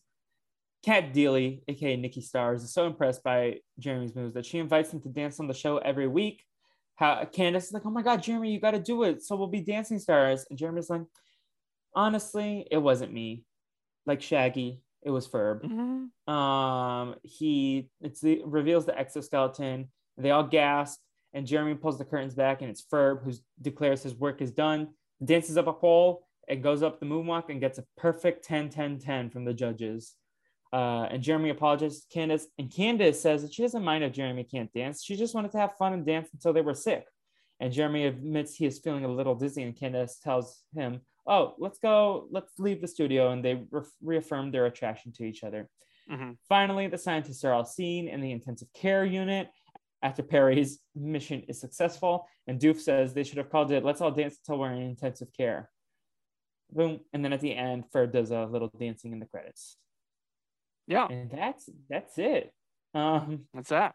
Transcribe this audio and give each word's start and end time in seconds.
Cat 0.85 1.12
Deeley, 1.12 1.62
aka 1.69 1.97
Nikki 1.97 2.21
Stars, 2.21 2.62
is 2.62 2.73
so 2.73 2.87
impressed 2.87 3.23
by 3.23 3.59
Jeremy's 3.79 4.14
moves 4.14 4.35
that 4.35 4.47
she 4.47 4.59
invites 4.59 4.93
him 4.93 5.01
to 5.03 5.09
dance 5.09 5.41
on 5.41 5.49
the 5.49 5.55
show 5.55 5.79
every 5.79 6.07
week. 6.07 6.45
How 6.95 7.25
Candace 7.25 7.67
is 7.67 7.73
like, 7.73 7.85
"Oh 7.85 7.91
my 7.91 8.03
God, 8.03 8.23
Jeremy, 8.23 8.53
you 8.53 8.61
got 8.61 8.71
to 8.71 8.79
do 8.79 9.03
it, 9.03 9.23
so 9.23 9.37
we'll 9.37 9.49
be 9.49 9.61
dancing 9.61 9.99
stars." 9.99 10.47
And 10.49 10.59
Jeremy's 10.59 10.89
like, 10.89 11.03
"Honestly, 11.95 12.67
it 12.71 12.79
wasn't 12.79 13.12
me. 13.12 13.45
Like 14.07 14.23
Shaggy, 14.23 14.81
it 15.03 15.11
was 15.11 15.29
Ferb." 15.29 15.62
Mm-hmm. 15.62 16.33
Um, 16.33 17.17
he 17.23 17.91
it's 18.01 18.21
the 18.21 18.43
reveals 18.45 18.87
the 18.87 18.99
exoskeleton. 18.99 19.91
They 20.17 20.31
all 20.31 20.45
gasp, 20.45 21.01
and 21.37 21.47
Jeremy 21.47 21.74
pulls 21.74 21.99
the 21.99 22.05
curtains 22.05 22.34
back, 22.34 22.62
and 22.62 22.70
it's 22.70 22.82
Ferb 22.82 23.22
who 23.22 23.32
declares 23.61 24.03
his 24.03 24.14
work 24.14 24.41
is 24.41 24.51
done, 24.51 24.89
dances 25.22 25.59
up 25.59 25.66
a 25.66 25.72
pole, 25.72 26.26
and 26.49 26.62
goes 26.62 26.82
up 26.82 26.99
the 26.99 27.05
moonwalk 27.05 27.51
and 27.51 27.61
gets 27.61 27.76
a 27.76 27.84
perfect 27.99 28.43
10 28.45 28.70
10 28.70 28.99
10 28.99 29.30
from 29.30 29.45
the 29.45 29.53
judges. 29.53 30.14
Uh, 30.72 31.07
and 31.11 31.22
Jeremy 31.22 31.51
apologizes 31.51 32.01
to 32.01 32.09
Candace, 32.09 32.47
and 32.59 32.74
Candace 32.74 33.20
says 33.20 33.43
that 33.43 33.53
she 33.53 33.61
doesn't 33.61 33.84
mind 33.84 34.03
if 34.03 34.12
Jeremy 34.12 34.45
can't 34.45 34.72
dance. 34.72 35.05
She 35.05 35.14
just 35.14 35.34
wanted 35.34 35.53
to 35.53 35.59
have 35.59 35.76
fun 35.78 35.93
and 35.93 36.07
dance 36.07 36.30
until 36.32 36.55
they 36.55 36.62
were 36.62 36.74
sick. 36.74 37.05
And 37.61 37.70
Jeremy 37.72 38.07
admits 38.07 38.55
he 38.55 38.64
is 38.64 38.78
feeling 38.78 39.05
a 39.05 39.09
little 39.09 39.34
dizzy, 39.34 39.62
and 39.62 39.78
Candace 39.78 40.18
tells 40.18 40.62
him, 40.74 41.03
Oh, 41.26 41.55
let's 41.59 41.78
go, 41.78 42.28
let's 42.30 42.53
leave 42.59 42.80
the 42.80 42.89
studio. 42.89 43.32
And 43.32 43.45
they 43.45 43.62
re- 43.70 43.82
reaffirm 44.03 44.53
their 44.53 44.66
attraction 44.66 45.12
to 45.14 45.24
each 45.24 45.43
other. 45.45 45.68
Mhm. 46.11 46.39
Finally, 46.49 46.87
the 46.87 46.99
scientists 46.99 47.45
are 47.45 47.53
all 47.53 47.64
seen 47.64 48.09
in 48.09 48.20
the 48.20 48.30
intensive 48.30 48.72
care 48.72 49.05
unit 49.05 49.49
after 50.07 50.23
Perry's 50.23 50.79
mission 50.95 51.43
is 51.49 51.61
successful. 51.61 52.27
And 52.47 52.61
Doof 52.61 52.79
says 52.81 53.13
they 53.13 53.25
should 53.25 53.39
have 53.39 53.51
called 53.51 53.73
it 53.73 53.85
Let's 53.85 54.01
All 54.01 54.11
Dance 54.13 54.37
Until 54.39 54.61
We're 54.61 54.73
in 54.73 54.83
Intensive 54.83 55.29
Care. 55.37 55.69
Boom. 56.71 57.01
And 57.13 57.25
then 57.25 57.33
at 57.33 57.41
the 57.41 57.55
end, 57.55 57.85
Ferb 57.93 58.13
does 58.13 58.31
a 58.31 58.45
little 58.47 58.71
dancing 58.79 59.13
in 59.13 59.19
the 59.19 59.27
credits. 59.27 59.77
Yeah, 60.87 61.07
And 61.09 61.29
that's 61.31 61.69
that's 61.91 62.17
it. 62.19 62.53
Um, 62.95 63.47
that's 63.53 63.71
that. 63.71 63.95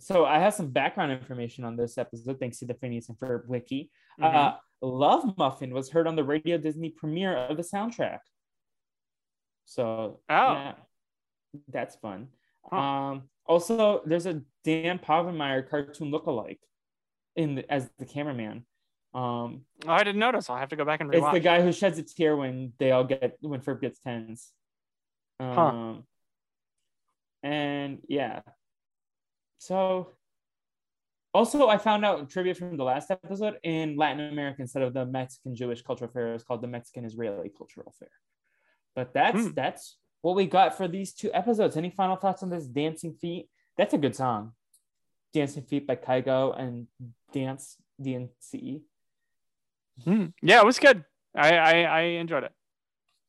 so 0.00 0.24
I 0.24 0.38
have 0.38 0.54
some 0.54 0.70
background 0.70 1.10
information 1.12 1.64
on 1.64 1.76
this 1.76 1.98
episode, 1.98 2.38
thanks 2.38 2.58
to 2.60 2.66
the 2.66 2.74
Phineas 2.74 3.08
and 3.08 3.18
Ferb 3.18 3.46
wiki. 3.48 3.90
Mhm. 4.20 4.34
Uh, 4.34 4.56
Love 4.80 5.36
Muffin 5.36 5.74
was 5.74 5.90
heard 5.90 6.06
on 6.06 6.14
the 6.14 6.22
Radio 6.22 6.56
Disney 6.58 6.90
premiere 6.90 7.36
of 7.36 7.56
the 7.56 7.64
soundtrack. 7.64 8.20
So 9.64 10.20
Oh. 10.28 10.52
yeah, 10.52 10.74
that's 11.66 11.96
fun. 11.96 12.28
Huh. 12.70 12.76
Um, 12.76 13.30
also, 13.48 14.02
there's 14.04 14.26
a 14.26 14.42
Dan 14.64 14.98
Povenmire 14.98 15.68
cartoon 15.68 16.10
lookalike 16.12 16.58
in 17.34 17.56
the, 17.56 17.72
as 17.72 17.88
the 17.98 18.04
cameraman. 18.04 18.64
Um, 19.14 19.62
Oh, 19.86 19.92
I 19.92 20.04
didn't 20.04 20.18
notice. 20.20 20.50
I'll 20.50 20.56
have 20.58 20.68
to 20.68 20.76
go 20.76 20.84
back 20.84 21.00
and 21.00 21.12
it's 21.14 21.32
the 21.32 21.40
guy 21.40 21.62
who 21.62 21.72
sheds 21.72 21.98
a 21.98 22.02
tear 22.02 22.36
when 22.36 22.72
they 22.78 22.90
all 22.92 23.04
get 23.04 23.36
when 23.40 23.60
Ferb 23.60 23.80
gets 23.80 23.98
tens. 24.00 24.52
Um, 25.40 26.04
and 27.42 27.98
yeah. 28.08 28.40
So 29.58 30.10
also 31.32 31.68
I 31.68 31.78
found 31.78 32.04
out 32.04 32.28
trivia 32.28 32.54
from 32.54 32.76
the 32.76 32.84
last 32.84 33.10
episode 33.10 33.54
in 33.62 33.96
Latin 33.96 34.28
America 34.28 34.60
instead 34.62 34.82
of 34.82 34.92
the 34.94 35.06
Mexican 35.06 35.54
Jewish 35.54 35.82
cultural 35.82 36.10
fair, 36.10 36.34
it's 36.34 36.44
called 36.44 36.62
the 36.62 36.66
Mexican 36.68 37.04
Israeli 37.04 37.50
cultural 37.56 37.94
fair. 37.98 38.10
But 38.94 39.14
that's 39.14 39.40
Hmm. 39.46 39.52
that's 39.54 39.96
what 40.22 40.36
we 40.36 40.46
got 40.46 40.76
for 40.76 40.88
these 40.88 41.12
two 41.12 41.30
episodes. 41.32 41.76
Any 41.76 41.90
final 41.90 42.16
thoughts 42.16 42.42
on 42.42 42.50
this 42.50 42.66
Dancing 42.66 43.14
Feet? 43.14 43.48
That's 43.76 43.94
a 43.94 43.98
good 43.98 44.16
song. 44.16 44.52
Dancing 45.32 45.62
Feet 45.62 45.86
by 45.86 45.96
Kygo 45.96 46.58
and 46.58 46.86
Dance 47.32 47.76
DNCE. 48.00 48.82
Hmm. 50.04 50.26
Yeah, 50.42 50.60
it 50.60 50.66
was 50.66 50.78
good. 50.78 51.04
I, 51.36 51.56
I 51.56 51.82
I 51.82 52.00
enjoyed 52.00 52.44
it. 52.44 52.52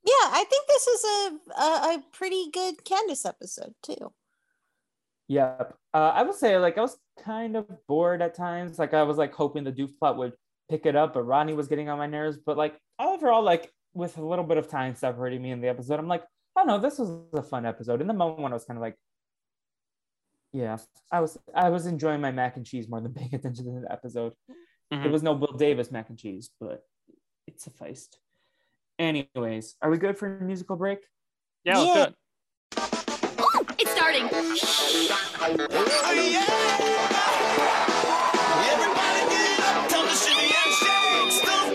Yeah, 0.06 0.30
I 0.32 0.46
think 0.50 0.68
this 0.68 0.88
is 0.88 1.04
a, 1.04 1.62
a 1.62 1.66
a 1.96 2.04
pretty 2.14 2.50
good 2.52 2.84
Candace 2.86 3.26
episode 3.26 3.74
too. 3.84 4.14
Yep. 5.28 5.76
Uh, 5.94 6.12
I 6.16 6.24
would 6.24 6.36
say 6.36 6.58
like 6.58 6.78
I 6.78 6.82
was 6.82 6.98
kind 7.24 7.56
of 7.56 7.68
bored 7.88 8.22
at 8.22 8.34
times. 8.34 8.80
Like 8.80 8.94
I 8.94 9.04
was 9.04 9.18
like 9.18 9.34
hoping 9.34 9.64
the 9.64 9.72
Doof 9.72 9.98
plot 10.00 10.18
would 10.18 10.34
pick 10.70 10.86
it 10.86 10.96
up, 10.96 11.14
but 11.14 11.24
Ronnie 11.24 11.54
was 11.54 11.68
getting 11.68 11.90
on 11.90 11.98
my 11.98 12.08
nerves. 12.08 12.38
But 12.38 12.58
like 12.58 12.80
overall, 13.00 13.44
like 13.44 13.72
with 13.94 14.18
a 14.18 14.26
little 14.26 14.46
bit 14.46 14.58
of 14.58 14.68
time 14.68 14.96
separating 14.96 15.42
me 15.42 15.52
in 15.52 15.62
the 15.62 15.68
episode, 15.68 16.00
I'm 16.00 16.08
like, 16.08 16.24
oh 16.60 16.64
no, 16.66 16.78
this 16.78 16.99
was 16.99 17.10
a 17.34 17.41
fun 17.43 17.66
episode. 17.66 18.01
In 18.01 18.07
the 18.07 18.14
moment, 18.14 18.51
I 18.51 18.55
was 18.55 18.66
kind 18.66 18.78
of 18.78 18.82
like, 18.82 18.95
yeah, 20.53 20.78
I 21.12 21.22
was 21.22 21.38
I 21.53 21.70
was 21.70 21.86
enjoying 21.86 22.22
my 22.22 22.32
mac 22.32 22.57
and 22.57 22.66
cheese 22.66 22.88
more 22.89 23.01
than 23.01 23.14
paying 23.14 23.34
attention 23.34 23.66
to 23.66 23.82
the 23.82 23.91
episode. 23.91 24.34
There 24.91 24.99
Mhm. 24.99 25.12
was 25.12 25.22
no 25.24 25.34
Will 25.34 25.53
Davis 25.53 25.91
mac 25.91 26.10
and 26.10 26.18
cheese, 26.18 26.49
but 26.60 26.84
it 27.47 27.62
sufficed. 27.62 28.20
Anyways, 28.97 29.76
are 29.82 29.89
we 29.89 29.97
good 29.97 30.18
for 30.18 30.26
a 30.38 30.41
musical 30.43 30.76
break? 30.76 30.99
Yeah, 31.64 31.78
it 31.78 31.80
was 31.80 31.88
Yeah. 31.88 32.05
good. 32.05 32.16
It's 33.82 33.91
starting. 33.91 34.26
Everybody 38.72 39.20
get 39.34 39.60
up, 39.60 39.88
time 39.89 40.07
to 40.07 40.16
shimmy 40.16 40.49
and 40.62 40.74
shake. 40.80 41.32
Stomp 41.32 41.74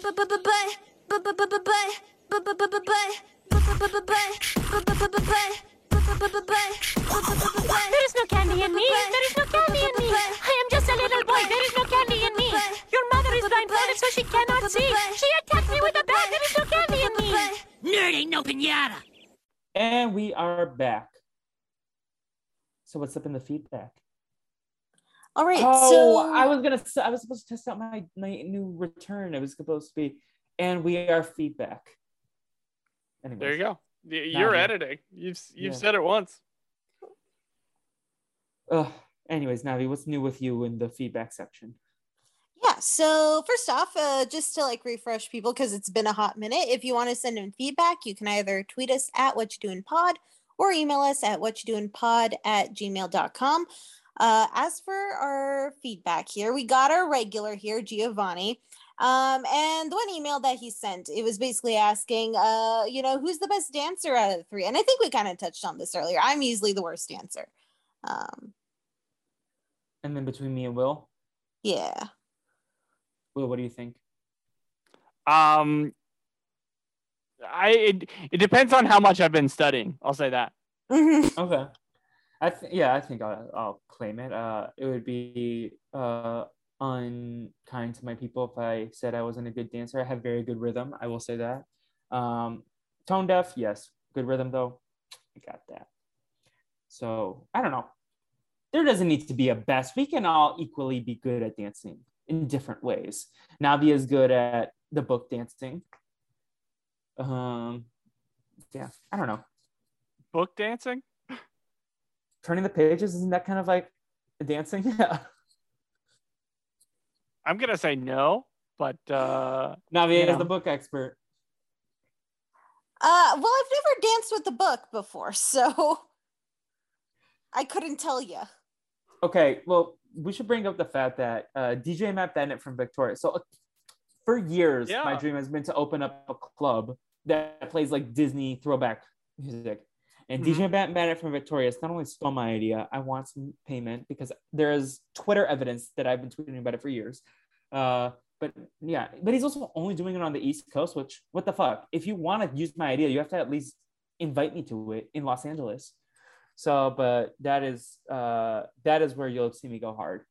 There 0.00 0.12
is 8.06 8.14
no 8.16 8.24
candy 8.28 8.62
in 8.62 8.74
me. 8.74 8.86
There 8.88 9.26
is 9.26 9.36
no 9.36 9.44
candy 9.44 9.80
in 9.80 9.92
me. 9.98 10.08
I 10.08 10.52
am 10.60 10.68
just 10.70 10.88
a 10.88 10.96
little 10.96 11.24
boy. 11.24 11.42
There 11.48 11.64
is 11.66 11.76
no 11.76 11.84
candy 11.84 12.24
in 12.24 12.34
me. 12.36 12.48
Your 12.92 13.04
mother 13.12 13.34
is 13.34 13.46
blindfolded 13.46 13.96
so 13.96 14.06
she 14.12 14.22
cannot 14.24 14.70
see. 14.70 14.94
She 15.16 15.26
attacked 15.42 15.70
me 15.70 15.80
with 15.82 16.00
a 16.00 16.04
bat. 16.04 16.28
There 16.30 16.44
is 16.48 16.56
no 16.56 16.64
candy 16.64 17.02
in 17.02 17.12
me. 17.18 17.34
Nerd 17.84 18.14
ain't 18.14 18.30
no 18.30 18.42
pinata. 18.42 19.02
And 19.74 20.14
we 20.14 20.32
are 20.32 20.64
back. 20.66 21.08
So 22.84 22.98
what's 23.00 23.16
up 23.16 23.26
in 23.26 23.32
the 23.34 23.40
feedback? 23.40 23.99
All 25.40 25.46
right, 25.46 25.62
Oh, 25.64 25.90
so 25.90 26.34
I 26.34 26.44
was 26.44 26.60
gonna. 26.60 26.78
I 27.02 27.08
was 27.08 27.22
supposed 27.22 27.48
to 27.48 27.54
test 27.54 27.66
out 27.66 27.78
my 27.78 28.04
my 28.14 28.42
new 28.42 28.74
return. 28.76 29.34
It 29.34 29.40
was 29.40 29.56
supposed 29.56 29.88
to 29.88 29.94
be, 29.94 30.16
and 30.58 30.84
we 30.84 30.98
are 31.08 31.22
feedback. 31.22 31.80
Anyways, 33.24 33.40
There 33.40 33.52
you 33.54 33.58
go. 33.58 33.78
You're 34.06 34.52
here. 34.52 34.54
editing. 34.54 34.98
You've 35.10 35.40
you've 35.54 35.72
Yeah. 35.72 35.78
said 35.78 35.94
it 35.94 36.02
once. 36.02 36.38
Ugh. 38.70 38.92
anyways, 39.30 39.62
Navi, 39.62 39.88
what's 39.88 40.06
new 40.06 40.20
with 40.20 40.42
you 40.42 40.64
in 40.64 40.78
the 40.78 40.90
feedback 40.90 41.32
section? 41.32 41.74
yeah, 42.62 42.74
so 42.78 43.42
first 43.46 43.70
off, 43.70 43.96
uh, 43.96 44.26
just 44.26 44.54
to 44.56 44.60
like 44.60 44.84
refresh 44.84 45.30
people 45.30 45.54
because 45.54 45.72
it's 45.72 45.88
been 45.88 46.06
a 46.06 46.12
hot 46.12 46.36
minute. 46.38 46.66
If 46.68 46.84
you 46.84 46.92
want 46.92 47.08
to 47.08 47.16
send 47.16 47.38
in 47.38 47.52
feedback, 47.52 48.04
you 48.04 48.14
can 48.14 48.28
either 48.28 48.62
tweet 48.62 48.90
us 48.90 49.10
at 49.16 49.36
what 49.36 49.54
you 49.54 49.66
doing 49.66 49.82
pod 49.82 50.18
or 50.58 50.70
email 50.70 51.00
us 51.00 51.24
at 51.24 51.40
what 51.40 51.64
you 51.64 51.72
doing 51.72 51.88
pod 51.88 52.34
at 52.44 52.74
gmail.com. 52.74 53.64
Uh, 54.20 54.46
as 54.54 54.80
for 54.80 54.94
our 54.94 55.72
feedback 55.82 56.28
here, 56.28 56.52
we 56.52 56.62
got 56.62 56.90
our 56.90 57.10
regular 57.10 57.54
here, 57.54 57.80
Giovanni. 57.80 58.60
Um, 58.98 59.46
and 59.50 59.90
the 59.90 59.96
one 59.96 60.10
email 60.14 60.40
that 60.40 60.58
he 60.58 60.70
sent, 60.70 61.08
it 61.08 61.24
was 61.24 61.38
basically 61.38 61.74
asking, 61.74 62.34
uh, 62.36 62.84
you 62.86 63.00
know, 63.00 63.18
who's 63.18 63.38
the 63.38 63.48
best 63.48 63.72
dancer 63.72 64.14
out 64.14 64.32
of 64.32 64.36
the 64.36 64.44
three? 64.44 64.66
And 64.66 64.76
I 64.76 64.82
think 64.82 65.00
we 65.00 65.08
kind 65.08 65.26
of 65.26 65.38
touched 65.38 65.64
on 65.64 65.78
this 65.78 65.94
earlier. 65.94 66.18
I'm 66.22 66.42
easily 66.42 66.74
the 66.74 66.82
worst 66.82 67.08
dancer. 67.08 67.48
Um, 68.06 68.52
And 70.04 70.14
then 70.14 70.26
between 70.26 70.54
me 70.54 70.66
and 70.66 70.76
Will, 70.76 71.08
yeah. 71.62 72.08
Will, 73.34 73.48
what 73.48 73.56
do 73.56 73.62
you 73.62 73.70
think? 73.70 73.96
Um, 75.26 75.94
I 77.42 77.70
it, 77.70 78.10
it 78.30 78.38
depends 78.38 78.74
on 78.74 78.84
how 78.84 79.00
much 79.00 79.18
I've 79.20 79.32
been 79.32 79.48
studying. 79.48 79.96
I'll 80.02 80.12
say 80.12 80.28
that. 80.30 80.52
Okay. 81.38 81.66
I 82.40 82.50
th- 82.50 82.72
yeah, 82.72 82.94
I 82.94 83.00
think 83.00 83.22
I'll, 83.22 83.50
I'll 83.54 83.82
claim 83.88 84.18
it. 84.18 84.32
Uh, 84.32 84.68
it 84.76 84.86
would 84.86 85.04
be 85.04 85.72
uh 85.92 86.44
unkind 86.80 87.94
to 87.94 88.04
my 88.04 88.14
people 88.14 88.50
if 88.50 88.58
I 88.58 88.88
said 88.92 89.14
I 89.14 89.22
wasn't 89.22 89.48
a 89.48 89.50
good 89.50 89.70
dancer. 89.70 90.00
I 90.00 90.04
have 90.04 90.22
very 90.22 90.42
good 90.42 90.58
rhythm. 90.58 90.94
I 91.00 91.06
will 91.08 91.20
say 91.20 91.36
that. 91.36 91.64
Um, 92.10 92.62
tone 93.06 93.26
deaf, 93.26 93.52
yes. 93.56 93.90
Good 94.14 94.26
rhythm 94.26 94.50
though. 94.50 94.80
I 95.36 95.40
got 95.50 95.60
that. 95.68 95.88
So 96.88 97.46
I 97.52 97.62
don't 97.62 97.70
know. 97.70 97.86
There 98.72 98.84
doesn't 98.84 99.06
need 99.06 99.28
to 99.28 99.34
be 99.34 99.48
a 99.50 99.54
best. 99.54 99.94
We 99.96 100.06
can 100.06 100.24
all 100.24 100.56
equally 100.58 101.00
be 101.00 101.16
good 101.16 101.42
at 101.42 101.56
dancing 101.56 101.98
in 102.28 102.46
different 102.46 102.82
ways. 102.82 103.26
Navi 103.62 103.92
is 103.92 104.06
good 104.06 104.30
at 104.30 104.72
the 104.92 105.02
book 105.02 105.28
dancing. 105.28 105.82
Um, 107.18 107.84
yeah, 108.72 108.88
I 109.12 109.16
don't 109.16 109.26
know. 109.26 109.40
Book 110.32 110.56
dancing. 110.56 111.02
Turning 112.42 112.64
the 112.64 112.70
pages 112.70 113.14
isn't 113.14 113.30
that 113.30 113.44
kind 113.44 113.58
of 113.58 113.66
like 113.68 113.90
dancing? 114.44 114.84
Yeah. 114.98 115.18
I'm 117.46 117.56
gonna 117.56 117.76
say 117.78 117.96
no, 117.96 118.46
but 118.78 118.96
uh, 119.10 119.74
navi 119.94 120.24
Yeah. 120.26 120.32
is 120.32 120.38
the 120.38 120.44
book 120.44 120.66
expert. 120.66 121.16
Uh, 123.00 123.32
well, 123.40 123.52
I've 123.58 123.72
never 123.72 124.00
danced 124.02 124.30
with 124.32 124.44
the 124.44 124.50
book 124.52 124.80
before, 124.92 125.32
so 125.32 126.00
I 127.54 127.64
couldn't 127.64 127.98
tell 127.98 128.20
you. 128.22 128.40
okay 129.22 129.60
well 129.66 129.98
we 130.16 130.32
should 130.32 130.46
bring 130.46 130.66
up 130.66 130.76
the 130.78 130.84
fact 130.84 131.16
that 131.18 131.48
uh, 131.54 131.74
dj 131.84 132.12
matt 132.14 132.34
bennett 132.34 132.60
from 132.62 132.76
Victorious. 132.76 133.20
So 133.20 133.30
uh, 133.30 133.38
for 134.24 134.38
years 134.38 134.90
my 135.04 135.14
dream 135.16 135.34
has 135.34 135.48
been 135.48 135.62
to 135.64 135.74
open 135.74 136.02
up 136.02 136.24
a 136.28 136.34
club 136.34 136.96
that 137.26 137.68
plays 137.70 137.90
like 137.90 138.14
disney 138.14 138.60
throwback 138.62 139.02
music 139.38 139.80
and 140.30 140.42
Mhm. 140.42 140.54
dj 140.54 140.70
matt 140.70 140.94
bennett 140.94 141.18
from 141.20 141.32
Victorious 141.32 141.76
not 141.82 141.90
only 141.90 142.06
stole 142.06 142.30
my 142.30 142.48
idea 142.58 142.88
i 142.92 142.98
want 143.10 143.28
some 143.28 143.52
payment 143.66 144.06
because 144.08 144.30
there 144.58 144.72
is 144.72 145.00
twitter 145.14 145.44
evidence 145.54 145.90
that 145.96 146.06
i've 146.06 146.22
been 146.22 146.30
tweeting 146.30 146.58
about 146.58 146.74
it 146.74 146.80
for 146.80 146.88
years 146.88 147.20
uh, 147.72 148.10
But 148.40 148.54
yeah, 148.80 149.08
but 149.22 149.34
he's 149.34 149.44
also 149.44 149.70
only 149.74 149.94
doing 149.94 150.14
it 150.16 150.22
on 150.22 150.32
the 150.32 150.40
East 150.40 150.64
Coast, 150.72 150.96
which 150.96 151.12
what 151.30 151.44
the 151.44 151.52
fuck? 151.52 151.78
If 151.92 152.02
you 152.08 152.14
want 152.16 152.40
to 152.40 152.48
use 152.62 152.72
my 152.74 152.88
idea, 152.94 153.08
you 153.12 153.18
have 153.22 153.28
to 153.36 153.40
at 153.44 153.50
least 153.50 153.76
invite 154.18 154.52
me 154.56 154.62
to 154.70 154.76
it 154.96 155.10
in 155.12 155.22
Los 155.30 155.44
Angeles. 155.44 155.92
So, 156.56 156.72
but 156.96 157.36
that 157.40 157.62
is 157.62 157.98
uh 158.18 158.62
that 158.86 159.02
is 159.04 159.10
where 159.14 159.28
you'll 159.28 159.52
see 159.52 159.68
me 159.68 159.78
go 159.78 159.92
hard 159.92 160.24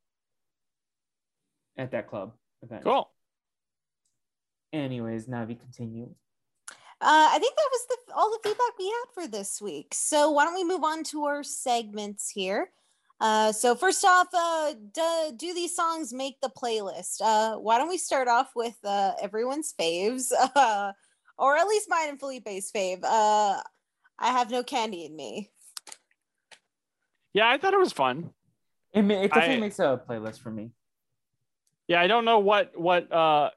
at 1.77 1.91
that 1.91 2.05
club 2.09 2.33
event. 2.65 2.83
Cool. 2.83 3.05
Anyways, 4.73 5.27
now 5.27 5.43
we 5.45 5.53
continue. 5.65 6.09
Uh, 7.01 7.29
I 7.35 7.37
think 7.39 7.53
that 7.55 7.69
was 7.75 7.83
the, 7.89 7.97
all 8.15 8.29
the 8.31 8.39
feedback 8.43 8.77
we 8.77 8.85
had 8.87 9.13
for 9.13 9.27
this 9.27 9.61
week. 9.61 9.93
So 9.93 10.31
why 10.31 10.45
don't 10.45 10.55
we 10.55 10.63
move 10.63 10.83
on 10.83 11.03
to 11.05 11.25
our 11.25 11.43
segments 11.43 12.29
here? 12.29 12.71
Uh, 13.21 13.51
so 13.51 13.75
first 13.75 14.03
off, 14.05 14.27
uh, 14.33 14.73
do, 14.93 15.31
do 15.35 15.53
these 15.53 15.75
songs 15.75 16.13
make 16.13 16.39
the 16.41 16.49
playlist? 16.49 17.21
Uh, 17.21 17.57
why 17.57 17.77
don't 17.77 17.89
we 17.89 17.97
start 17.97 18.27
off 18.27 18.51
with 18.55 18.77
uh, 18.85 19.11
everyone's 19.21 19.73
faves, 19.77 20.31
uh, 20.55 20.91
or 21.37 21.57
at 21.57 21.67
least 21.67 21.89
mine 21.89 22.09
and 22.09 22.19
Felipe's 22.19 22.71
fave? 22.71 23.03
Uh, 23.03 23.61
I 24.17 24.27
have 24.31 24.49
no 24.51 24.63
candy 24.63 25.05
in 25.05 25.15
me. 25.15 25.51
Yeah, 27.33 27.49
I 27.49 27.57
thought 27.57 27.73
it 27.73 27.79
was 27.79 27.93
fun. 27.93 28.31
It, 28.93 29.01
ma- 29.03 29.15
it 29.15 29.31
definitely 29.33 29.57
I- 29.57 29.59
makes 29.59 29.79
a 29.79 30.01
playlist 30.09 30.39
for 30.39 30.49
me. 30.51 30.71
Yeah, 31.87 31.99
I 32.01 32.07
don't 32.07 32.23
know 32.23 32.37
what 32.39 32.79
what 32.79 33.11
uh 33.11 33.49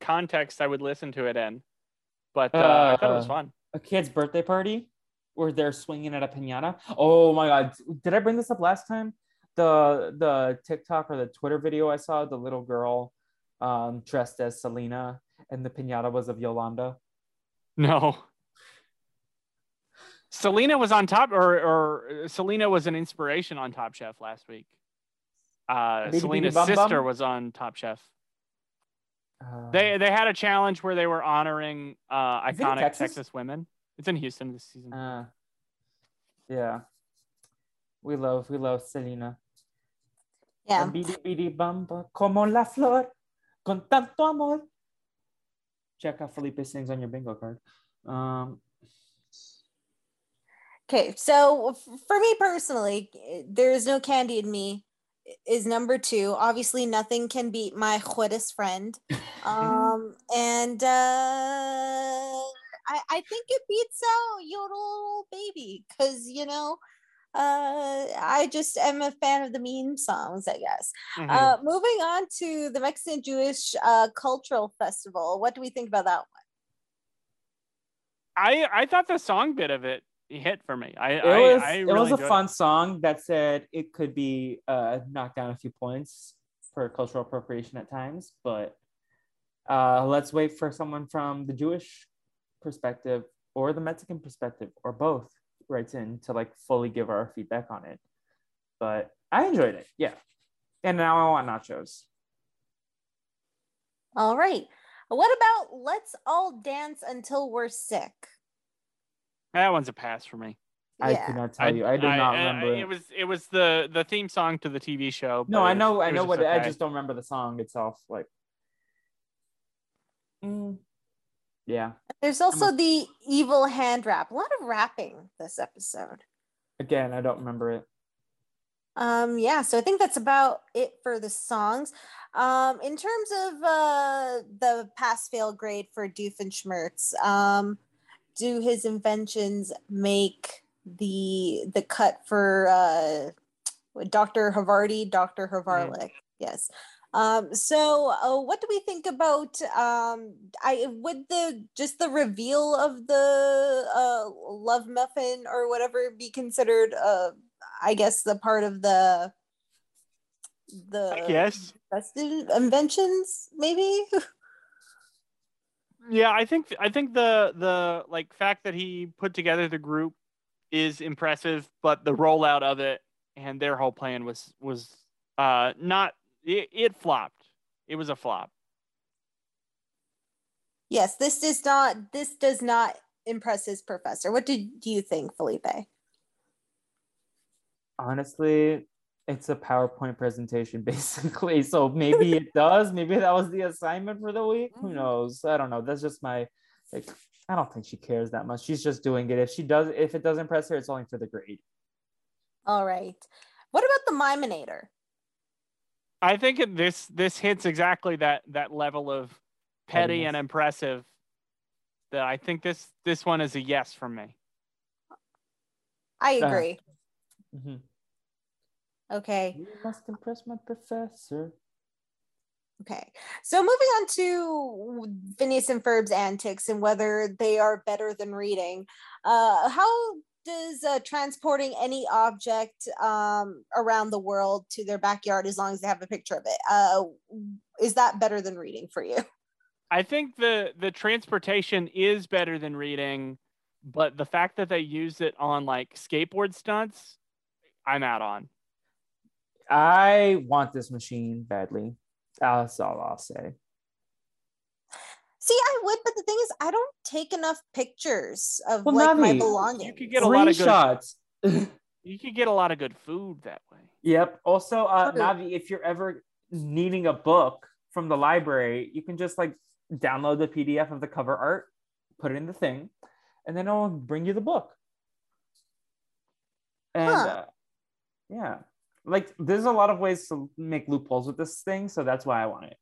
context 0.00 0.62
I 0.62 0.66
would 0.66 0.80
listen 0.80 1.12
to 1.12 1.26
it 1.26 1.36
in, 1.36 1.62
but 2.34 2.54
uh, 2.54 2.58
I 2.58 2.96
thought 2.98 3.10
it 3.10 3.14
was 3.14 3.26
Uh, 3.26 3.28
fun. 3.28 3.52
A 3.74 3.78
kid's 3.80 4.08
birthday 4.08 4.42
party 4.42 4.88
where 5.34 5.52
they're 5.52 5.72
swinging 5.72 6.14
at 6.14 6.22
a 6.22 6.28
pinata. 6.28 6.76
Oh 6.96 7.32
my 7.32 7.48
god, 7.48 7.72
did 8.02 8.14
I 8.14 8.20
bring 8.20 8.36
this 8.36 8.50
up 8.50 8.60
last 8.60 8.86
time? 8.86 9.12
The 9.56 10.14
the 10.16 10.58
TikTok 10.64 11.10
or 11.10 11.16
the 11.16 11.26
Twitter 11.26 11.58
video 11.58 11.90
I 11.90 11.96
saw, 11.96 12.24
the 12.24 12.36
little 12.36 12.62
girl 12.62 13.12
um, 13.60 14.02
dressed 14.06 14.40
as 14.40 14.60
Selena, 14.60 15.20
and 15.50 15.64
the 15.64 15.70
pinata 15.70 16.10
was 16.10 16.28
of 16.28 16.40
Yolanda. 16.40 16.96
No. 17.76 18.16
Selena 20.30 20.76
was 20.78 20.90
on 20.90 21.06
top, 21.06 21.30
or 21.32 21.60
or 21.60 22.28
Selena 22.28 22.68
was 22.68 22.86
an 22.86 22.96
inspiration 22.96 23.58
on 23.58 23.72
Top 23.72 23.94
Chef 23.94 24.20
last 24.20 24.48
week. 24.48 24.66
Uh, 25.68 26.10
Selena's 26.10 26.54
Bum? 26.54 26.66
sister 26.66 27.02
was 27.02 27.20
on 27.20 27.52
Top 27.52 27.76
Chef. 27.76 28.00
Uh, 29.44 29.70
They 29.70 29.98
they 29.98 30.10
had 30.10 30.26
a 30.26 30.32
challenge 30.32 30.82
where 30.82 30.94
they 30.94 31.06
were 31.06 31.22
honoring 31.22 31.96
uh, 32.10 32.40
Is 32.48 32.58
it 32.58 32.62
in 32.62 32.66
iconic 32.68 32.80
Texas? 32.80 32.98
Texas? 33.14 33.34
women. 33.34 33.66
It's 33.98 34.08
in 34.08 34.16
Houston 34.16 34.52
this 34.52 34.64
season. 34.72 34.92
uh, 34.92 35.26
yeah, 36.48 36.80
we 38.02 38.16
love 38.16 38.48
we 38.50 38.58
love 38.58 38.82
Selena. 38.86 39.36
Yeah. 40.66 40.86
Bidi 40.90 41.16
bidi 41.22 41.54
bamba 41.56 42.06
como 42.12 42.44
la 42.46 42.64
flor 42.64 43.06
con 43.64 43.82
tanto 43.90 44.24
amor. 44.24 44.62
Check 45.98 46.20
out 46.20 46.34
Felipe 46.34 46.64
sings 46.64 46.90
on 46.90 47.00
your 47.00 47.08
bingo 47.08 47.34
card. 47.34 47.58
Um, 48.06 48.60
Okay, 50.86 51.14
so 51.16 51.74
for 52.06 52.20
me 52.20 52.34
personally, 52.38 53.08
eh, 53.14 53.42
there 53.48 53.72
is 53.72 53.86
no 53.86 53.98
candy 54.00 54.38
in 54.38 54.50
me. 54.50 54.84
I- 55.26 55.36
Is 55.46 55.66
number 55.66 55.98
two. 55.98 56.34
Obviously, 56.38 56.86
nothing 56.86 57.28
can 57.28 57.50
beat 57.50 57.74
my 57.76 57.98
hottest 57.98 58.54
friend. 58.54 58.98
Um, 59.46 60.16
and 60.34 60.82
uh, 60.82 60.86
I 62.88 63.00
I 63.10 63.20
think 63.28 63.44
it 63.48 63.62
beats 63.68 64.00
out 64.02 64.38
your 64.42 64.62
little 64.62 65.26
Baby 65.30 65.84
because 65.88 66.26
you 66.30 66.46
know, 66.46 66.78
uh, 67.34 68.06
I 68.18 68.48
just 68.50 68.78
am 68.78 69.02
a 69.02 69.10
fan 69.10 69.42
of 69.42 69.52
the 69.52 69.58
meme 69.60 69.98
songs. 69.98 70.48
I 70.48 70.58
guess. 70.58 70.92
Mhm. 71.18 71.28
Uh, 71.30 71.56
moving 71.62 71.98
on 72.00 72.26
to 72.38 72.70
the 72.70 72.80
Mexican 72.80 73.22
Jewish 73.22 73.74
uh, 73.84 74.08
Cultural 74.16 74.72
Festival. 74.78 75.38
What 75.40 75.54
do 75.54 75.60
we 75.60 75.68
think 75.70 75.88
about 75.88 76.06
that 76.06 76.20
one? 76.20 76.44
I 78.36 78.66
I 78.72 78.86
thought 78.86 79.06
the 79.08 79.18
song 79.18 79.54
bit 79.54 79.70
of 79.70 79.84
it 79.84 80.02
hit 80.28 80.60
for 80.64 80.76
me. 80.76 80.94
I 80.98 81.12
it 81.12 81.24
was 81.24 81.62
I 81.62 81.72
it 81.72 81.86
really 81.86 82.00
was 82.00 82.10
a 82.10 82.14
enjoyed 82.14 82.28
fun 82.28 82.48
song 82.48 83.00
that 83.02 83.22
said 83.22 83.66
it 83.72 83.92
could 83.92 84.14
be 84.14 84.60
uh 84.66 85.00
knocked 85.10 85.36
down 85.36 85.50
a 85.50 85.56
few 85.56 85.70
points 85.70 86.34
for 86.72 86.88
cultural 86.88 87.22
appropriation 87.22 87.78
at 87.78 87.90
times, 87.90 88.32
but 88.42 88.76
uh 89.68 90.04
let's 90.06 90.32
wait 90.32 90.58
for 90.58 90.70
someone 90.72 91.06
from 91.06 91.46
the 91.46 91.52
Jewish 91.52 92.06
perspective 92.62 93.24
or 93.54 93.72
the 93.72 93.80
Mexican 93.80 94.18
perspective 94.18 94.70
or 94.82 94.92
both 94.92 95.30
writes 95.68 95.94
in 95.94 96.18
to 96.20 96.32
like 96.32 96.52
fully 96.66 96.88
give 96.88 97.10
our 97.10 97.30
feedback 97.34 97.66
on 97.70 97.84
it. 97.84 98.00
But 98.80 99.10
I 99.30 99.46
enjoyed 99.46 99.74
it, 99.74 99.86
yeah. 99.98 100.14
And 100.82 100.96
now 100.96 101.16
I 101.16 101.30
want 101.30 101.48
nachos. 101.48 102.02
All 104.16 104.36
right. 104.36 104.64
What 105.08 105.36
about 105.36 105.76
Let's 105.76 106.14
All 106.26 106.52
Dance 106.52 107.02
Until 107.06 107.50
We're 107.50 107.68
Sick? 107.68 108.12
That 109.54 109.72
one's 109.72 109.88
a 109.88 109.92
pass 109.92 110.24
for 110.26 110.36
me. 110.36 110.58
I 111.00 111.12
Yeah. 111.12 111.26
could 111.26 111.36
not 111.36 111.52
tell 111.54 111.74
you. 111.74 111.86
I 111.86 111.96
do 111.96 112.06
not 112.06 112.32
remember. 112.32 112.74
it 112.74 112.80
it. 112.80 112.88
was 112.88 113.00
it 113.16 113.24
was 113.24 113.46
the 113.48 113.88
the 113.92 114.04
theme 114.04 114.28
song 114.28 114.58
to 114.58 114.68
the 114.68 114.78
TV 114.80 115.12
show. 115.12 115.44
No, 115.48 115.62
I 115.62 115.74
know, 115.74 116.02
I 116.02 116.10
know 116.10 116.24
what. 116.24 116.40
just 116.40 116.48
I 116.48 116.62
just 116.62 116.78
don't 116.78 116.90
remember 116.90 117.14
the 117.14 117.22
song 117.22 117.58
itself. 117.60 118.00
Like, 118.08 118.26
Mm, 120.44 120.76
yeah. 121.66 121.92
There's 122.20 122.42
also 122.42 122.70
the 122.70 123.06
evil 123.26 123.64
hand 123.66 124.04
rap. 124.04 124.30
A 124.30 124.34
lot 124.34 124.50
of 124.60 124.66
rapping 124.66 125.30
this 125.40 125.58
episode. 125.58 126.24
Again, 126.78 127.14
I 127.14 127.22
don't 127.22 127.38
remember 127.38 127.72
it. 127.72 127.84
Um, 128.96 129.38
yeah, 129.38 129.62
so 129.62 129.78
I 129.78 129.80
think 129.80 129.98
that's 130.00 130.16
about 130.18 130.60
it 130.74 130.92
for 131.02 131.18
the 131.18 131.30
songs. 131.30 131.92
Um, 132.34 132.80
in 132.82 132.96
terms 132.96 133.28
of 133.46 133.54
uh 133.62 134.38
the 134.60 134.90
pass 134.96 135.28
fail 135.28 135.52
grade 135.52 135.86
for 135.94 136.08
Doofenshmirtz, 136.08 137.14
um, 137.22 137.78
do 138.36 138.60
his 138.60 138.84
inventions 138.84 139.72
make 139.88 140.62
the 140.84 141.64
the 141.72 141.82
cut 141.82 142.20
for 142.26 142.68
uh 142.68 143.30
Dr. 144.10 144.52
Havarti, 144.52 145.08
Dr. 145.08 145.48
Havarlik? 145.48 146.10
Yes. 146.38 146.68
Um, 147.12 147.54
so 147.54 148.10
uh, 148.10 148.40
what 148.40 148.60
do 148.60 148.66
we 148.68 148.80
think 148.80 149.06
about 149.06 149.62
um 149.62 150.34
I 150.60 150.86
would 150.88 151.28
the 151.28 151.64
just 151.76 152.00
the 152.00 152.08
reveal 152.08 152.74
of 152.74 153.06
the 153.06 153.84
uh 153.94 154.30
love 154.50 154.88
muffin 154.88 155.44
or 155.46 155.68
whatever 155.68 156.10
be 156.18 156.30
considered 156.30 156.92
uh 156.92 157.30
I 157.82 157.94
guess 157.94 158.22
the 158.24 158.34
part 158.34 158.64
of 158.64 158.82
the 158.82 159.32
the 160.90 161.24
Yes. 161.28 161.72
best 161.92 162.16
inventions 162.16 163.48
maybe 163.56 164.04
Yeah, 166.10 166.30
I 166.30 166.44
think 166.44 166.74
I 166.78 166.88
think 166.90 167.14
the 167.14 167.52
the 167.56 168.04
like 168.08 168.34
fact 168.34 168.64
that 168.64 168.74
he 168.74 169.08
put 169.18 169.34
together 169.34 169.68
the 169.68 169.78
group 169.78 170.14
is 170.70 171.00
impressive, 171.00 171.68
but 171.82 172.04
the 172.04 172.14
rollout 172.14 172.62
of 172.62 172.80
it 172.80 173.00
and 173.36 173.60
their 173.60 173.76
whole 173.76 173.92
plan 173.92 174.24
was 174.24 174.52
was 174.60 174.94
uh 175.38 175.72
not 175.80 176.14
it, 176.44 176.68
it 176.72 176.96
flopped. 176.96 177.48
It 177.88 177.96
was 177.96 178.08
a 178.10 178.16
flop. 178.16 178.50
yes 180.90 181.16
this 181.16 181.40
does 181.40 181.64
not 181.64 182.12
this 182.12 182.36
does 182.36 182.62
not 182.62 182.96
impress 183.26 183.66
his 183.66 183.82
professor 183.82 184.30
what 184.30 184.46
did 184.46 184.80
do 184.80 184.90
you 184.90 185.02
think 185.02 185.34
Felipe 185.36 185.66
Honestly, 187.98 188.86
it's 189.26 189.48
a 189.48 189.56
PowerPoint 189.56 190.18
presentation 190.18 190.82
basically. 190.92 191.62
So 191.62 191.88
maybe 191.88 192.34
it 192.36 192.52
does. 192.54 192.92
Maybe 192.92 193.16
that 193.16 193.32
was 193.32 193.50
the 193.50 193.62
assignment 193.62 194.20
for 194.20 194.32
the 194.32 194.46
week. 194.46 194.72
Who 194.80 194.88
Mhm. 194.88 194.94
knows? 194.94 195.44
I 195.44 195.56
don't 195.56 195.70
know. 195.70 195.80
That's 195.80 196.02
just 196.02 196.22
my 196.22 196.46
like. 196.92 197.08
I 197.46 197.54
don't 197.56 197.70
think 197.70 197.84
she 197.84 197.98
cares 197.98 198.30
that 198.30 198.46
much. 198.46 198.64
She's 198.64 198.82
just 198.82 199.02
doing 199.02 199.28
it. 199.28 199.38
If 199.38 199.50
she 199.50 199.62
does, 199.62 199.88
if 199.94 200.14
it 200.14 200.22
does 200.22 200.38
impress 200.38 200.70
her, 200.70 200.76
it's 200.76 200.88
only 200.88 201.04
for 201.04 201.18
the 201.18 201.26
grade. 201.26 201.60
all 202.66 202.86
right 202.86 203.16
what 203.72 203.84
about 203.84 204.06
the 204.06 204.12
miminator 204.24 204.84
I 206.22 206.38
think 206.38 206.74
this 206.74 207.06
this 207.08 207.36
hits 207.36 207.66
exactly 207.66 208.16
that 208.16 208.40
that 208.48 208.72
level 208.72 209.10
of 209.10 209.38
petty 209.86 210.24
and 210.24 210.34
impressive. 210.34 211.04
That 212.12 212.22
I 212.22 212.38
think 212.38 212.62
this 212.62 212.88
this 213.04 213.26
one 213.26 213.42
is 213.42 213.54
a 213.56 213.60
yes 213.60 213.92
from 213.92 214.14
me. 214.14 214.34
I 216.22 216.40
Uh, 216.40 216.46
agree 216.46 216.78
Mhm. 217.54 217.80
Okay 219.14 219.56
You 219.58 219.66
must 219.82 220.08
impress 220.08 220.42
my 220.46 220.56
professor. 220.66 221.52
Okay. 222.82 223.06
So 223.44 223.60
moving 223.62 223.72
on 223.72 224.06
to 224.08 225.16
Phineas 225.38 225.68
and 225.70 225.82
Ferb's 225.82 226.10
antics 226.10 226.68
and 226.68 226.80
whether 226.80 227.34
they 227.38 227.58
are 227.58 227.82
better 227.86 228.14
than 228.18 228.34
reading. 228.34 228.86
Uh, 229.24 229.68
how 229.68 229.88
does 230.44 230.84
uh, 230.84 230.98
transporting 231.04 231.74
any 231.80 232.06
object 232.12 232.88
um, 233.02 233.64
around 233.76 234.10
the 234.10 234.18
world 234.18 234.66
to 234.70 234.84
their 234.84 234.98
backyard, 234.98 235.46
as 235.46 235.56
long 235.56 235.72
as 235.72 235.80
they 235.80 235.88
have 235.88 236.02
a 236.02 236.06
picture 236.06 236.34
of 236.34 236.42
it, 236.44 236.58
uh, 236.70 237.04
is 237.80 237.94
that 237.94 238.20
better 238.20 238.40
than 238.40 238.58
reading 238.58 238.88
for 238.92 239.02
you? 239.02 239.18
I 239.90 240.02
think 240.02 240.36
the 240.36 240.72
the 240.78 240.90
transportation 240.90 241.88
is 241.88 242.26
better 242.26 242.58
than 242.58 242.76
reading, 242.76 243.38
but 243.84 244.16
the 244.16 244.26
fact 244.26 244.56
that 244.56 244.68
they 244.68 244.80
use 244.80 245.20
it 245.20 245.34
on 245.38 245.64
like 245.64 245.94
skateboard 245.94 246.54
stunts, 246.54 247.18
I'm 247.86 248.02
out 248.02 248.20
on. 248.20 248.48
I 249.70 250.44
want 250.46 250.72
this 250.72 250.90
machine 250.90 251.44
badly. 251.48 251.94
That's 252.40 252.80
all 252.80 253.00
I'll 253.00 253.18
say. 253.18 253.54
See, 255.38 255.54
I 255.54 255.80
would, 255.82 255.98
but 256.04 256.14
the 256.16 256.22
thing 256.22 256.38
is, 256.42 256.52
I 256.60 256.70
don't 256.70 256.94
take 257.04 257.32
enough 257.34 257.60
pictures 257.74 258.62
of 258.68 258.84
Well, 258.84 258.94
like 258.94 259.16
my 259.18 259.34
belongings. 259.34 259.84
You 259.84 259.94
could 259.94 260.10
get 260.10 260.22
a 260.22 260.26
lot 260.26 260.48
of 260.48 260.56
good. 260.56 260.66
Screenshots. 260.66 261.14
You 262.06 262.18
could 262.18 262.34
get 262.34 262.48
a 262.48 262.52
lot 262.52 262.70
of 262.70 262.76
good 262.78 262.94
food 262.94 263.38
that 263.44 263.62
way. 263.72 263.78
Yep. 264.02 264.40
Also, 264.44 264.84
uh, 264.84 265.10
True. 265.10 265.22
Navi, 265.22 265.52
if 265.52 265.70
you're 265.70 265.82
ever 265.82 266.22
needing 266.50 267.06
a 267.06 267.14
book 267.14 267.66
from 267.92 268.08
the 268.08 268.16
library, 268.16 268.90
you 268.92 269.00
can 269.00 269.16
just 269.16 269.38
like 269.38 269.54
download 269.90 270.38
the 270.38 270.46
PDF 270.46 270.92
of 270.92 271.00
the 271.00 271.06
cover 271.06 271.34
art, 271.34 271.64
put 272.20 272.30
it 272.30 272.34
in 272.36 272.44
the 272.44 272.52
thing, 272.52 272.90
and 273.46 273.56
then 273.56 273.68
I'll 273.68 273.88
bring 273.88 274.26
you 274.26 274.34
the 274.34 274.42
book. 274.42 274.70
And 276.94 277.10
Huh. 277.10 277.26
uh, 277.26 277.44
yeah, 278.28 278.56
like 279.04 279.32
there's 279.38 279.64
a 279.64 279.72
lot 279.72 279.90
of 279.90 279.98
ways 279.98 280.28
to 280.28 280.50
make 280.56 280.88
loopholes 280.88 281.26
with 281.26 281.36
this 281.36 281.62
thing, 281.62 281.88
so 281.88 282.04
that's 282.04 282.24
why 282.24 282.42
I 282.42 282.46
want 282.46 282.66
it. 282.66 282.76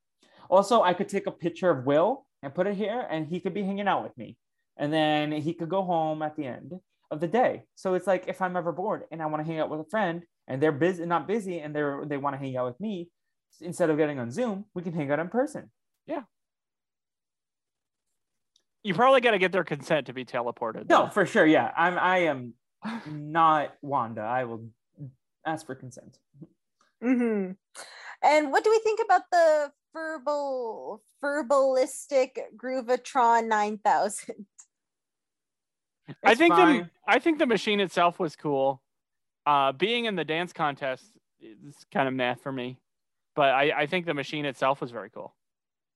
Also, 0.48 0.82
I 0.82 0.94
could 0.94 1.08
take 1.08 1.26
a 1.26 1.30
picture 1.30 1.70
of 1.70 1.84
Will 1.84 2.26
and 2.42 2.54
put 2.54 2.66
it 2.66 2.74
here, 2.76 3.06
and 3.10 3.26
he 3.26 3.40
could 3.40 3.54
be 3.54 3.62
hanging 3.62 3.88
out 3.88 4.02
with 4.02 4.16
me, 4.16 4.36
and 4.76 4.92
then 4.92 5.32
he 5.32 5.54
could 5.54 5.68
go 5.68 5.82
home 5.82 6.22
at 6.22 6.36
the 6.36 6.46
end 6.46 6.72
of 7.10 7.20
the 7.20 7.28
day. 7.28 7.64
So 7.74 7.94
it's 7.94 8.06
like 8.06 8.24
if 8.28 8.40
I'm 8.40 8.56
ever 8.56 8.72
bored 8.72 9.04
and 9.10 9.22
I 9.22 9.26
want 9.26 9.44
to 9.44 9.50
hang 9.50 9.60
out 9.60 9.70
with 9.70 9.80
a 9.80 9.90
friend, 9.90 10.22
and 10.48 10.62
they're 10.62 10.72
busy, 10.72 11.04
not 11.06 11.26
busy, 11.26 11.60
and 11.60 11.74
they're 11.74 12.04
they 12.06 12.16
want 12.16 12.34
to 12.34 12.38
hang 12.38 12.56
out 12.56 12.66
with 12.66 12.80
me, 12.80 13.08
instead 13.60 13.90
of 13.90 13.96
getting 13.96 14.18
on 14.18 14.30
Zoom, 14.30 14.64
we 14.74 14.82
can 14.82 14.92
hang 14.92 15.10
out 15.10 15.18
in 15.18 15.28
person. 15.28 15.70
Yeah. 16.06 16.22
You 18.82 18.94
probably 18.94 19.20
got 19.20 19.30
to 19.32 19.38
get 19.38 19.52
their 19.52 19.62
consent 19.62 20.06
to 20.06 20.12
be 20.12 20.24
teleported. 20.24 20.88
No, 20.88 21.06
for 21.08 21.24
sure. 21.24 21.46
Yeah, 21.46 21.70
I'm. 21.76 21.98
I 21.98 22.18
am 22.18 22.54
not 23.06 23.74
Wanda. 23.80 24.22
I 24.22 24.44
will 24.44 24.66
ask 25.46 25.66
for 25.66 25.74
consent. 25.74 26.18
hmm 27.02 27.52
And 28.22 28.52
what 28.52 28.64
do 28.64 28.70
we 28.70 28.78
think 28.80 29.00
about 29.04 29.22
the 29.30 29.72
verbal 29.92 31.02
verbalistic 31.22 32.38
Groovatron 32.56 33.48
9000? 33.48 34.46
I 36.24 36.30
It's 36.30 36.38
think 36.38 36.54
the. 36.54 36.88
I 37.06 37.18
think 37.18 37.38
the 37.38 37.46
machine 37.46 37.80
itself 37.80 38.18
was 38.18 38.36
cool. 38.36 38.82
Uh, 39.46 39.72
being 39.72 40.04
in 40.04 40.14
the 40.14 40.24
dance 40.24 40.52
contest 40.52 41.04
is 41.40 41.74
kind 41.92 42.06
of 42.06 42.14
math 42.14 42.40
for 42.40 42.52
me, 42.52 42.78
but 43.34 43.50
I, 43.50 43.82
I 43.82 43.86
think 43.86 44.06
the 44.06 44.14
machine 44.14 44.44
itself 44.44 44.80
was 44.80 44.90
very 44.90 45.10
cool. 45.10 45.34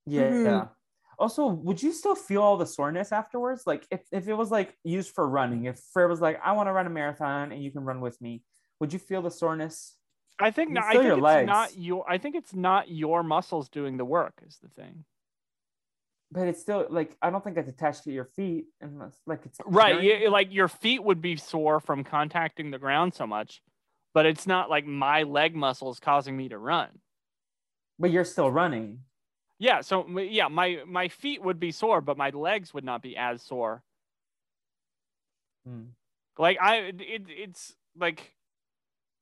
Yeah. 0.07 0.23
Mhm. 0.23 0.71
Also, 1.19 1.47
would 1.47 1.83
you 1.83 1.93
still 1.93 2.15
feel 2.15 2.43
all 2.43 2.57
the 2.57 2.67
soreness 2.67 3.11
afterwards? 3.13 3.63
Like 3.67 3.87
if, 3.91 4.03
if 4.13 4.29
it 4.29 4.35
was 4.35 4.51
like 4.51 4.77
used 4.85 5.15
for 5.15 5.27
running, 5.27 5.65
if 5.65 5.81
Fred 5.93 6.11
was 6.11 6.21
like, 6.21 6.39
I 6.45 6.53
want 6.53 6.67
to 6.69 6.73
run 6.73 6.87
a 6.87 6.91
marathon 6.91 7.53
and 7.53 7.63
you 7.63 7.71
can 7.71 7.85
run 7.85 8.01
with 8.01 8.21
me, 8.21 8.43
would 8.81 8.93
you 8.93 8.99
feel 8.99 9.23
the 9.23 9.31
soreness? 9.31 9.97
I 10.39 10.51
think 10.51 10.69
You 10.71 10.75
no- 10.75 10.81
I 10.83 10.93
think 10.93 11.07
it's 11.07 11.21
legs. 11.21 11.47
not 11.47 11.77
your 11.79 12.11
I 12.11 12.19
think 12.19 12.35
it's 12.35 12.55
not 12.55 12.91
your 12.91 13.23
muscles 13.23 13.69
doing 13.69 13.97
the 13.97 14.05
work 14.05 14.35
is 14.47 14.59
the 14.63 14.69
thing. 14.69 15.05
But 16.31 16.49
it's 16.49 16.61
still 16.61 16.87
like 16.91 17.17
I 17.23 17.31
don't 17.31 17.43
think 17.43 17.57
it's 17.57 17.69
attached 17.69 18.05
to 18.05 18.13
your 18.13 18.25
feet 18.25 18.67
unless 18.81 19.17
like 19.27 19.47
it's 19.47 19.59
Right, 19.65 20.03
yeah, 20.03 20.29
like 20.29 20.53
your 20.53 20.69
feet 20.69 21.03
would 21.03 21.23
be 21.23 21.37
sore 21.37 21.81
from 21.81 22.05
contacting 22.05 22.71
the 22.71 22.79
ground 22.79 23.15
so 23.15 23.27
much, 23.27 23.63
but 24.13 24.27
it's 24.27 24.47
not 24.47 24.69
like 24.69 24.85
my 24.85 25.23
leg 25.23 25.55
muscles 25.55 26.01
causing 26.01 26.37
me 26.37 26.49
to 26.49 26.59
run. 26.59 26.89
But 27.99 28.11
you're 28.11 28.25
still 28.25 28.51
running. 28.51 29.01
Yeah, 29.59 29.81
so 29.81 30.07
yeah, 30.19 30.49
my 30.49 30.83
my 30.87 31.09
feet 31.09 31.43
would 31.43 31.59
be 31.59 31.73
sore, 31.73 32.03
but 32.03 32.19
my 32.19 32.29
legs 32.31 32.75
would 32.75 32.85
not 32.85 33.01
be 33.01 33.17
as 33.17 33.41
sore. 33.41 33.83
Hmm. 35.67 35.85
Like 36.39 36.59
I, 36.61 36.77
it, 36.89 37.01
it's 37.29 37.75
like 37.99 38.35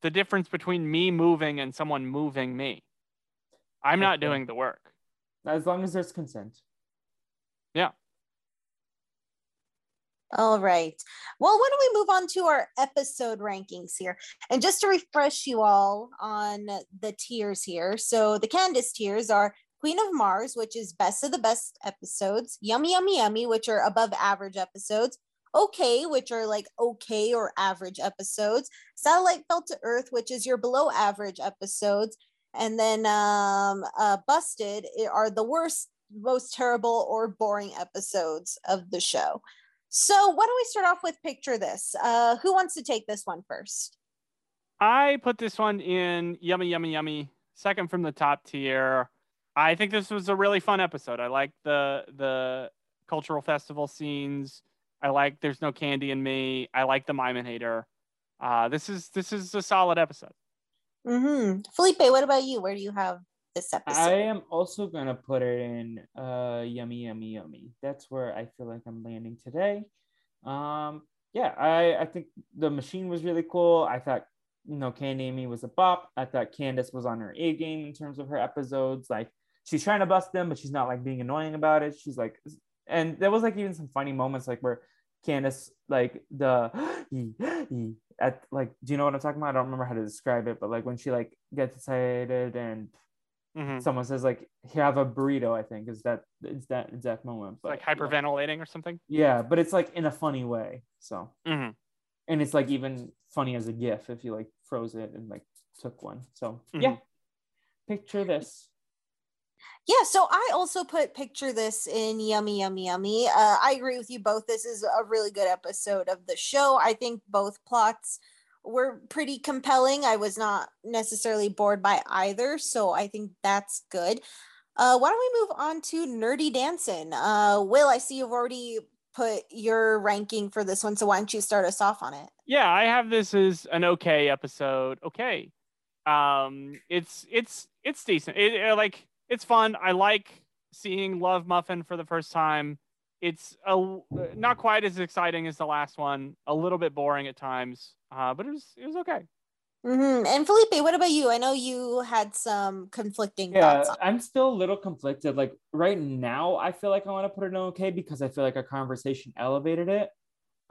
the 0.05 0.11
difference 0.11 0.49
between 0.51 0.89
me 0.89 1.11
moving 1.11 1.61
and 1.61 1.75
someone 1.75 2.07
moving 2.07 2.55
me. 2.55 2.85
I'm 3.83 4.01
not 4.01 4.19
Okay. 4.19 4.27
doing 4.27 4.45
the 4.45 4.55
work. 4.55 4.93
As 5.47 5.65
long 5.65 5.83
as 5.83 5.95
there's 5.95 6.13
consent. 6.13 6.61
Yeah. 7.73 7.93
All 10.37 10.61
right. 10.61 10.95
Well, 11.41 11.57
why 11.59 11.69
don't 11.71 11.81
we 11.95 11.99
move 11.99 12.11
on 12.11 12.27
to 12.35 12.41
our 12.45 12.69
episode 12.79 13.39
rankings 13.39 13.93
here? 13.99 14.19
And 14.51 14.61
just 14.61 14.83
to 14.83 14.89
refresh 14.89 15.47
you 15.47 15.63
all 15.63 16.11
on 16.21 16.67
the 16.67 17.13
tiers 17.19 17.63
here. 17.63 17.97
So 17.97 18.37
the 18.37 18.49
Candace 18.49 18.93
tiers 18.93 19.31
are 19.31 19.55
Queen 19.81 19.99
of 19.99 20.13
Mars, 20.13 20.55
which 20.55 20.77
is 20.77 20.93
best 20.93 21.25
of 21.25 21.33
the 21.33 21.39
best 21.39 21.79
episodes, 21.83 22.59
Yummy 22.61 22.93
Yummy 22.93 23.17
Yummy, 23.17 23.47
which 23.47 23.71
are 23.71 23.81
above 23.81 24.13
average 24.21 24.59
episodes, 24.59 25.17
Okay, 25.55 26.05
which 26.05 26.33
are 26.33 26.47
like 26.47 26.67
okay 26.79 27.33
or 27.33 27.53
average 27.57 28.01
episodes, 28.01 28.69
Satellite 28.97 29.45
Fell 29.49 29.63
to 29.69 29.79
Earth, 29.83 30.09
which 30.11 30.31
is 30.31 30.45
your 30.45 30.57
below 30.57 30.91
average 30.91 31.39
episodes, 31.41 32.17
and 32.55 32.79
then 32.79 33.07
um, 33.07 33.85
uh, 33.99 34.19
Busted 34.27 34.87
are 35.13 35.31
the 35.31 35.45
worst, 35.45 35.91
most 36.13 36.55
terrible 36.55 37.07
or 37.09 37.29
boring 37.29 37.73
episodes 37.79 38.59
of 38.69 38.91
the 38.91 39.01
show. 39.01 39.43
So 39.89 40.31
why 40.31 40.47
don't 40.47 40.57
we 40.57 40.65
start 40.65 40.87
off 40.87 41.05
with 41.05 41.23
picture 41.23 41.57
this? 41.57 41.95
Uh, 42.03 42.37
who 42.39 42.53
wants 42.53 42.75
to 42.75 42.83
take 42.83 43.07
this 43.07 43.23
one 43.25 43.43
first? 43.47 43.97
I 44.81 45.19
put 45.23 45.39
this 45.39 45.57
one 45.57 45.81
in 45.81 46.37
yummy, 46.41 46.67
yummy, 46.67 46.93
yummy. 46.93 47.31
Second 47.55 47.89
from 47.89 48.03
the 48.03 48.11
top 48.11 48.45
tier. 48.45 49.09
I 49.55 49.77
think 49.77 49.93
this 49.93 50.11
was 50.11 50.29
a 50.29 50.35
really 50.35 50.59
fun 50.59 50.81
episode. 50.81 51.21
I 51.21 51.29
like 51.29 51.53
the 51.63 52.05
the 52.17 52.71
cultural 53.09 53.41
festival 53.41 53.87
scenes. 53.87 54.63
I 55.05 55.11
like 55.11 55.39
There's 55.41 55.61
No 55.61 55.71
Candy 55.71 56.11
in 56.11 56.23
Me. 56.23 56.71
I 56.73 56.85
like 56.85 57.07
the 57.07 57.13
Miminator. 57.13 57.83
Uh, 58.41 58.71
this 58.71 58.89
is 58.89 59.11
this 59.11 59.35
is 59.35 59.55
a 59.55 59.61
solid 59.61 59.99
episode. 59.99 60.33
Mm-hmm. 61.07 61.61
Felipe, 61.77 61.99
what 61.99 62.25
about 62.25 62.43
you? 62.43 62.63
Where 62.63 62.75
do 62.75 62.81
you 62.81 62.91
have 62.91 63.19
this 63.55 63.75
episode? 63.75 64.01
I 64.01 64.13
am 64.13 64.43
also 64.51 64.87
gonna 64.87 65.15
put 65.15 65.43
it 65.43 65.61
in 65.61 66.01
uh 66.19 66.63
yummy 66.67 67.05
yummy 67.05 67.35
yummy. 67.35 67.73
That's 67.83 68.07
where 68.09 68.35
I 68.35 68.49
feel 68.57 68.67
like 68.67 68.81
I'm 68.87 69.03
landing 69.03 69.37
today. 69.45 69.83
Um 70.47 71.03
yeah, 71.35 71.53
I 71.59 71.97
I 72.01 72.07
think 72.07 72.27
the 72.57 72.71
machine 72.71 73.09
was 73.09 73.23
really 73.23 73.45
cool. 73.49 73.87
I 73.89 73.99
thought 73.99 74.25
you 74.65 74.77
know 74.77 74.91
Candy 74.91 75.29
in 75.29 75.37
Me 75.37 75.47
was 75.47 75.65
a 75.65 75.69
bop. 75.69 76.09
I 76.17 76.25
thought 76.25 76.57
Candace 76.57 76.93
was 76.95 77.05
on 77.05 77.21
her 77.21 77.35
A 77.37 77.53
game 77.53 77.85
in 77.85 77.93
terms 77.93 78.19
of 78.19 78.29
her 78.29 78.39
episodes. 78.39 79.11
Like 79.11 79.29
she's 79.65 79.85
trying 79.85 80.01
to 80.01 80.07
bust 80.07 80.33
them, 80.33 80.49
but 80.49 80.57
she's 80.59 80.73
not 80.73 80.89
like 80.89 81.05
being 81.05 81.21
annoying 81.21 81.55
about 81.55 81.83
it. 81.83 81.95
She's 82.03 82.17
like 82.17 82.41
and 82.87 83.19
there 83.19 83.31
was 83.31 83.43
like 83.43 83.59
even 83.59 83.75
some 83.75 83.89
funny 83.89 84.13
moments 84.13 84.49
like 84.49 84.61
where 84.61 84.81
Candace 85.25 85.71
like 85.89 86.23
the 86.31 86.71
at 88.21 88.45
like 88.53 88.73
do 88.85 88.93
you 88.93 88.97
know 88.99 89.05
what 89.05 89.15
I'm 89.15 89.21
talking 89.21 89.41
about? 89.41 89.51
I 89.51 89.53
don't 89.53 89.65
remember 89.67 89.85
how 89.85 89.95
to 89.95 90.03
describe 90.05 90.47
it, 90.49 90.59
but 90.61 90.71
like 90.71 90.85
when 90.87 90.97
she 90.97 91.11
like 91.11 91.37
gets 91.55 91.77
excited 91.77 92.57
and 92.57 92.89
Mhm. 93.57 93.81
someone 93.81 94.05
says 94.05 94.25
like 94.25 94.49
"Here, 94.69 94.83
have 94.83 94.97
a 94.97 95.07
burrito 95.07 95.57
i 95.57 95.63
think 95.63 95.89
is 95.89 96.03
that 96.03 96.23
is 96.43 96.67
that 96.67 96.93
exact 96.93 97.25
moment 97.25 97.59
but 97.63 97.71
Like 97.71 97.83
hyperventilating 97.83 98.59
or 98.61 98.67
something. 98.67 98.99
yeah 99.07 99.43
but 99.43 99.61
it's 99.61 99.73
like 99.73 99.95
in 99.95 100.07
a 100.07 100.11
funny 100.11 100.43
way 100.45 100.83
so 100.99 101.31
hmm 101.47 101.69
and 102.27 102.43
it's 102.43 102.53
like 102.53 102.69
even 102.69 103.13
funny 103.31 103.55
as 103.55 103.69
a 103.69 103.73
gif 103.73 104.11
if 104.11 104.25
you 104.25 104.35
like 104.35 104.49
froze 104.65 104.97
it 104.97 105.13
and 105.15 105.29
like 105.29 105.43
took 105.81 106.03
one 106.03 106.23
so 106.33 106.61
yeah 106.81 106.97
Mhm. 106.97 107.01
picture 107.87 108.25
this 108.25 108.71
Yeah, 109.87 110.05
so 110.09 110.27
I 110.31 110.51
also 110.55 110.83
put 110.83 111.15
picture 111.15 111.53
this 111.53 111.87
in 111.87 112.19
yummy, 112.19 112.61
yummy, 112.61 112.87
yummy. 112.87 113.27
Uh, 113.29 113.57
I 113.63 113.75
agree 113.77 113.99
with 113.99 114.09
you 114.09 114.19
both. 114.19 114.47
This 114.47 114.65
is 114.65 114.83
a 114.83 115.05
really 115.05 115.31
good 115.31 115.47
episode 115.47 116.09
of 116.09 116.27
the 116.27 116.37
show. 116.37 116.79
I 116.83 116.95
think 116.95 117.21
both 117.29 117.63
plots 117.67 118.19
were 118.65 119.03
pretty 119.11 119.39
compelling. 119.39 120.05
I 120.05 120.17
was 120.17 120.39
not 120.39 120.71
necessarily 120.85 121.51
bored 121.51 121.83
by 121.83 122.01
either, 122.07 122.57
so 122.57 122.93
I 122.93 123.09
think 123.09 123.33
that's 123.43 123.83
good. 123.91 124.21
Uh, 124.77 124.99
why 124.99 125.11
don't 125.11 125.19
we 125.19 125.41
move 125.41 125.57
on 125.59 125.81
to 125.83 126.07
Nerdy 126.07 126.53
Dancing? 126.53 127.13
Uh, 127.13 127.61
Will, 127.61 127.89
I 127.89 127.99
see 127.99 128.19
you've 128.19 128.33
already 128.33 128.79
put 129.15 129.43
your 129.51 130.01
ranking 130.01 130.51
for 130.51 130.65
this 130.65 130.83
one, 130.83 130.97
so 130.97 131.07
why 131.07 131.19
don't 131.19 131.33
you 131.33 131.41
start 131.41 131.67
us 131.67 131.81
off 131.81 132.03
on 132.03 132.15
it? 132.15 132.29
Yeah, 132.47 132.69
I 132.69 132.85
have 132.85 133.11
this 133.11 133.35
as 133.35 133.67
an 133.71 133.85
okay 133.85 134.29
episode. 134.29 134.99
Okay, 135.05 135.51
um, 136.07 136.81
it's 136.89 137.25
it's 137.31 137.69
it's 137.85 138.03
decent. 138.05 138.37
It, 138.37 138.55
it, 138.55 138.77
like 138.77 139.07
it's 139.29 139.45
fun. 139.45 139.77
I 139.81 139.93
like 139.93 140.29
seeing 140.73 141.21
Love 141.21 141.47
Muffin 141.47 141.83
for 141.83 141.97
the 141.97 142.05
first 142.05 142.33
time. 142.33 142.79
It's 143.21 143.57
a 143.67 143.99
not 144.37 144.59
quite 144.59 144.85
as 144.85 144.99
exciting 144.99 145.47
as 145.47 145.57
the 145.57 145.67
last 145.67 145.97
one. 145.99 146.37
A 146.47 146.55
little 146.55 146.79
bit 146.79 146.95
boring 146.95 147.27
at 147.27 147.37
times, 147.37 147.95
uh, 148.15 148.35
but 148.35 148.47
it 148.47 148.51
was 148.53 148.67
it 148.77 148.87
was 148.87 148.97
okay. 148.97 149.21
hmm 149.85 150.27
And 150.27 150.47
Felipe, 150.47 150.83
what 150.83 150.95
about 150.95 151.11
you? 151.11 151.31
I 151.31 151.39
know 151.39 151.53
you 151.53 152.01
had 152.01 152.35
some 152.35 152.89
conflicting 152.91 153.53
yeah 153.53 153.61
thoughts. 153.83 153.89
On- 153.91 153.97
i'm 154.03 154.21
still 154.21 154.49
a 154.49 154.57
little 154.63 154.77
conflicted 154.77 155.37
like 155.37 155.53
right 155.73 155.99
now 155.99 156.57
i 156.57 156.73
feel 156.73 156.91
like 156.91 157.07
i 157.07 157.11
want 157.11 157.25
to 157.25 157.29
put 157.29 157.45
it 157.45 157.49
in 157.49 157.57
okay 157.57 157.91
because 157.91 158.21
i 158.23 158.29
feel 158.29 158.43
like 158.45 158.57
our 158.57 158.63
conversation 158.63 159.33
elevated 159.37 159.89
it 159.89 160.09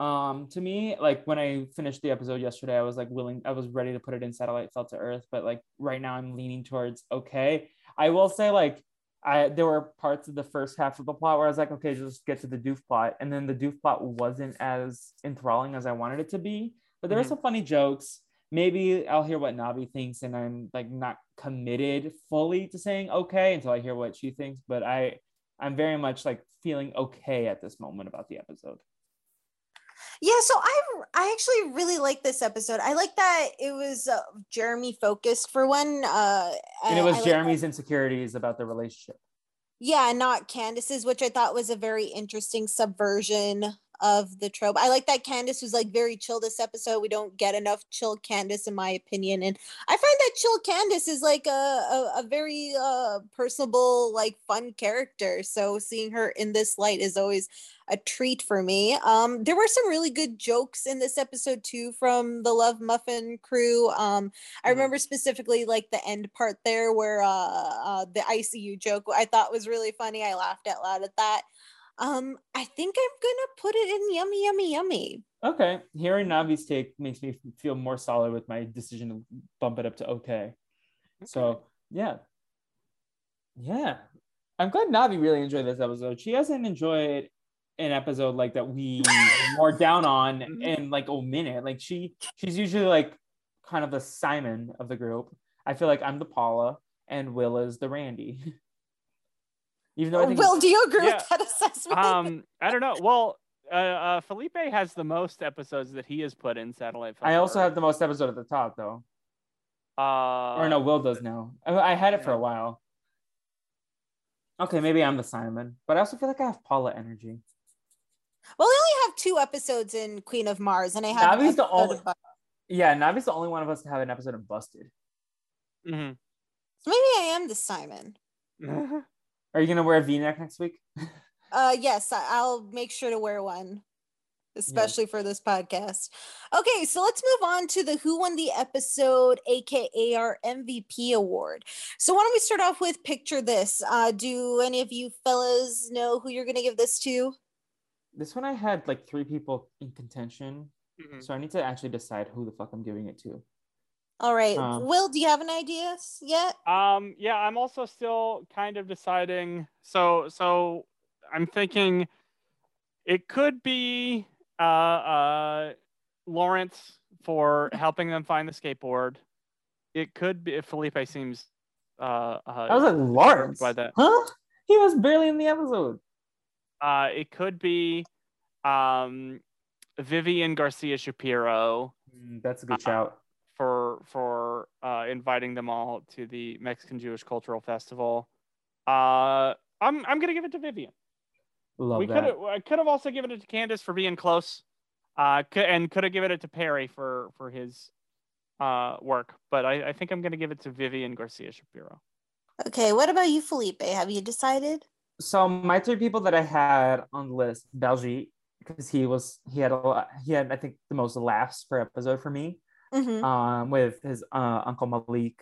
um 0.00 0.48
to 0.50 0.60
me 0.60 0.96
like 1.00 1.24
when 1.26 1.38
i 1.38 1.64
finished 1.76 2.02
the 2.02 2.10
episode 2.10 2.40
yesterday 2.40 2.76
i 2.76 2.82
was 2.82 2.96
like 2.96 3.08
willing 3.10 3.40
i 3.44 3.52
was 3.52 3.68
ready 3.68 3.92
to 3.92 4.00
put 4.00 4.12
it 4.12 4.22
in 4.22 4.32
satellite 4.32 4.68
fell 4.74 4.84
to 4.84 4.96
earth 4.96 5.24
but 5.30 5.44
like 5.44 5.60
right 5.78 6.00
now 6.02 6.14
i'm 6.14 6.34
leaning 6.34 6.64
towards 6.64 7.04
okay 7.12 7.70
i 7.98 8.10
will 8.10 8.28
say 8.28 8.50
like 8.50 8.82
I 9.26 9.48
there 9.48 9.64
were 9.64 9.92
parts 9.98 10.28
of 10.28 10.34
the 10.34 10.44
first 10.44 10.76
half 10.76 10.98
of 11.00 11.06
the 11.06 11.14
plot 11.14 11.38
where 11.38 11.46
I 11.46 11.48
was 11.48 11.56
like, 11.56 11.72
okay, 11.72 11.94
just 11.94 12.26
get 12.26 12.42
to 12.42 12.46
the 12.46 12.58
doof 12.58 12.80
plot, 12.86 13.16
and 13.20 13.32
then 13.32 13.46
the 13.46 13.54
doof 13.54 13.80
plot 13.80 14.04
wasn't 14.04 14.54
as 14.60 15.14
enthralling 15.24 15.74
as 15.74 15.86
I 15.86 15.92
wanted 15.92 16.20
it 16.20 16.28
to 16.30 16.38
be. 16.38 16.74
But 17.00 17.08
there 17.08 17.16
were 17.18 17.24
Mhm. 17.24 17.28
some 17.28 17.38
funny 17.38 17.62
jokes. 17.62 18.20
Maybe 18.50 19.08
I'll 19.08 19.22
hear 19.22 19.38
what 19.38 19.56
Navi 19.56 19.90
thinks, 19.90 20.22
and 20.22 20.36
I'm 20.36 20.68
like 20.74 20.90
not 20.90 21.16
committed 21.38 22.12
fully 22.28 22.68
to 22.68 22.78
saying 22.78 23.08
okay 23.10 23.54
until 23.54 23.70
I 23.70 23.80
hear 23.80 23.94
what 23.94 24.14
she 24.14 24.30
thinks. 24.30 24.60
But 24.68 24.82
I 24.82 25.20
I'm 25.58 25.74
very 25.74 25.96
much 25.96 26.26
like 26.26 26.42
feeling 26.62 26.92
okay 26.94 27.46
at 27.46 27.62
this 27.62 27.80
moment 27.80 28.08
about 28.10 28.28
the 28.28 28.38
episode. 28.38 28.78
Yeah, 30.20 30.32
so 30.40 30.54
I 30.56 30.80
I 31.14 31.30
actually 31.32 31.72
really 31.74 31.98
like 31.98 32.22
this 32.22 32.42
episode. 32.42 32.80
I 32.80 32.94
like 32.94 33.14
that 33.16 33.48
it 33.58 33.72
was 33.72 34.08
uh, 34.08 34.20
Jeremy 34.50 34.96
focused 35.00 35.50
for 35.50 35.66
one. 35.66 36.02
Uh, 36.04 36.50
And 36.84 36.98
it 36.98 37.02
I 37.02 37.04
was 37.04 37.14
like 37.16 37.24
that- 37.24 37.30
Jeremy's 37.30 37.62
insecurities 37.62 38.34
about 38.34 38.58
the 38.58 38.66
relationship. 38.66 39.16
yeah, 39.80 40.12
not 40.14 40.48
Candace's, 40.48 41.04
which 41.04 41.22
I 41.22 41.28
thought 41.28 41.54
was 41.54 41.68
a 41.70 41.76
very 41.76 42.06
interesting 42.06 42.66
subversion 42.68 43.74
of 44.04 44.40
the 44.40 44.50
trope. 44.50 44.76
I 44.78 44.88
like 44.90 45.06
that 45.06 45.24
Candace 45.24 45.62
was 45.62 45.72
like 45.72 45.90
very 45.90 46.16
chill 46.16 46.40
this 46.40 46.60
episode. 46.60 47.00
We 47.00 47.08
don't 47.08 47.36
get 47.38 47.56
enough 47.56 47.84
chill 47.90 48.16
Candace, 48.18 48.68
in 48.68 48.76
my 48.76 48.90
opinion, 48.90 49.42
and 49.42 49.58
I 49.88 49.92
find 49.96 50.00
that 50.20 50.30
chill 50.36 50.58
Candace 50.60 51.08
is 51.08 51.22
like 51.22 51.46
a 51.46 51.50
a, 51.50 52.12
a 52.18 52.24
very 52.28 52.74
uh 52.80 53.20
personable, 53.36 54.12
like 54.14 54.36
fun 54.46 54.74
character. 54.74 55.42
So 55.42 55.78
seeing 55.80 56.12
her 56.12 56.30
in 56.30 56.52
this 56.52 56.78
light 56.78 57.00
is 57.00 57.16
always 57.16 57.48
a 57.88 57.96
treat 57.98 58.42
for 58.42 58.62
me. 58.62 58.94
Um, 59.04 59.44
there 59.44 59.56
were 59.56 59.66
some 59.68 59.88
really 59.88 60.10
good 60.10 60.38
jokes 60.38 60.86
in 60.86 60.98
this 61.00 61.18
episode 61.18 61.62
too 61.64 61.92
from 61.98 62.42
the 62.42 62.52
Love 62.52 62.80
Muffin 62.80 63.38
crew. 63.42 63.90
Um, 63.90 64.32
I 64.64 64.68
Mhm. 64.68 64.72
remember 64.72 64.98
specifically 64.98 65.64
like 65.66 65.90
the 65.90 66.04
end 66.06 66.32
part 66.32 66.58
there 66.64 66.92
where 66.92 67.22
uh, 67.22 67.28
uh 67.28 68.04
the 68.14 68.22
ICU 68.28 68.76
joke 68.76 69.04
I 69.14 69.26
thought 69.26 69.52
was 69.52 69.68
really 69.68 69.92
funny. 69.92 70.24
I 70.24 70.34
laughed 70.34 70.66
out 70.66 70.82
loud 70.82 71.02
at 71.02 71.16
that. 71.16 71.42
Um, 71.98 72.36
I 72.54 72.64
think 72.64 72.96
I'm 72.98 73.16
gonna 73.22 73.48
put 73.56 73.74
it 73.76 73.88
in 73.88 74.14
yummy, 74.14 74.44
yummy, 74.44 74.72
yummy. 74.72 75.22
Okay, 75.44 75.80
hearing 75.94 76.28
Navi's 76.28 76.64
take 76.66 76.94
makes 76.98 77.22
me 77.22 77.38
feel 77.58 77.74
more 77.74 77.98
solid 77.98 78.32
with 78.32 78.48
my 78.48 78.64
decision 78.64 79.08
to 79.10 79.24
bump 79.60 79.78
it 79.78 79.86
up 79.86 79.96
to 79.98 80.06
okay. 80.06 80.54
So 81.24 81.62
yeah, 81.90 82.16
yeah, 83.56 83.98
I'm 84.58 84.70
glad 84.70 84.88
Navi 84.88 85.20
really 85.20 85.42
enjoyed 85.42 85.66
this 85.66 85.80
episode. 85.80 86.20
She 86.20 86.32
hasn't 86.32 86.66
enjoyed 86.66 87.28
an 87.78 87.92
episode 87.92 88.36
like 88.36 88.54
that 88.54 88.68
we 88.68 89.02
more 89.56 89.72
down 89.72 90.04
on 90.04 90.42
in 90.62 90.90
like 90.90 91.08
a 91.08 91.22
minute. 91.22 91.64
Like 91.64 91.80
she, 91.80 92.14
she's 92.36 92.56
usually 92.58 92.84
like 92.84 93.12
kind 93.68 93.84
of 93.84 93.90
the 93.90 94.00
Simon 94.00 94.72
of 94.78 94.88
the 94.88 94.96
group. 94.96 95.34
I 95.66 95.74
feel 95.74 95.88
like 95.88 96.02
I'm 96.02 96.18
the 96.18 96.24
Paula 96.24 96.78
and 97.08 97.34
Will 97.34 97.58
is 97.58 97.78
the 97.78 97.88
Randy. 97.88 98.54
Even 99.96 100.12
though 100.12 100.22
I 100.22 100.26
think 100.26 100.38
Will, 100.38 100.58
do 100.58 100.66
you 100.68 100.82
agree 100.86 101.06
Yeah. 101.06 101.16
with 101.16 101.28
that 101.28 101.40
assessment? 101.46 101.98
Um, 101.98 102.44
I 102.60 102.70
don't 102.70 102.80
know. 102.80 102.96
Well, 103.00 103.36
uh, 103.72 103.76
uh, 103.76 104.20
Felipe 104.22 104.56
has 104.56 104.92
the 104.94 105.04
most 105.04 105.42
episodes 105.42 105.92
that 105.92 106.04
he 106.06 106.20
has 106.20 106.34
put 106.34 106.56
in 106.58 106.72
Satellite. 106.72 107.16
I 107.22 107.36
also 107.36 107.54
Filter. 107.54 107.64
have 107.64 107.74
the 107.74 107.80
most 107.80 108.02
episode 108.02 108.28
at 108.28 108.34
the 108.34 108.44
top 108.44 108.76
though. 108.76 109.04
Uh, 109.96 110.56
or 110.56 110.68
no, 110.68 110.80
Will 110.80 110.98
does 111.00 111.22
now. 111.22 111.52
I, 111.64 111.74
I 111.74 111.94
had 111.94 112.14
it 112.14 112.24
for 112.24 112.32
a 112.32 112.38
while. 112.38 112.80
Okay, 114.60 114.80
maybe 114.80 115.02
I'm 115.02 115.16
the 115.16 115.22
Simon, 115.22 115.76
but 115.86 115.96
I 115.96 116.00
also 116.00 116.16
feel 116.16 116.28
like 116.28 116.40
I 116.40 116.46
have 116.46 116.62
Paula 116.64 116.92
energy. 116.94 117.38
well, 118.58 118.68
we 118.68 118.74
only 118.74 119.06
have 119.06 119.16
two 119.16 119.38
episodes 119.38 119.94
in 119.94 120.20
Queen 120.22 120.46
of 120.48 120.58
Mars, 120.60 120.94
and 120.96 121.04
I 121.06 121.10
have. 121.10 121.38
an 121.38 121.44
Navi's 121.46 121.56
the 121.56 121.68
only- 121.68 121.96
about- 121.98 122.16
Yeah, 122.68 122.94
Navi's 122.94 123.24
the 123.24 123.32
only 123.32 123.48
one 123.48 123.62
of 123.62 123.68
us 123.68 123.82
to 123.82 123.88
have 123.88 124.00
an 124.00 124.10
episode 124.10 124.34
of 124.34 124.46
Busted. 124.48 124.90
Mm-hmm. 125.86 126.12
So 126.80 126.90
maybe 126.90 126.98
I 127.18 127.32
am 127.34 127.48
the 127.48 127.54
Simon. 127.54 128.16
Are 129.54 129.60
you 129.60 129.66
gonna 129.66 129.82
wear 129.82 129.98
a 129.98 130.02
V-neck 130.02 130.38
next 130.38 130.58
week? 130.58 130.80
Uh, 131.52 131.76
yes, 131.78 132.12
I- 132.12 132.26
I'll 132.30 132.62
make 132.72 132.90
sure 132.90 133.10
to 133.10 133.18
wear 133.20 133.40
one, 133.40 133.82
especially 134.56 135.06
for 135.06 135.22
this 135.22 135.40
podcast. 135.40 136.08
Okay, 136.52 136.84
so 136.84 137.00
let's 137.00 137.22
move 137.22 137.48
on 137.48 137.68
to 137.68 137.84
the 137.84 137.96
Who 137.98 138.18
Won 138.18 138.34
the 138.34 138.50
Episode, 138.50 139.38
aka 139.46 140.14
our 140.16 140.38
MVP 140.44 141.12
award. 141.12 141.64
So 141.96 142.12
why 142.12 142.24
don't 142.24 142.32
we 142.34 142.40
start 142.40 142.60
off 142.60 142.80
with 142.80 143.04
picture 143.04 143.40
this? 143.40 143.80
Uh, 143.88 144.10
do 144.10 144.60
any 144.62 144.80
of 144.80 144.90
you 144.90 145.10
fellas 145.22 145.92
know 145.92 146.18
who 146.18 146.28
you're 146.28 146.44
gonna 146.46 146.60
give 146.60 146.76
this 146.76 146.98
to? 147.00 147.32
This 148.12 148.34
one 148.34 148.44
I 148.44 148.54
had 148.54 148.88
like 148.88 149.06
three 149.06 149.22
people 149.22 149.68
in 149.80 149.92
contention, 149.92 150.70
Mhm. 151.00 151.22
so 151.22 151.34
I 151.34 151.38
need 151.38 151.52
to 151.52 151.62
actually 151.62 151.90
decide 151.90 152.26
who 152.34 152.44
the 152.44 152.50
fuck 152.50 152.70
I'm 152.72 152.82
giving 152.82 153.06
it 153.06 153.18
to. 153.18 153.40
All 154.20 154.34
right, 154.34 154.56
Um, 154.56 154.86
Will, 154.86 155.08
do 155.08 155.18
you 155.18 155.28
have 155.28 155.40
an 155.40 155.50
idea 155.50 155.96
yet? 156.22 156.54
Um, 156.66 157.14
yeah, 157.18 157.34
I'm 157.34 157.58
also 157.58 157.84
still 157.84 158.46
kind 158.54 158.76
of 158.76 158.86
deciding. 158.86 159.66
So, 159.82 160.28
so 160.28 160.86
I'm 161.32 161.46
thinking 161.46 162.06
it 163.04 163.28
could 163.28 163.62
be 163.62 164.26
uh, 164.58 164.62
uh, 164.62 165.72
Lawrence 166.26 166.98
for 167.24 167.70
helping 167.72 168.08
them 168.08 168.22
find 168.24 168.48
the 168.48 168.52
skateboard. 168.52 169.16
It 169.94 170.14
could 170.14 170.44
be 170.44 170.54
if 170.54 170.64
Felipe 170.66 170.96
seems. 171.06 171.44
Uh, 172.00 172.38
uh, 172.46 172.66
I 172.70 172.74
was 172.74 172.82
like 172.84 172.96
Lawrence. 172.96 173.60
by 173.60 173.72
that. 173.72 173.92
Huh? 173.96 174.26
He 174.66 174.76
was 174.78 174.94
barely 174.94 175.28
in 175.28 175.38
the 175.38 175.46
episode. 175.46 175.98
Uh, 176.80 177.08
it 177.14 177.30
could 177.30 177.58
be 177.58 178.04
um, 178.64 179.40
Vivian 179.98 180.54
Garcia 180.54 180.96
Shapiro 180.98 181.94
Mm, 182.16 182.40
that's 182.42 182.62
a 182.62 182.66
good 182.66 182.74
Uh, 182.74 182.78
shout. 182.78 183.18
For 185.22 185.22
for 185.22 185.34
inviting 185.34 185.54
them 185.54 185.68
all 185.68 186.02
to 186.16 186.26
the 186.26 186.58
Mexican 186.60 186.98
Jewish 186.98 187.22
Cultural 187.22 187.60
Festival. 187.60 188.28
Uh, 188.86 189.54
I'm 189.80 190.06
I'm 190.06 190.20
gonna 190.20 190.34
give 190.34 190.44
it 190.44 190.52
to 190.52 190.58
Vivian. 190.58 190.92
Love 191.78 191.98
we 191.98 192.06
could 192.06 192.16
that. 192.16 192.24
have 192.24 192.42
I 192.42 192.60
could 192.60 192.78
have 192.78 192.88
also 192.88 193.10
given 193.10 193.30
it 193.30 193.40
to 193.40 193.46
Candace 193.46 193.82
for 193.82 193.94
being 193.94 194.16
close, 194.16 194.62
uh, 195.16 195.42
cou- 195.50 195.60
and 195.60 195.90
could 195.90 196.04
have 196.04 196.12
given 196.12 196.30
it 196.30 196.42
to 196.42 196.48
Perry 196.48 196.86
for 196.86 197.30
for 197.36 197.50
his 197.50 197.90
uh 198.60 198.96
work. 199.02 199.34
But 199.50 199.64
I, 199.64 199.88
I 199.88 199.92
think 199.92 200.10
I'm 200.10 200.22
gonna 200.22 200.36
give 200.36 200.52
it 200.52 200.60
to 200.60 200.70
Vivian 200.70 201.14
Garcia 201.14 201.52
Shapiro. 201.52 202.00
Okay, 202.66 202.92
what 202.92 203.08
about 203.08 203.28
you, 203.28 203.40
Felipe? 203.40 203.82
Have 203.82 204.10
you 204.10 204.20
decided? 204.20 204.84
So 205.20 205.48
my 205.48 205.80
three 205.80 205.96
people 205.96 206.22
that 206.22 206.34
I 206.34 206.42
had 206.42 207.04
on 207.12 207.28
the 207.28 207.34
list, 207.34 207.66
Baljeet, 207.76 208.28
because 208.58 208.88
he 208.88 209.06
was 209.06 209.40
he 209.52 209.60
had 209.60 209.72
a 209.72 209.76
lot, 209.76 210.08
he 210.24 210.32
had 210.32 210.52
I 210.52 210.56
think 210.56 210.74
the 210.88 210.96
most 210.96 211.16
laughs 211.16 211.64
per 211.64 211.80
episode 211.80 212.22
for 212.22 212.30
me. 212.30 212.58
Mhm. 212.92 213.22
um, 213.24 213.70
with 213.70 214.02
his 214.02 214.24
uh, 214.32 214.62
uncle 214.66 214.86
Maulik 214.86 215.36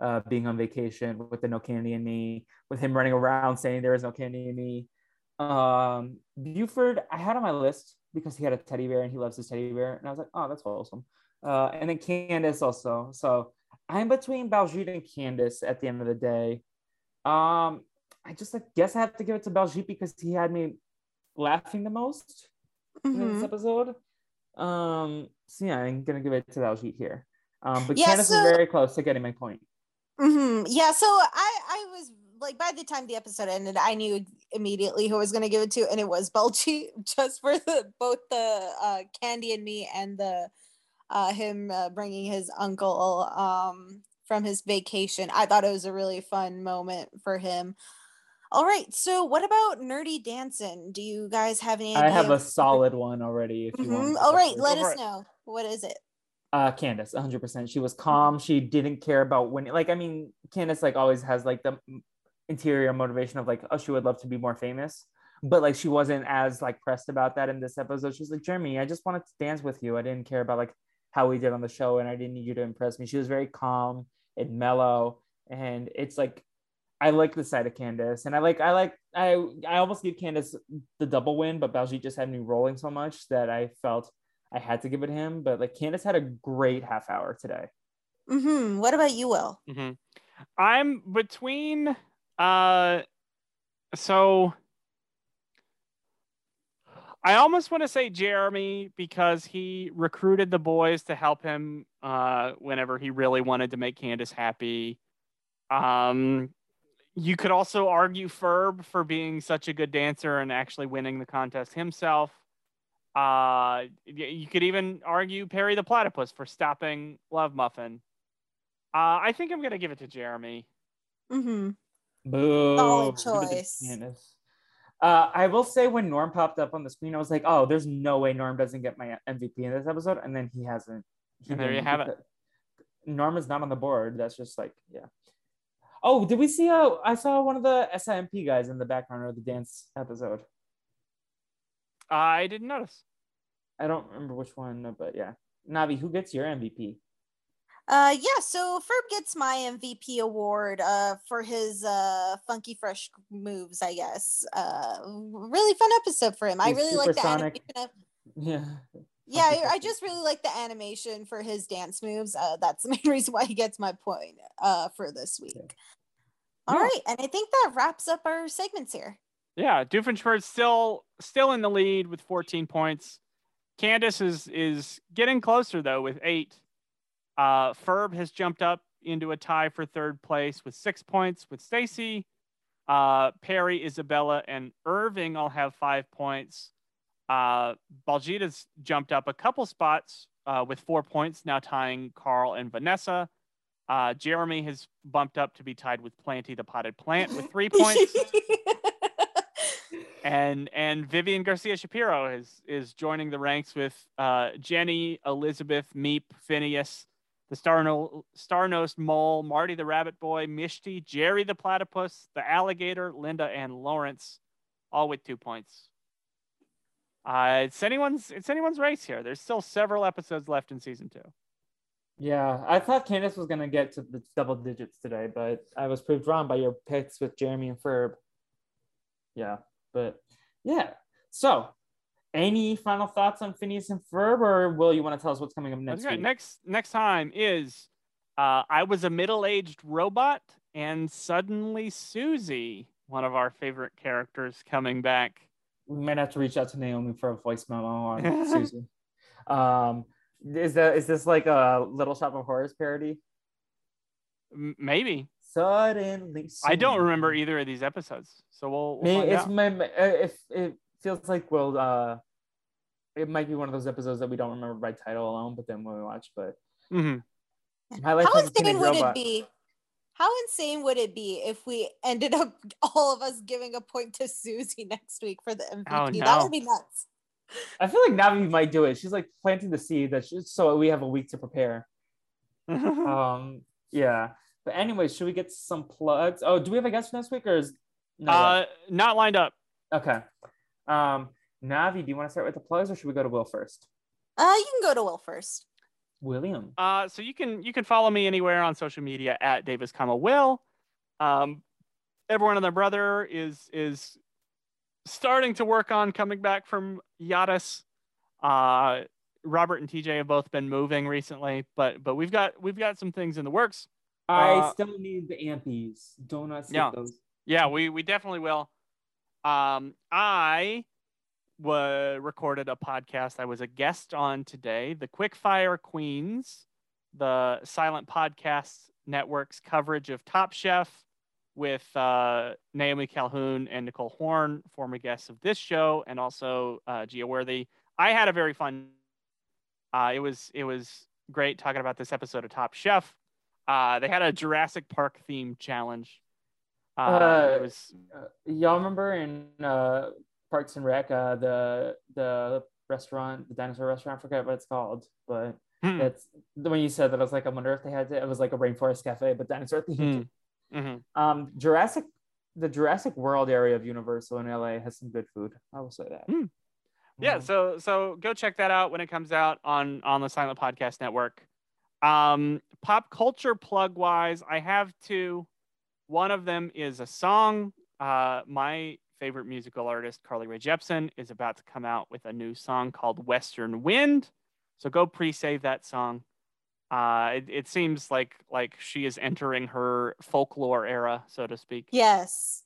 uh, 0.00 0.20
being 0.28 0.46
on 0.46 0.56
vacation 0.56 1.28
with 1.30 1.40
the 1.40 1.48
no 1.48 1.58
candy 1.60 1.92
in 1.92 2.04
me, 2.04 2.46
with 2.70 2.80
him 2.80 2.96
running 2.96 3.12
around 3.12 3.56
saying 3.56 3.82
there 3.82 3.94
is 3.94 4.02
no 4.02 4.12
candy 4.12 4.48
in 4.48 4.56
me. 4.56 4.88
Um, 5.38 6.18
Buford, 6.40 7.02
I 7.10 7.16
had 7.18 7.36
on 7.36 7.42
my 7.42 7.50
list 7.52 7.96
because 8.14 8.36
he 8.36 8.44
had 8.44 8.52
a 8.52 8.56
teddy 8.56 8.88
bear 8.88 9.02
and 9.02 9.10
he 9.12 9.18
loves 9.18 9.36
his 9.36 9.48
teddy 9.48 9.72
bear, 9.72 9.96
and 9.96 10.06
I 10.06 10.10
was 10.10 10.18
like, 10.18 10.28
oh, 10.34 10.48
that's 10.48 10.62
wholesome. 10.62 11.04
Uh, 11.46 11.66
and 11.72 11.88
then 11.90 11.98
Candace 11.98 12.62
also. 12.62 13.10
So 13.12 13.52
I'm 13.88 14.08
between 14.08 14.50
Baljeet 14.50 14.88
and 14.92 15.02
Candace 15.14 15.62
at 15.62 15.80
the 15.80 15.88
end 15.88 16.00
of 16.00 16.06
the 16.08 16.14
day. 16.14 16.62
Um, 17.24 17.84
I 18.24 18.34
just 18.36 18.52
like 18.54 18.64
guess 18.74 18.96
I 18.96 19.00
have 19.00 19.16
to 19.16 19.24
give 19.24 19.36
it 19.36 19.44
to 19.44 19.50
Baljeet 19.50 19.86
because 19.86 20.14
he 20.18 20.32
had 20.32 20.52
me 20.52 20.74
laughing 21.36 21.84
the 21.84 21.90
most 21.90 22.48
in 23.04 23.20
this 23.20 23.42
Mhm. 23.42 23.44
episode. 23.44 23.94
Um, 24.56 25.28
so 25.48 25.64
yeah, 25.66 25.78
I'm 25.78 26.04
gonna 26.04 26.20
give 26.20 26.32
it 26.32 26.50
to 26.52 26.60
Baljeet 26.60 26.96
here. 26.96 27.26
Um, 27.62 27.86
but 27.88 27.98
Yeah, 27.98 28.06
Candace 28.06 28.28
so- 28.28 28.34
is 28.36 28.50
very 28.52 28.66
close 28.66 28.94
to 28.94 29.02
getting 29.02 29.22
my 29.22 29.32
point. 29.32 29.60
hmm 30.20 30.62
Yeah, 30.66 30.92
so 30.92 31.06
I 31.06 31.58
I 31.68 31.86
was 31.92 32.10
like 32.40 32.56
by 32.56 32.70
the 32.76 32.84
time 32.84 33.06
the 33.08 33.16
episode 33.16 33.48
ended, 33.48 33.76
I 33.76 33.94
knew 33.94 34.24
immediately 34.52 35.08
who 35.08 35.16
I 35.16 35.18
was 35.18 35.32
gonna 35.32 35.48
give 35.48 35.62
it 35.62 35.72
to, 35.72 35.90
and 35.90 35.98
it 35.98 36.08
was 36.08 36.30
Baljeet, 36.36 36.88
just 37.16 37.40
for 37.40 37.58
the 37.58 37.92
both 37.98 38.18
the 38.30 38.70
uh, 38.80 38.98
Candy 39.20 39.52
and 39.52 39.64
me 39.64 39.88
and 39.94 40.16
the 40.18 40.48
uh, 41.10 41.32
him 41.32 41.70
uh, 41.70 41.88
bringing 41.88 42.26
his 42.30 42.50
uncle 42.58 43.22
um 43.34 44.02
from 44.26 44.44
his 44.44 44.60
vacation. 44.60 45.30
I 45.34 45.46
thought 45.46 45.64
it 45.64 45.72
was 45.72 45.86
a 45.86 45.92
really 45.92 46.20
fun 46.20 46.62
moment 46.62 47.08
for 47.24 47.38
him. 47.38 47.74
All 48.52 48.64
right, 48.64 48.86
so 48.94 49.24
what 49.24 49.44
about 49.44 49.80
Nerdy 49.82 50.22
Dancing? 50.22 50.90
Do 50.92 51.02
you 51.02 51.28
guys 51.30 51.60
have 51.60 51.80
any? 51.80 51.96
I 51.96 52.06
Idea 52.06 52.12
have 52.12 52.30
a 52.30 52.38
solid 52.40 52.94
one 52.94 53.20
already. 53.20 53.68
If 53.68 53.78
you 53.78 53.90
want. 53.90 54.08
Mhm. 54.08 54.14
to 54.14 54.20
All 54.20 54.32
right, 54.34 54.56
let 54.58 54.76
Go 54.76 54.82
for 54.82 54.88
us 54.90 54.94
it. 54.94 54.98
know. 55.00 55.24
What 55.48 55.64
is 55.64 55.82
it? 55.82 55.98
Uh, 56.52 56.72
Candace, 56.72 57.14
100. 57.14 57.40
percent 57.40 57.70
She 57.70 57.80
was 57.80 57.94
calm. 57.94 58.38
She 58.38 58.60
didn't 58.60 59.00
care 59.00 59.22
about 59.22 59.50
winning. 59.50 59.72
Like, 59.72 59.88
I 59.88 59.94
mean, 59.94 60.30
Candace 60.52 60.82
like 60.82 60.94
always 60.94 61.22
has 61.22 61.46
like 61.46 61.62
the 61.62 61.78
interior 62.50 62.92
motivation 62.92 63.38
of 63.38 63.46
like, 63.46 63.62
oh, 63.70 63.78
she 63.78 63.90
would 63.90 64.04
love 64.04 64.20
to 64.20 64.26
be 64.26 64.36
more 64.36 64.54
famous, 64.54 65.06
but 65.42 65.62
like 65.62 65.74
she 65.74 65.88
wasn't 65.88 66.26
as 66.28 66.60
like 66.60 66.82
pressed 66.82 67.08
about 67.08 67.36
that 67.36 67.48
in 67.48 67.60
this 67.60 67.78
episode. 67.78 68.14
She's 68.14 68.30
like, 68.30 68.42
Jeremy, 68.42 68.78
I 68.78 68.84
just 68.84 69.06
wanted 69.06 69.20
to 69.20 69.32
dance 69.40 69.62
with 69.62 69.82
you. 69.82 69.96
I 69.96 70.02
didn't 70.02 70.28
care 70.28 70.42
about 70.42 70.58
like 70.58 70.74
how 71.12 71.28
we 71.28 71.38
did 71.38 71.54
on 71.54 71.62
the 71.62 71.68
show, 71.68 71.98
and 71.98 72.08
I 72.08 72.14
didn't 72.14 72.34
need 72.34 72.44
you 72.44 72.54
to 72.54 72.62
impress 72.62 72.98
me. 72.98 73.06
She 73.06 73.16
was 73.16 73.26
very 73.26 73.46
calm 73.46 74.04
and 74.36 74.58
mellow, 74.58 75.22
and 75.50 75.88
it's 75.94 76.18
like. 76.18 76.42
I 77.00 77.10
like 77.10 77.36
the 77.36 77.44
side 77.44 77.68
of 77.68 77.76
Candace, 77.76 78.26
and 78.26 78.34
I 78.34 78.40
like 78.40 78.60
I 78.60 78.72
like 78.72 78.92
I 79.14 79.34
I 79.68 79.78
almost 79.78 80.02
give 80.02 80.16
Candace 80.18 80.56
the 80.98 81.06
double 81.06 81.36
win, 81.36 81.60
but 81.60 81.72
Baljeet 81.72 82.02
just 82.02 82.16
had 82.16 82.28
me 82.28 82.38
rolling 82.38 82.76
so 82.76 82.90
much 82.90 83.28
that 83.28 83.48
I 83.48 83.68
felt 83.82 84.10
I 84.52 84.58
had 84.58 84.82
to 84.82 84.88
give 84.88 85.02
it 85.02 85.08
to 85.08 85.12
him. 85.12 85.42
But 85.42 85.60
like 85.60 85.74
Candace 85.74 86.04
had 86.04 86.16
a 86.16 86.20
great 86.20 86.84
half 86.84 87.10
hour 87.10 87.36
today. 87.40 87.66
hmm 88.28 88.78
What 88.78 88.94
about 88.94 89.12
you, 89.12 89.28
Will? 89.28 89.60
hmm 89.68 89.90
I'm 90.58 91.02
between 91.12 91.96
uh 92.38 93.02
so 93.94 94.54
I 97.24 97.34
almost 97.34 97.70
want 97.70 97.82
to 97.82 97.88
say 97.88 98.10
Jeremy 98.10 98.90
because 98.96 99.44
he 99.44 99.90
recruited 99.94 100.50
the 100.50 100.58
boys 100.58 101.02
to 101.04 101.14
help 101.14 101.42
him 101.42 101.86
uh 102.02 102.52
whenever 102.58 102.98
he 102.98 103.10
really 103.10 103.40
wanted 103.40 103.72
to 103.72 103.76
make 103.76 103.96
Candace 103.96 104.32
happy. 104.32 104.98
Um 105.70 106.50
You 107.14 107.36
could 107.36 107.50
also 107.50 107.88
argue 107.88 108.28
Ferb 108.28 108.84
for 108.84 109.04
being 109.04 109.40
such 109.40 109.68
a 109.68 109.72
good 109.74 109.90
dancer 109.90 110.38
and 110.38 110.52
actually 110.52 110.86
winning 110.86 111.18
the 111.18 111.26
contest 111.26 111.74
himself. 111.74 112.32
Uh, 113.14 113.84
you 114.06 114.46
could 114.46 114.62
even 114.62 115.00
argue 115.04 115.46
Perry 115.46 115.74
the 115.74 115.82
Platypus 115.82 116.32
for 116.32 116.46
stopping 116.46 117.18
Love 117.30 117.54
Muffin. 117.54 118.00
Uh, 118.94 119.20
I 119.22 119.32
think 119.36 119.52
I'm 119.52 119.62
gonna 119.62 119.78
give 119.78 119.90
it 119.90 119.98
to 119.98 120.06
Jeremy. 120.06 120.66
Mm-hmm. 121.32 121.70
Boo. 122.30 122.76
Solid 122.76 123.16
Give 123.16 123.20
it 123.22 123.94
to 123.94 123.98
choice. 123.98 124.34
Uh, 125.00 125.30
I 125.32 125.46
will 125.46 125.64
say 125.64 125.86
when 125.86 126.10
Norm 126.10 126.32
popped 126.32 126.58
up 126.58 126.74
on 126.74 126.82
the 126.82 126.90
screen, 126.90 127.14
I 127.14 127.18
was 127.18 127.30
like, 127.30 127.42
"Oh, 127.44 127.66
there's 127.66 127.86
no 127.86 128.18
way 128.18 128.32
Norm 128.32 128.56
doesn't 128.56 128.82
get 128.82 128.98
my 128.98 129.16
MVP 129.28 129.58
in 129.58 129.72
this 129.72 129.86
episode," 129.86 130.18
and 130.22 130.34
then 130.34 130.50
he 130.54 130.64
hasn't. 130.64 131.04
He 131.44 131.52
And 131.52 131.60
there 131.60 131.68
you 131.68 131.76
didn't 131.76 131.86
have 131.86 132.06
because- 132.06 132.22
Norm 133.06 133.36
is 133.36 133.48
not 133.48 133.62
on 133.62 133.68
the 133.68 133.76
board. 133.76 134.18
That's 134.18 134.36
just 134.36 134.58
like, 134.58 134.72
yeah. 134.92 135.06
Oh, 136.02 136.26
did 136.26 136.38
we 136.38 136.46
see? 136.46 136.68
Uh, 136.68 136.96
I 137.04 137.14
saw 137.14 137.42
one 137.42 137.56
of 137.56 137.62
the 137.62 137.88
SIMP 137.96 138.30
guys 138.44 138.68
in 138.68 138.78
the 138.78 138.84
background 138.84 139.26
of 139.26 139.34
the 139.34 139.40
dance 139.40 139.88
episode. 139.96 140.40
I 142.10 142.46
didn't 142.46 142.68
notice. 142.68 143.04
I 143.78 143.86
don't 143.86 144.06
remember 144.08 144.34
which 144.34 144.56
one, 144.56 144.94
but 144.98 145.14
yeah. 145.14 145.32
Navi, 145.70 145.98
who 145.98 146.08
gets 146.08 146.32
your 146.34 146.46
MVP? 146.46 146.96
Uh, 147.86 148.14
yeah, 148.20 148.40
so 148.40 148.80
Ferb 148.80 149.10
gets 149.10 149.34
my 149.34 149.70
MVP 149.72 150.18
award 150.18 150.80
uh, 150.80 151.16
for 151.26 151.42
his 151.42 151.84
uh, 151.84 152.36
funky 152.46 152.74
fresh 152.78 153.10
moves, 153.30 153.80
I 153.80 153.94
guess. 153.94 154.44
Uh, 154.52 154.98
really 155.06 155.74
fun 155.78 155.88
episode 156.02 156.36
for 156.36 156.48
him. 156.48 156.60
I 156.60 156.70
really 156.72 156.96
like 156.96 157.14
the 157.14 157.26
animation. 157.26 157.62
Of, 157.76 157.88
Yeah. 158.36 158.64
yeah, 159.26 159.42
I, 159.42 159.68
I 159.72 159.78
just 159.82 160.02
really 160.02 160.22
like 160.22 160.42
the 160.42 160.54
animation 160.54 161.24
for 161.24 161.42
his 161.42 161.66
dance 161.66 162.02
moves. 162.02 162.36
Uh, 162.36 162.58
that's 162.60 162.82
the 162.84 162.90
main 162.90 163.00
reason 163.06 163.32
why 163.32 163.46
he 163.46 163.54
gets 163.54 163.78
my 163.78 163.92
point 163.92 164.36
uh, 164.60 164.90
for 164.90 165.10
this 165.10 165.40
week. 165.40 165.56
All 166.66 166.74
Yeah. 166.74 166.82
right, 166.82 167.00
and 167.06 167.16
I 167.20 167.26
think 167.26 167.48
that 167.50 167.72
wraps 167.74 168.06
up 168.06 168.20
our 168.26 168.48
segments 168.48 168.92
here. 168.92 169.18
Yeah, 169.58 169.82
Doofenshmirtz 169.82 170.44
still 170.44 171.04
still 171.20 171.50
in 171.50 171.62
the 171.62 171.68
lead 171.68 172.06
with 172.06 172.20
14 172.20 172.68
points. 172.68 173.18
Candace 173.76 174.20
is 174.20 174.46
is 174.46 175.00
getting 175.12 175.40
closer 175.40 175.82
though 175.82 176.00
with 176.00 176.20
eight. 176.22 176.60
Uh, 177.36 177.72
Ferb 177.72 178.14
has 178.14 178.30
jumped 178.30 178.62
up 178.62 178.82
into 179.02 179.32
a 179.32 179.36
tie 179.36 179.68
for 179.68 179.84
third 179.84 180.22
place 180.22 180.64
with 180.64 180.76
six 180.76 181.02
points 181.02 181.44
with 181.50 181.60
Stacy. 181.60 182.24
Uh, 182.86 183.32
Perry, 183.42 183.84
Isabella, 183.84 184.42
and 184.46 184.70
Irving 184.86 185.36
all 185.36 185.48
have 185.48 185.74
five 185.74 186.08
points. 186.12 186.70
Uh, 187.28 187.74
Baljeeta's 188.06 188.66
jumped 188.82 189.10
up 189.10 189.26
a 189.26 189.34
couple 189.34 189.66
spots 189.66 190.28
uh, 190.46 190.64
with 190.66 190.78
four 190.80 191.02
points, 191.02 191.42
now 191.44 191.58
tying 191.58 192.12
Carl 192.14 192.54
and 192.54 192.70
Vanessa. 192.70 193.28
Uh, 193.88 194.14
Jeremy 194.14 194.62
has 194.62 194.86
bumped 195.04 195.36
up 195.36 195.54
to 195.54 195.64
be 195.64 195.74
tied 195.74 196.00
with 196.00 196.16
Planty 196.16 196.54
the 196.54 196.64
Potted 196.64 196.96
Plant 196.96 197.34
with 197.34 197.50
three 197.50 197.68
points 197.74 198.14
and 200.28 200.68
and 200.74 201.10
Vivian 201.10 201.42
Garcia 201.42 201.76
Shapiro 201.78 202.36
is 202.36 202.60
is 202.66 202.92
joining 202.92 203.30
the 203.30 203.38
ranks 203.38 203.74
with 203.74 203.96
uh, 204.18 204.50
Jenny, 204.60 205.18
Elizabeth, 205.24 205.86
Meep, 205.96 206.24
Phineas, 206.42 207.06
the 207.48 207.56
star 207.56 207.82
no, 207.82 208.26
star-nosed 208.34 208.98
mole, 208.98 209.42
Marty 209.42 209.74
the 209.74 209.86
rabbit 209.86 210.20
boy, 210.20 210.46
Mishti, 210.46 211.02
Jerry 211.02 211.44
the 211.44 211.54
platypus, 211.54 212.28
the 212.34 212.46
alligator, 212.46 213.10
Linda, 213.10 213.44
and 213.44 213.72
Lawrence, 213.72 214.38
all 214.92 215.08
with 215.08 215.24
two 215.24 215.38
points. 215.38 215.88
Uh, 217.24 217.62
it's 217.64 217.82
anyone's 217.82 218.30
it's 218.30 218.50
anyone's 218.50 218.78
race 218.78 219.04
here. 219.04 219.22
There's 219.22 219.40
still 219.40 219.62
several 219.62 220.04
episodes 220.04 220.46
left 220.46 220.70
in 220.70 220.78
season 220.78 221.08
two. 221.08 221.24
Yeah, 222.18 222.62
I 222.68 222.80
thought 222.80 223.06
Candace 223.06 223.38
was 223.38 223.46
gonna 223.46 223.68
get 223.68 223.92
to 223.92 224.02
the 224.02 224.22
double 224.36 224.56
digits 224.56 224.98
today, 224.98 225.26
but 225.34 225.64
I 225.74 225.86
was 225.86 226.02
proved 226.02 226.26
wrong 226.26 226.48
by 226.48 226.56
your 226.56 226.76
picks 226.86 227.18
with 227.18 227.34
Jeremy 227.38 227.70
and 227.70 227.78
Ferb. 227.78 228.12
Yeah, 229.34 229.58
but 229.92 230.16
yeah. 230.64 230.90
So, 231.30 231.68
any 232.34 232.76
final 232.76 233.06
thoughts 233.06 233.42
on 233.42 233.54
Phineas 233.54 233.90
and 233.90 234.00
Ferb, 234.12 234.40
or 234.40 234.72
will 234.72 234.92
you 234.92 235.02
want 235.02 235.18
to 235.18 235.22
tell 235.22 235.32
us 235.32 235.40
what's 235.40 235.54
coming 235.54 235.72
up 235.72 235.78
next 235.78 236.08
week? 236.08 236.20
next 236.20 236.58
next 236.66 236.90
time 236.90 237.32
is 237.34 237.88
uh, 238.36 238.62
I 238.68 238.84
was 238.84 239.04
a 239.04 239.10
middle-aged 239.10 239.80
robot 239.84 240.42
and 240.74 241.10
suddenly 241.10 241.90
Susie, 241.90 242.86
one 243.06 243.24
of 243.24 243.34
our 243.34 243.50
favorite 243.50 243.92
characters, 244.00 244.62
coming 244.70 245.02
back. 245.02 245.40
we 245.86 245.98
might 245.98 246.18
have 246.18 246.30
to 246.34 246.38
reach 246.38 246.56
out 246.56 246.68
to 246.68 246.78
Naomi 246.78 247.14
for 247.18 247.30
a 247.30 247.36
voice 247.36 247.66
memo 247.68 247.86
on 247.86 248.46
Susie. 248.52 248.84
Um, 249.46 250.04
is 250.44 250.74
that 250.74 250.96
is 250.96 251.06
this 251.06 251.26
like 251.26 251.46
a 251.46 251.84
Little 251.90 252.14
Shop 252.14 252.34
of 252.34 252.44
Horrors 252.44 252.74
parody? 252.74 253.18
Maybe 254.52 255.28
Suddenly, 255.50 256.48
I 256.64 256.76
don't 256.76 257.00
remember 257.00 257.32
either 257.32 257.58
of 257.58 257.66
these 257.66 257.82
episodes, 257.82 258.42
so 258.50 258.68
we'll, 258.68 259.00
we'll 259.02 259.20
Maybe 259.20 259.32
it's 259.32 259.44
out. 259.44 259.50
my, 259.50 259.68
my- 259.70 259.86
uh, 259.86 260.04
if 260.26 260.36
it 260.50 260.74
feels 261.02 261.26
like 261.28 261.50
we'll 261.50 261.78
uh, 261.78 262.16
it 263.16 263.28
might 263.28 263.48
be 263.48 263.54
one 263.54 263.68
of 263.68 263.72
those 263.72 263.86
episodes 263.86 264.20
that 264.20 264.28
we 264.28 264.36
don't 264.36 264.50
remember 264.50 264.74
by 264.74 264.92
title 264.92 265.28
alone, 265.30 265.54
but 265.56 265.66
then 265.66 265.82
when 265.84 265.96
we 265.96 266.02
watch, 266.02 266.30
but 266.36 266.54
Mhm. 266.92 267.22
my 268.02 268.12
life 268.12 268.28
How 268.32 268.38
as 268.40 268.48
a 268.48 268.50
teenage 268.52 268.74
insane 268.74 268.80
would 268.80 268.96
robot. 268.96 269.16
it 269.16 269.22
be? 269.22 269.46
How 270.12 270.28
insane 270.42 270.82
would 270.82 270.98
it 270.98 271.14
be 271.14 271.42
if 271.44 271.64
we 271.66 271.88
ended 272.04 272.34
up 272.34 272.54
all 272.82 273.14
of 273.16 273.22
us 273.22 273.40
giving 273.40 273.74
a 273.74 273.80
point 273.80 274.14
to 274.14 274.28
Susie 274.28 274.84
next 274.84 275.22
week 275.22 275.38
for 275.42 275.54
the 275.54 275.64
MVP? 275.72 276.18
That 276.18 276.36
no. 276.38 276.42
would 276.42 276.52
be 276.52 276.60
nuts. 276.60 277.06
I 277.80 277.86
feel 277.86 278.02
like 278.02 278.12
Navi 278.12 278.50
might 278.50 278.70
do 278.70 278.84
it. 278.84 278.98
She's 278.98 279.12
like 279.12 279.28
planting 279.42 279.70
the 279.70 279.78
seed 279.78 280.10
that 280.10 280.26
she, 280.26 280.40
so 280.42 280.76
we 280.76 280.88
have 280.88 281.00
a 281.00 281.08
week 281.08 281.28
to 281.30 281.38
prepare. 281.38 281.86
Um, 282.68 283.62
yeah. 283.92 284.30
But 284.68 284.76
anyway, 284.76 285.08
should 285.08 285.24
we 285.24 285.32
get 285.32 285.50
some 285.50 285.84
plugs? 285.84 286.42
Oh, 286.44 286.58
do 286.58 286.70
we 286.70 286.76
have 286.76 286.84
a 286.84 286.90
guest 286.90 287.10
for 287.10 287.16
next 287.16 287.30
week 287.30 287.46
or 287.46 287.56
is 287.56 287.72
no? 288.18 288.30
uh, 288.30 288.64
not 288.90 289.16
lined 289.16 289.34
up. 289.34 289.54
okay. 289.94 290.20
Um, 290.86 291.30
Navi, 291.64 292.04
do 292.04 292.10
you 292.10 292.16
want 292.16 292.28
to 292.28 292.30
start 292.30 292.44
with 292.44 292.52
the 292.52 292.60
plugs 292.60 292.90
or 292.90 292.96
should 292.96 293.06
we 293.06 293.14
go 293.14 293.22
to 293.22 293.30
Will 293.30 293.46
first? 293.46 293.86
Uh, 294.36 294.54
you 294.58 294.66
can 294.70 294.90
go 294.90 294.94
to 294.94 295.02
Will 295.02 295.16
first. 295.16 295.64
William. 296.20 296.72
Uh, 296.76 297.08
so 297.08 297.22
you 297.22 297.32
can 297.32 297.62
you 297.62 297.72
can 297.72 297.84
follow 297.84 298.10
me 298.10 298.26
anywhere 298.26 298.62
on 298.62 298.74
social 298.74 299.02
media 299.02 299.38
at 299.40 299.64
Davis, 299.64 299.90
comma 299.90 300.14
Will. 300.14 300.60
Um, 301.18 301.62
everyone 302.28 302.58
and 302.58 302.64
their 302.64 302.70
brother 302.70 303.24
is 303.24 303.70
is 303.72 304.18
starting 305.06 305.54
to 305.54 305.64
work 305.64 305.90
on 305.90 306.12
coming 306.12 306.42
back 306.42 306.66
from 306.66 307.00
Yadis. 307.22 307.84
Uh, 308.42 309.04
Robert 309.44 309.80
and 309.80 309.88
TJ 309.88 310.18
have 310.18 310.26
both 310.26 310.50
been 310.50 310.68
moving 310.68 311.08
recently, 311.08 311.64
but 311.74 312.04
but 312.04 312.16
we've 312.16 312.30
got 312.30 312.62
we've 312.62 312.78
got 312.78 312.98
some 312.98 313.12
things 313.12 313.38
in 313.38 313.46
the 313.46 313.50
works. 313.50 313.88
I 314.28 314.54
Uh, 314.58 314.70
still 314.72 314.98
need 314.98 315.28
the 315.28 315.36
ampies. 315.36 316.14
Do 316.26 316.46
not 316.46 316.66
skip 316.66 316.74
Yeah. 316.76 316.90
those. 316.94 317.12
Yeah, 317.46 317.66
we 317.68 317.88
we 317.88 318.02
definitely 318.02 318.40
will. 318.40 318.70
Um, 319.44 319.94
I 320.12 320.84
recorded 321.60 322.68
a 322.68 322.76
podcast 322.76 323.40
I 323.40 323.44
was 323.46 323.60
a 323.60 323.66
guest 323.66 324.14
on 324.14 324.44
today, 324.44 324.94
the 324.94 325.08
Quickfire 325.08 325.80
Queens, 325.80 326.66
the 327.14 327.60
Silent 327.64 328.06
Podcast 328.06 328.90
Network's 329.06 329.58
coverage 329.60 330.10
of 330.10 330.24
Top 330.24 330.52
Chef 330.52 331.04
with 331.54 331.84
uh, 331.96 332.54
Naomi 332.74 333.06
Calhoun 333.08 333.66
and 333.68 333.86
Nicole 333.86 334.10
Horn, 334.10 334.62
former 334.74 334.98
guests 334.98 335.28
of 335.30 335.40
this 335.40 335.58
show, 335.58 336.04
and 336.06 336.20
also 336.20 336.80
uh, 336.86 337.06
Gia 337.06 337.26
Worthy. 337.26 337.66
I 337.98 338.12
had 338.12 338.28
a 338.28 338.32
very 338.32 338.52
fun. 338.52 338.90
Uh, 339.92 340.12
it 340.14 340.20
was 340.20 340.50
it 340.54 340.64
was 340.64 341.06
great 341.32 341.58
talking 341.58 341.80
about 341.80 341.96
this 341.96 342.12
episode 342.12 342.44
of 342.44 342.50
Top 342.50 342.74
Chef. 342.74 343.16
Uh, 343.68 343.98
they 343.98 344.08
had 344.08 344.22
a 344.22 344.32
Jurassic 344.32 344.88
Park 344.88 345.20
theme 345.26 345.56
challenge. 345.60 346.20
Uh, 346.96 347.00
Uh, 347.02 347.52
it 347.56 347.60
was 347.60 347.94
Uh, 348.14 348.24
y'all 348.46 348.78
remember 348.78 349.12
in 349.12 349.48
uh, 349.62 350.10
Parks 350.50 350.74
and 350.76 350.84
Rec, 350.84 351.10
uh, 351.10 351.36
the 351.36 351.96
the 352.14 352.64
restaurant, 352.88 353.46
the 353.48 353.54
dinosaur 353.54 353.86
restaurant, 353.86 354.18
I 354.18 354.22
forget 354.22 354.46
what 354.46 354.54
it's 354.54 354.66
called, 354.66 355.04
but 355.28 355.56
Hmm. 355.84 356.00
it's 356.00 356.26
when 356.54 356.80
you 356.80 356.88
said 356.88 357.12
that 357.12 357.20
I 357.20 357.22
was 357.22 357.32
like, 357.32 357.46
I 357.46 357.50
wonder 357.50 357.72
if 357.74 357.82
they 357.84 357.90
had 357.90 358.10
it. 358.10 358.22
It 358.22 358.26
was 358.28 358.40
like 358.40 358.52
a 358.52 358.58
rainforest 358.58 359.04
cafe, 359.04 359.34
but 359.34 359.46
dinosaur 359.48 359.82
themed. 359.82 360.28
Mhm. 360.74 361.04
Um, 361.14 361.52
Jurassic, 361.56 362.04
the 362.56 362.68
Jurassic 362.68 363.16
World 363.16 363.48
area 363.48 363.76
of 363.76 363.84
Universal 363.86 364.38
in 364.38 364.48
LA 364.48 364.80
has 364.80 364.96
some 364.98 365.10
good 365.10 365.28
food. 365.28 365.52
I 365.72 365.80
will 365.80 365.90
say 365.92 366.08
that. 366.08 366.24
Hmm. 366.26 366.46
yeah 367.20 367.34
Um, 367.36 367.40
so 367.42 367.78
so 367.78 368.16
go 368.16 368.32
check 368.34 368.56
that 368.56 368.70
out 368.70 368.90
when 368.90 369.00
it 369.00 369.06
comes 369.08 369.30
out 369.32 369.58
on 369.62 370.02
on 370.02 370.20
the 370.20 370.28
silent 370.28 370.58
podcast 370.58 371.00
network 371.00 371.46
um 372.02 372.60
pop 372.82 373.10
culture 373.10 373.54
plug 373.54 373.96
wise 373.96 374.42
i 374.48 374.58
have 374.58 374.92
two 375.04 375.46
one 376.06 376.30
of 376.30 376.44
them 376.44 376.70
is 376.74 377.00
a 377.00 377.06
song 377.06 377.72
uh 378.00 378.40
my 378.46 378.96
favorite 379.20 379.46
musical 379.46 379.88
artist 379.88 380.20
carly 380.22 380.46
Rae 380.46 380.58
jepsen 380.58 381.10
is 381.16 381.30
about 381.30 381.56
to 381.56 381.64
come 381.64 381.84
out 381.84 382.06
with 382.10 382.24
a 382.24 382.32
new 382.32 382.54
song 382.54 382.92
called 382.92 383.26
western 383.26 383.82
wind 383.82 384.30
so 384.78 384.88
go 384.88 385.06
pre-save 385.06 385.62
that 385.62 385.84
song 385.84 386.22
uh 386.92 387.32
it, 387.34 387.44
it 387.48 387.68
seems 387.68 388.10
like 388.10 388.36
like 388.50 388.76
she 388.78 389.04
is 389.04 389.18
entering 389.20 389.66
her 389.66 390.14
folklore 390.22 390.86
era 390.86 391.24
so 391.26 391.46
to 391.46 391.56
speak 391.56 391.88
Yes. 391.90 392.62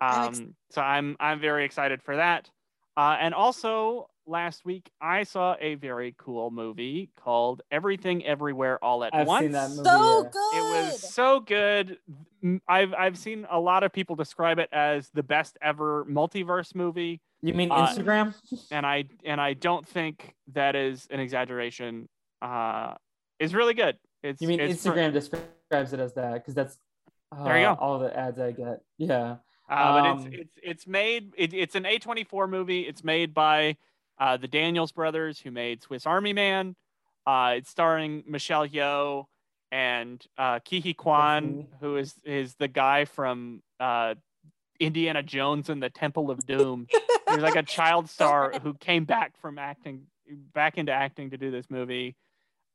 I'm 0.00 0.28
um, 0.28 0.28
ex- 0.28 0.40
so 0.70 0.82
I'm 0.82 1.16
I'm 1.20 1.40
very 1.40 1.64
excited 1.64 2.02
for 2.02 2.16
that. 2.16 2.50
Uh, 2.96 3.16
and 3.20 3.34
also 3.34 4.08
last 4.26 4.64
week, 4.64 4.90
I 5.00 5.22
saw 5.22 5.56
a 5.60 5.74
very 5.76 6.14
cool 6.18 6.50
movie 6.50 7.10
called 7.16 7.62
Everything 7.70 8.24
Everywhere 8.24 8.82
All 8.84 9.04
at 9.04 9.14
I've 9.14 9.26
Once. 9.26 9.44
seen 9.44 9.52
that 9.52 9.70
movie. 9.70 9.84
So 9.84 10.22
yeah. 10.24 10.30
good. 10.30 10.56
It 10.58 10.62
was 10.84 11.14
so 11.14 11.40
good. 11.40 11.98
M- 12.42 12.60
I've 12.68 12.92
I've 12.94 13.16
seen 13.18 13.46
a 13.50 13.58
lot 13.58 13.82
of 13.82 13.92
people 13.92 14.16
describe 14.16 14.58
it 14.58 14.68
as 14.72 15.10
the 15.10 15.22
best 15.22 15.56
ever 15.62 16.04
multiverse 16.06 16.74
movie, 16.74 17.20
You 17.42 17.54
mean 17.54 17.70
Uh, 17.70 17.86
Instagram? 17.86 18.34
and 18.70 18.84
I 18.84 19.04
and 19.24 19.40
I 19.40 19.54
don't 19.54 19.86
think 19.86 20.34
that 20.52 20.74
is 20.76 21.06
an 21.10 21.20
exaggeration. 21.20 22.08
Uh, 22.42 22.94
it's 23.38 23.52
really 23.54 23.74
good. 23.74 23.96
It's 24.22 24.40
You 24.42 24.48
mean 24.48 24.60
it's 24.60 24.82
fr- 24.82 24.90
Instagram 24.92 25.12
describes 25.12 25.92
it 25.92 26.00
as 26.00 26.14
that 26.14 26.34
because 26.34 26.54
that's 26.54 26.78
uh, 27.32 27.44
There 27.44 27.58
you 27.58 27.64
go. 27.66 27.74
all 27.74 27.98
the 27.98 28.16
ads 28.16 28.38
I 28.38 28.52
get. 28.52 28.82
Yeah. 28.98 29.36
Uh, 29.68 30.00
but 30.00 30.06
Um, 30.06 30.18
it's 30.20 30.36
it's 30.40 30.58
it's 30.62 30.86
made 30.86 31.32
it, 31.36 31.52
it's 31.52 31.74
an 31.74 31.82
A24 31.84 32.48
movie. 32.48 32.82
It's 32.82 33.02
made 33.02 33.34
by 33.34 33.76
uh, 34.18 34.36
the 34.36 34.48
Daniels 34.48 34.92
brothers 34.92 35.38
who 35.40 35.50
made 35.50 35.82
Swiss 35.82 36.06
Army 36.06 36.32
Man. 36.32 36.76
Uh, 37.26 37.54
it's 37.56 37.70
starring 37.70 38.22
Michelle 38.26 38.66
Yeoh 38.66 39.24
and 39.72 40.24
uh, 40.38 40.60
Ke 40.60 40.80
Huy 40.82 40.94
Quan, 40.94 41.42
Definitely. 41.42 41.68
who 41.80 41.96
is 41.96 42.14
is 42.24 42.54
the 42.54 42.68
guy 42.68 43.04
from 43.04 43.62
uh, 43.80 44.14
Indiana 44.78 45.22
Jones 45.22 45.68
and 45.68 45.82
the 45.82 45.90
Temple 45.90 46.30
of 46.30 46.46
Doom. 46.46 46.86
He's 47.28 47.38
like 47.38 47.56
a 47.56 47.62
child 47.76 48.08
star 48.08 48.52
who 48.62 48.74
came 48.74 49.04
back 49.04 49.36
from 49.40 49.58
acting 49.58 50.06
back 50.54 50.78
into 50.78 50.92
acting 50.92 51.30
to 51.30 51.36
do 51.36 51.50
this 51.50 51.66
movie. 51.68 52.16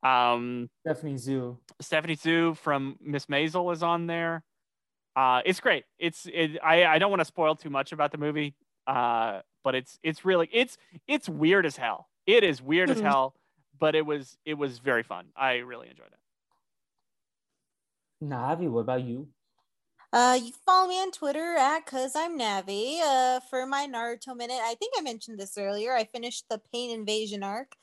Um, 0.03 0.69
Stephanie 0.85 1.17
Hsu. 1.17 1.57
Stephanie 1.79 2.15
Hsu 2.15 2.55
from 2.55 2.97
Miss 3.01 3.27
Maisel 3.27 3.71
is 3.73 3.83
on 3.83 4.07
there. 4.07 4.43
Uh, 5.15 5.41
it's 5.45 5.59
great. 5.59 5.85
It's 5.99 6.25
it, 6.31 6.57
I 6.63 6.85
I 6.85 6.99
don't 6.99 7.09
want 7.09 7.21
to 7.21 7.25
spoil 7.25 7.55
too 7.55 7.69
much 7.69 7.91
about 7.91 8.11
the 8.11 8.17
movie. 8.17 8.55
Uh, 8.87 9.41
but 9.63 9.75
it's 9.75 9.99
it's 10.03 10.25
really 10.25 10.49
it's 10.51 10.77
it's 11.07 11.29
weird 11.29 11.65
as 11.65 11.77
hell. 11.77 12.09
It 12.25 12.43
is 12.43 12.61
weird 12.61 12.91
as 12.91 12.99
Mhm. 12.99 13.01
hell, 13.01 13.35
but 13.79 13.95
it 13.95 14.05
was 14.05 14.37
it 14.45 14.55
was 14.55 14.79
very 14.79 15.03
fun. 15.03 15.31
I 15.35 15.57
really 15.57 15.89
enjoyed 15.89 16.07
it. 16.11 16.19
Navi, 18.23 18.69
what 18.69 18.81
about 18.81 19.03
you? 19.03 19.33
Uh, 20.13 20.37
you 20.41 20.51
can 20.51 20.59
follow 20.65 20.89
me 20.89 20.95
on 20.99 21.11
Twitter 21.11 21.55
at 21.57 21.85
cause 21.85 22.15
I'm 22.15 22.37
Navi. 22.37 22.99
Uh, 23.01 23.39
for 23.49 23.65
my 23.65 23.87
Naruto 23.87 24.35
minute, 24.35 24.59
I 24.61 24.75
think 24.75 24.93
I 24.97 25.01
mentioned 25.01 25.39
this 25.39 25.57
earlier. 25.57 25.93
I 25.95 26.03
finished 26.03 26.45
the 26.49 26.59
Pain 26.73 26.91
Invasion 26.91 27.43
arc. 27.43 27.75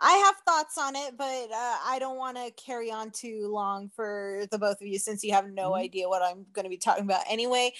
I 0.00 0.12
have 0.14 0.36
thoughts 0.46 0.78
on 0.78 0.96
it, 0.96 1.16
but 1.16 1.50
uh, 1.52 1.78
I 1.84 1.98
don't 2.00 2.18
want 2.18 2.36
to 2.38 2.50
carry 2.52 2.90
on 2.92 3.10
too 3.12 3.48
long 3.48 3.90
for 3.90 4.46
the 4.50 4.58
both 4.58 4.80
of 4.82 4.86
you 4.88 4.98
since 4.98 5.24
you 5.24 5.32
have 5.32 5.48
no 5.50 5.72
Mhm. 5.72 5.76
idea 5.76 6.08
what 6.08 6.22
I'm 6.22 6.46
going 6.52 6.64
to 6.64 6.70
be 6.70 6.78
talking 6.78 7.04
about 7.04 7.24
anyway. 7.28 7.72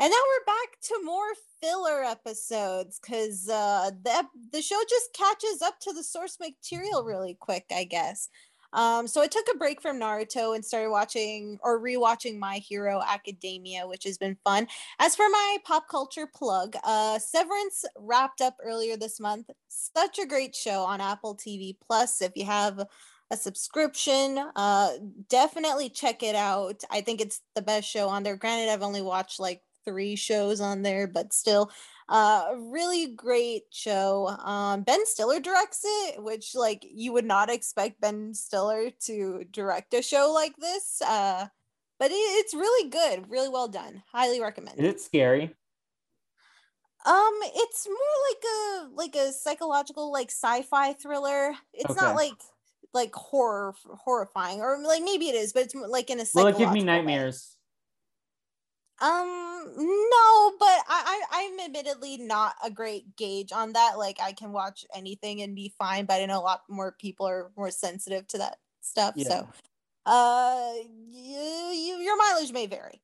And 0.00 0.10
now 0.10 0.16
we're 0.28 0.44
back 0.46 0.80
to 0.82 1.00
more 1.04 1.34
filler 1.66 2.04
episodes 2.04 3.00
because 3.00 3.48
uh, 3.48 3.90
the 4.04 4.24
the 4.52 4.62
show 4.62 4.80
just 4.88 5.12
catches 5.12 5.62
up 5.62 5.78
to 5.80 5.92
the 5.92 6.02
source 6.02 6.38
material 6.40 7.04
really 7.04 7.36
quick, 7.40 7.64
I 7.74 7.84
guess. 7.84 8.28
Um, 8.72 9.06
so 9.06 9.22
I 9.22 9.26
took 9.26 9.46
a 9.52 9.56
break 9.56 9.80
from 9.80 9.98
Naruto 9.98 10.54
and 10.54 10.64
started 10.64 10.90
watching 10.90 11.58
or 11.62 11.80
rewatching 11.80 12.38
My 12.38 12.56
Hero 12.56 13.00
Academia, 13.06 13.86
which 13.86 14.04
has 14.04 14.18
been 14.18 14.36
fun. 14.44 14.66
As 14.98 15.16
for 15.16 15.28
my 15.30 15.56
pop 15.64 15.88
culture 15.88 16.28
plug, 16.32 16.76
uh, 16.84 17.18
Severance 17.18 17.84
wrapped 17.96 18.40
up 18.40 18.56
earlier 18.62 18.96
this 18.96 19.18
month. 19.18 19.48
Such 19.68 20.18
a 20.18 20.26
great 20.26 20.54
show 20.54 20.82
on 20.82 21.00
Apple 21.00 21.36
TV 21.36 21.76
Plus. 21.86 22.20
If 22.20 22.32
you 22.36 22.44
have 22.44 22.86
a 23.30 23.36
subscription, 23.36 24.38
uh, 24.54 24.90
definitely 25.28 25.88
check 25.88 26.22
it 26.22 26.34
out. 26.36 26.82
I 26.90 27.00
think 27.00 27.20
it's 27.20 27.40
the 27.54 27.62
best 27.62 27.88
show 27.88 28.08
on 28.08 28.22
there. 28.22 28.36
Granted, 28.36 28.70
I've 28.70 28.82
only 28.82 29.02
watched 29.02 29.40
like 29.40 29.62
three 29.86 30.16
shows 30.16 30.60
on 30.60 30.82
there, 30.82 31.06
but 31.06 31.32
still, 31.32 31.70
uh, 32.08 32.48
a 32.50 32.56
really 32.58 33.08
great 33.08 33.64
show. 33.70 34.28
Um, 34.28 34.82
Ben 34.82 35.06
Stiller 35.06 35.40
directs 35.40 35.82
it, 35.84 36.22
which 36.22 36.54
like 36.54 36.86
you 36.88 37.12
would 37.12 37.24
not 37.24 37.50
expect 37.50 38.00
Ben 38.00 38.34
Stiller 38.34 38.90
to 39.06 39.44
direct 39.50 39.94
a 39.94 40.02
show 40.02 40.30
like 40.32 40.56
this. 40.56 41.00
Uh, 41.02 41.46
but 41.98 42.10
it, 42.10 42.14
it's 42.14 42.54
really 42.54 42.90
good, 42.90 43.30
really 43.30 43.48
well 43.48 43.68
done. 43.68 44.02
Highly 44.12 44.40
recommend. 44.40 44.78
Is 44.78 44.84
it 44.84 45.00
scary? 45.00 45.54
Um, 47.06 47.38
it's 47.54 47.86
more 47.86 47.96
like 48.30 48.44
a 48.44 48.88
like 48.94 49.28
a 49.28 49.32
psychological 49.32 50.12
like 50.12 50.30
sci-fi 50.30 50.92
thriller. 50.94 51.54
It's 51.72 51.94
not 51.94 52.16
like 52.16 52.34
like 52.92 53.14
horror 53.14 53.74
horrifying 53.86 54.60
or 54.60 54.82
like 54.82 55.02
maybe 55.02 55.28
it 55.28 55.36
is, 55.36 55.52
but 55.52 55.64
it's 55.64 55.74
like 55.74 56.10
in 56.10 56.18
a 56.18 56.24
Will 56.34 56.48
it 56.48 56.58
give 56.58 56.72
me 56.72 56.82
nightmares 56.82 57.52
way. 57.52 57.55
Um, 58.98 59.72
no, 59.76 60.52
but 60.58 60.68
I, 60.68 60.80
I 60.88 61.22
I'm 61.32 61.60
admittedly 61.60 62.16
not 62.16 62.54
a 62.64 62.70
great 62.70 63.14
gauge 63.16 63.52
on 63.52 63.74
that. 63.74 63.98
Like 63.98 64.18
I 64.22 64.32
can 64.32 64.52
watch 64.52 64.86
anything 64.94 65.42
and 65.42 65.54
be 65.54 65.74
fine, 65.78 66.06
but 66.06 66.20
I 66.20 66.26
know 66.26 66.38
a 66.38 66.40
lot 66.40 66.62
more 66.68 66.96
people 66.98 67.26
are 67.26 67.50
more 67.56 67.70
sensitive 67.70 68.26
to 68.28 68.38
that 68.38 68.56
stuff. 68.80 69.12
Yeah. 69.16 69.28
So, 69.28 69.48
uh, 70.06 70.72
you, 71.10 71.40
you 71.74 71.96
your 71.96 72.16
mileage 72.16 72.52
may 72.52 72.66
vary. 72.66 73.02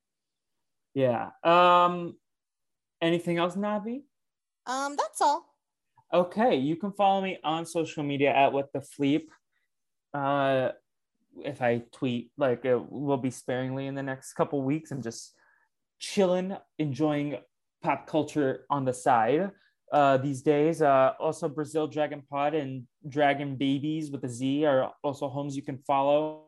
Yeah. 0.94 1.30
Um, 1.44 2.16
anything 3.02 3.36
else, 3.36 3.54
Navi? 3.54 4.02
Um, 4.66 4.96
that's 4.96 5.20
all. 5.20 5.46
Okay, 6.12 6.56
you 6.56 6.76
can 6.76 6.92
follow 6.92 7.22
me 7.22 7.38
on 7.42 7.66
social 7.66 8.02
media 8.02 8.30
at 8.30 8.52
what 8.52 8.72
the 8.72 8.80
fleep. 8.80 9.28
Uh, 10.14 10.70
if 11.44 11.60
I 11.62 11.82
tweet, 11.92 12.30
like 12.36 12.64
it 12.64 12.90
will 12.90 13.16
be 13.16 13.30
sparingly 13.30 13.86
in 13.86 13.94
the 13.94 14.02
next 14.02 14.34
couple 14.34 14.62
weeks. 14.62 14.90
I'm 14.90 15.02
just 15.02 15.34
chilling, 16.02 16.56
enjoying 16.78 17.36
pop 17.82 18.06
culture 18.06 18.66
on 18.68 18.84
the 18.84 18.92
side 18.92 19.50
uh, 19.92 20.16
these 20.18 20.42
days. 20.42 20.82
Uh, 20.82 21.12
also, 21.18 21.48
Brazil 21.48 21.86
Dragon 21.86 22.22
Pod 22.28 22.54
and 22.54 22.86
Dragon 23.08 23.56
Babies 23.56 24.10
with 24.10 24.24
a 24.24 24.28
Z 24.28 24.64
are 24.64 24.92
also 25.02 25.28
homes 25.28 25.56
you 25.56 25.62
can 25.62 25.78
follow 25.78 26.46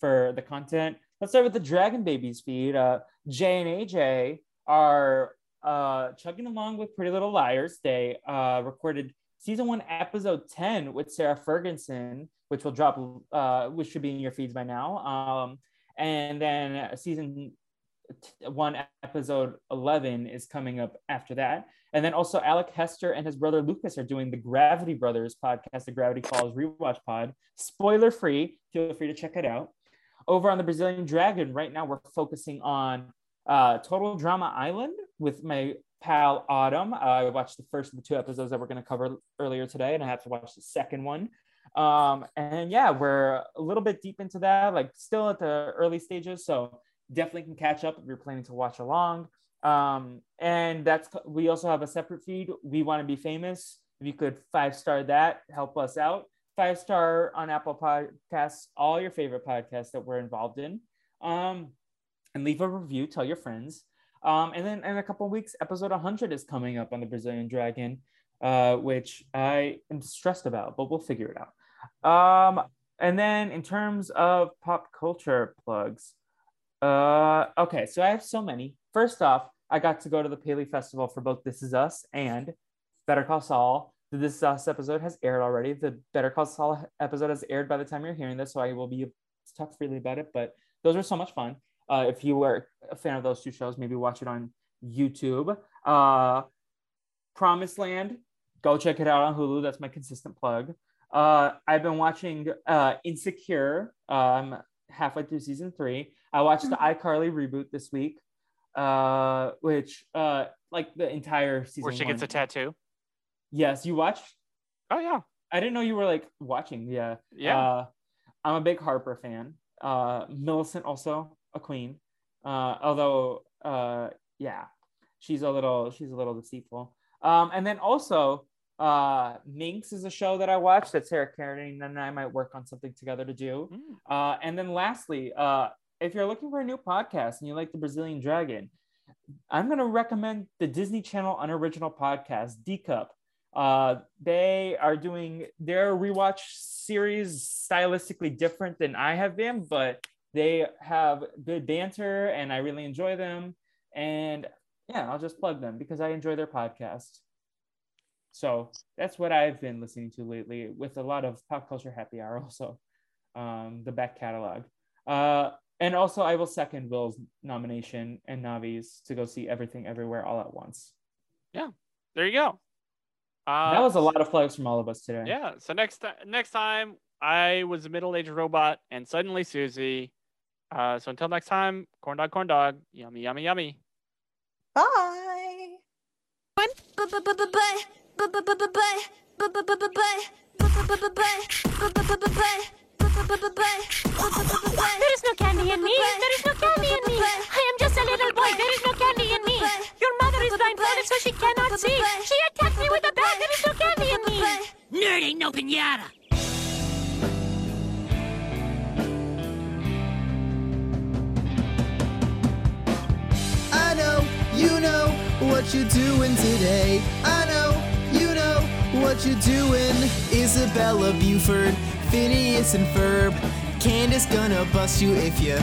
for 0.00 0.32
the 0.34 0.42
content. 0.42 0.96
Let's 1.20 1.32
start 1.32 1.44
with 1.44 1.52
the 1.54 1.60
Dragon 1.60 2.02
Babies 2.02 2.40
feed. 2.40 2.74
Uh, 2.76 3.00
Jay 3.28 3.60
and 3.60 3.68
AJ 3.68 4.40
are 4.66 5.32
uh, 5.62 6.12
chugging 6.12 6.46
along 6.46 6.76
with 6.76 6.94
Pretty 6.96 7.10
Little 7.10 7.32
Liars. 7.32 7.78
They 7.82 8.18
uh, 8.26 8.62
recorded 8.64 9.14
season 9.38 9.66
one, 9.66 9.82
episode 9.88 10.48
10 10.48 10.92
with 10.92 11.12
Sarah 11.12 11.36
Ferguson, 11.36 12.28
which 12.48 12.64
will 12.64 12.72
drop, 12.72 12.98
uh, 13.32 13.68
which 13.68 13.90
should 13.90 14.02
be 14.02 14.10
in 14.10 14.20
your 14.20 14.32
feeds 14.32 14.52
by 14.52 14.64
now. 14.64 14.98
Um, 14.98 15.58
and 15.96 16.40
then 16.40 16.96
season 16.96 17.52
one, 18.40 18.76
episode 19.02 19.54
11 19.70 20.26
is 20.26 20.46
coming 20.46 20.80
up 20.80 20.96
after 21.08 21.34
that. 21.36 21.66
And 21.92 22.04
then 22.04 22.14
also 22.14 22.40
Alec 22.40 22.70
Hester 22.70 23.12
and 23.12 23.26
his 23.26 23.36
brother 23.36 23.62
Lucas 23.62 23.96
are 23.96 24.04
doing 24.04 24.30
the 24.30 24.36
Gravity 24.36 24.94
Brothers 24.94 25.36
podcast, 25.42 25.86
the 25.86 25.92
Gravity 25.92 26.20
Falls 26.20 26.54
Rewatch 26.54 26.98
Pod. 27.06 27.32
Spoiler 27.56 28.10
free. 28.10 28.58
Feel 28.72 28.92
free 28.94 29.06
to 29.06 29.14
check 29.14 29.36
it 29.36 29.46
out. 29.46 29.70
Over 30.26 30.50
on 30.50 30.58
the 30.58 30.64
Brazilian 30.64 31.06
Dragon, 31.06 31.54
right 31.54 31.72
now 31.72 31.86
we're 31.86 32.00
focusing 32.14 32.60
on 32.60 33.12
uh, 33.46 33.78
Total 33.78 34.14
Drama 34.16 34.52
Island 34.54 34.94
with 35.18 35.42
my 35.42 35.74
pal 36.02 36.44
Autumn. 36.48 36.92
Uh, 36.92 36.96
I 36.96 37.30
watched 37.30 37.56
the 37.56 37.64
first 37.70 37.92
of 37.92 37.96
the 37.96 38.02
two 38.02 38.16
episodes 38.16 38.50
that 38.50 38.60
we're 38.60 38.66
going 38.66 38.82
to 38.82 38.86
cover 38.86 39.16
earlier 39.38 39.66
today, 39.66 39.94
and 39.94 40.04
I 40.04 40.08
have 40.08 40.22
to 40.24 40.28
watch 40.28 40.54
the 40.54 40.62
second 40.62 41.04
one. 41.04 41.30
Um, 41.74 42.26
and 42.36 42.70
yeah, 42.70 42.90
we're 42.90 43.42
a 43.56 43.62
little 43.62 43.82
bit 43.82 44.02
deep 44.02 44.20
into 44.20 44.38
that, 44.40 44.74
like 44.74 44.90
still 44.94 45.30
at 45.30 45.38
the 45.38 45.72
early 45.76 45.98
stages. 45.98 46.44
So 46.44 46.80
definitely 47.12 47.42
can 47.42 47.56
catch 47.56 47.84
up 47.84 47.98
if 47.98 48.06
you're 48.06 48.16
planning 48.16 48.44
to 48.44 48.54
watch 48.54 48.78
along. 48.78 49.28
Um, 49.62 50.22
and 50.38 50.84
that's 50.84 51.08
we 51.26 51.48
also 51.48 51.68
have 51.68 51.82
a 51.82 51.86
separate 51.86 52.24
feed. 52.24 52.48
We 52.62 52.82
want 52.82 53.00
to 53.00 53.06
be 53.06 53.16
famous. 53.16 53.78
If 54.00 54.06
you 54.06 54.12
could 54.12 54.36
five 54.52 54.76
star 54.76 55.02
that, 55.04 55.42
help 55.50 55.76
us 55.76 55.96
out. 55.96 56.24
Five 56.56 56.78
star 56.78 57.32
on 57.34 57.50
Apple 57.50 57.74
Podcasts, 57.74 58.66
all 58.76 59.00
your 59.00 59.10
favorite 59.10 59.46
podcasts 59.46 59.92
that 59.92 60.04
we're 60.04 60.18
involved 60.18 60.58
in. 60.58 60.80
Um, 61.20 61.68
and 62.34 62.44
leave 62.44 62.60
a 62.60 62.68
review, 62.68 63.06
tell 63.06 63.24
your 63.24 63.36
friends. 63.36 63.84
Um, 64.22 64.52
and 64.54 64.66
then 64.66 64.84
in 64.84 64.96
a 64.96 65.02
couple 65.02 65.28
weeks, 65.28 65.54
episode 65.60 65.90
100 65.90 66.32
is 66.32 66.44
coming 66.44 66.78
up 66.78 66.92
on 66.92 67.00
the 67.00 67.06
Brazilian 67.06 67.48
Dragon, 67.48 67.98
uh, 68.42 68.76
which 68.76 69.22
I 69.32 69.78
am 69.90 70.00
stressed 70.00 70.46
about, 70.46 70.76
but 70.76 70.90
we'll 70.90 70.98
figure 71.00 71.28
it 71.28 71.38
out. 71.38 72.08
Um, 72.08 72.64
and 72.98 73.18
then 73.18 73.50
in 73.50 73.62
terms 73.62 74.10
of 74.10 74.50
pop 74.60 74.88
culture 74.98 75.54
plugs, 75.64 76.14
uh, 76.82 77.46
okay, 77.58 77.86
so 77.86 78.02
I 78.02 78.08
have 78.08 78.22
so 78.22 78.42
many. 78.42 78.76
First 78.92 79.22
off, 79.22 79.48
I 79.70 79.78
got 79.78 80.00
to 80.02 80.08
go 80.08 80.22
to 80.22 80.28
the 80.28 80.36
Paley 80.36 80.64
Festival 80.64 81.08
for 81.08 81.20
both 81.20 81.42
This 81.44 81.62
Is 81.62 81.74
Us 81.74 82.06
and 82.12 82.52
Better 83.06 83.24
Call 83.24 83.40
Saul. 83.40 83.94
The 84.12 84.18
This 84.18 84.36
Is 84.36 84.42
Us 84.42 84.68
episode 84.68 85.00
has 85.00 85.18
aired 85.22 85.42
already. 85.42 85.72
The 85.72 85.98
Better 86.14 86.30
Call 86.30 86.46
Saul 86.46 86.88
episode 87.00 87.30
has 87.30 87.44
aired 87.50 87.68
by 87.68 87.76
the 87.76 87.84
time 87.84 88.04
you're 88.04 88.14
hearing 88.14 88.36
this, 88.36 88.52
so 88.52 88.60
I 88.60 88.72
will 88.72 88.86
be 88.86 89.06
talk 89.56 89.76
freely 89.76 89.96
about 89.96 90.18
it. 90.18 90.28
But 90.32 90.54
those 90.84 90.96
were 90.96 91.02
so 91.02 91.16
much 91.16 91.32
fun. 91.32 91.56
Uh, 91.88 92.06
if 92.08 92.22
you 92.22 92.36
were 92.36 92.68
a 92.90 92.96
fan 92.96 93.16
of 93.16 93.22
those 93.22 93.42
two 93.42 93.50
shows, 93.50 93.76
maybe 93.76 93.96
watch 93.96 94.22
it 94.22 94.28
on 94.28 94.50
YouTube. 94.84 95.56
Uh, 95.84 96.42
Promised 97.34 97.78
Land, 97.78 98.18
go 98.62 98.78
check 98.78 99.00
it 99.00 99.08
out 99.08 99.22
on 99.22 99.34
Hulu. 99.34 99.62
That's 99.62 99.80
my 99.80 99.88
consistent 99.88 100.36
plug. 100.36 100.74
Uh, 101.12 101.52
I've 101.66 101.82
been 101.82 101.96
watching 101.98 102.48
uh, 102.66 102.94
Insecure. 103.04 103.94
Um, 104.08 104.58
halfway 104.90 105.22
through 105.22 105.40
season 105.40 105.72
three. 105.72 106.12
I 106.32 106.42
watched 106.42 106.68
the 106.68 106.76
iCarly 106.76 107.32
reboot 107.32 107.70
this 107.70 107.90
week, 107.92 108.18
uh, 108.74 109.52
which 109.60 110.04
uh, 110.14 110.46
like 110.70 110.94
the 110.94 111.08
entire 111.08 111.64
season. 111.64 111.84
Where 111.84 111.92
she 111.92 112.04
gets 112.04 112.22
a 112.22 112.26
tattoo. 112.26 112.74
Yes, 113.50 113.86
you 113.86 113.94
watched. 113.94 114.24
Oh 114.90 114.98
yeah, 114.98 115.20
I 115.52 115.60
didn't 115.60 115.74
know 115.74 115.80
you 115.80 115.96
were 115.96 116.04
like 116.04 116.26
watching. 116.40 116.88
Yeah. 116.88 117.16
yeah. 117.32 117.58
Uh, 117.58 117.86
I'm 118.44 118.54
a 118.56 118.60
big 118.60 118.80
Harper 118.80 119.18
fan. 119.20 119.54
Uh, 119.80 120.26
Millicent 120.28 120.84
also 120.84 121.36
a 121.54 121.60
queen. 121.60 121.96
Uh, 122.44 122.76
although, 122.82 123.42
uh, 123.64 124.08
yeah, 124.38 124.64
she's 125.18 125.42
a 125.42 125.50
little 125.50 125.90
she's 125.90 126.10
a 126.10 126.16
little 126.16 126.34
deceitful. 126.34 126.94
Um, 127.22 127.50
and 127.52 127.66
then 127.66 127.78
also, 127.78 128.46
uh, 128.78 129.36
Minx 129.46 129.92
is 129.92 130.04
a 130.04 130.10
show 130.10 130.38
that 130.38 130.48
I 130.48 130.56
watched 130.56 130.92
that 130.92 131.06
Sarah 131.06 131.28
Karen 131.34 131.82
and 131.82 131.98
I 131.98 132.10
might 132.10 132.32
work 132.32 132.52
on 132.54 132.66
something 132.66 132.94
together 132.96 133.24
to 133.24 133.34
do. 133.34 133.68
Mm. 133.72 133.78
Uh, 134.08 134.38
and 134.42 134.56
then 134.56 134.72
lastly, 134.72 135.32
uh, 135.36 135.68
if 136.00 136.14
you're 136.14 136.26
looking 136.26 136.50
for 136.50 136.60
a 136.60 136.64
new 136.64 136.76
podcast 136.76 137.40
and 137.40 137.48
you 137.48 137.54
like 137.54 137.72
the 137.72 137.78
Brazilian 137.78 138.20
Dragon, 138.20 138.70
I'm 139.50 139.66
going 139.66 139.78
to 139.78 139.86
recommend 139.86 140.46
the 140.58 140.66
Disney 140.66 141.02
Channel 141.02 141.38
unoriginal 141.40 141.90
podcast, 141.90 142.54
D 142.64 142.78
Cup. 142.78 143.12
Uh, 143.54 143.96
they 144.22 144.76
are 144.80 144.96
doing 144.96 145.46
their 145.58 145.94
rewatch 145.94 146.40
series 146.52 147.48
stylistically 147.70 148.36
different 148.36 148.78
than 148.78 148.94
I 148.94 149.14
have 149.14 149.36
been, 149.36 149.64
but 149.68 150.06
they 150.34 150.66
have 150.80 151.24
good 151.44 151.66
banter 151.66 152.28
and 152.28 152.52
I 152.52 152.58
really 152.58 152.84
enjoy 152.84 153.16
them. 153.16 153.56
And 153.94 154.46
yeah, 154.88 155.10
I'll 155.10 155.18
just 155.18 155.40
plug 155.40 155.60
them 155.60 155.78
because 155.78 156.00
I 156.00 156.10
enjoy 156.10 156.36
their 156.36 156.46
podcast. 156.46 157.18
So 158.32 158.70
that's 158.96 159.18
what 159.18 159.32
I've 159.32 159.60
been 159.60 159.80
listening 159.80 160.12
to 160.12 160.22
lately 160.22 160.68
with 160.68 160.96
a 160.98 161.02
lot 161.02 161.24
of 161.24 161.40
pop 161.48 161.68
culture 161.68 161.90
happy 161.90 162.20
hour, 162.20 162.38
also 162.38 162.78
um, 163.34 163.82
the 163.84 163.92
back 163.92 164.20
catalog. 164.20 164.64
Uh, 165.06 165.50
and 165.80 165.94
also, 165.94 166.22
I 166.22 166.36
will 166.36 166.46
second 166.46 166.90
Will's 166.90 167.18
nomination 167.42 168.20
and 168.26 168.44
Navi's 168.44 169.00
to 169.06 169.14
go 169.14 169.24
see 169.24 169.48
Everything 169.48 169.86
Everywhere 169.86 170.24
All 170.24 170.40
at 170.40 170.52
Once. 170.52 170.92
Yeah, 171.52 171.68
there 172.14 172.26
you 172.26 172.32
go. 172.32 172.58
Uh, 173.46 173.72
that 173.72 173.80
was 173.80 173.94
a 173.94 174.00
lot 174.00 174.20
of 174.20 174.28
flags 174.28 174.56
from 174.56 174.66
all 174.66 174.78
of 174.78 174.88
us 174.88 175.00
today. 175.00 175.24
Yeah. 175.26 175.52
So 175.58 175.72
next 175.72 175.98
ti- 175.98 176.24
next 176.26 176.50
time, 176.50 176.96
I 177.22 177.64
was 177.64 177.86
a 177.86 177.88
middle 177.88 178.14
aged 178.14 178.28
robot, 178.28 178.80
and 178.90 179.08
suddenly 179.08 179.44
Susie. 179.44 180.12
Uh, 180.70 180.98
so 180.98 181.10
until 181.10 181.28
next 181.28 181.46
time, 181.46 181.86
corn 182.02 182.18
dog, 182.18 182.30
corn 182.30 182.46
dog, 182.46 182.76
yummy, 182.92 183.22
yummy, 183.22 183.42
yummy. 183.42 183.78
Bye. 184.74 185.78
There 193.26 195.12
is 195.14 195.22
no 195.24 195.34
candy 195.34 195.70
in 195.72 195.82
me. 195.82 195.94
There 196.20 196.34
is 196.38 196.44
no 196.46 196.52
candy 196.54 196.88
in 196.88 197.02
me. 197.06 197.18
I 197.18 197.72
am 197.72 197.76
just 197.80 197.96
a 197.98 198.04
little 198.04 198.32
boy. 198.32 198.50
There 198.56 198.74
is 198.74 198.82
no 198.86 198.92
candy 198.92 199.32
in 199.34 199.44
me. 199.44 199.58
Your 200.00 200.12
mother 200.22 200.42
is 200.42 200.56
blindfolded 200.56 201.04
so 201.04 201.14
she 201.20 201.32
cannot 201.32 201.78
see. 201.80 202.00
She 202.24 202.34
attacked 202.48 202.78
me 202.78 202.88
with 202.90 203.04
a 203.08 203.12
bat. 203.12 203.36
There 203.38 203.50
is 203.52 203.66
no 203.66 203.72
candy 203.74 204.10
in 204.12 204.22
me. 204.24 204.40
Nerd 204.92 205.22
ain't 205.22 205.38
no 205.38 205.50
pinata. 205.50 206.04
I 213.72 213.94
know, 213.94 214.24
you 214.54 214.80
know 214.80 215.08
what 215.40 215.74
you're 215.74 215.88
doing 215.88 216.36
today. 216.36 217.02
I 217.24 217.46
know, 217.46 217.74
you 218.12 218.32
know 218.34 218.60
what 219.02 219.26
you're 219.26 219.40
doing. 219.40 219.94
Isabella 220.32 221.12
Buford, 221.14 221.74
Phineas 222.10 222.74
and 222.74 222.86
Ferb. 222.88 223.34
Candace 223.80 224.26
gonna 224.26 224.64
bust 224.72 225.00
you 225.00 225.14
if 225.14 225.40
you 225.40 225.58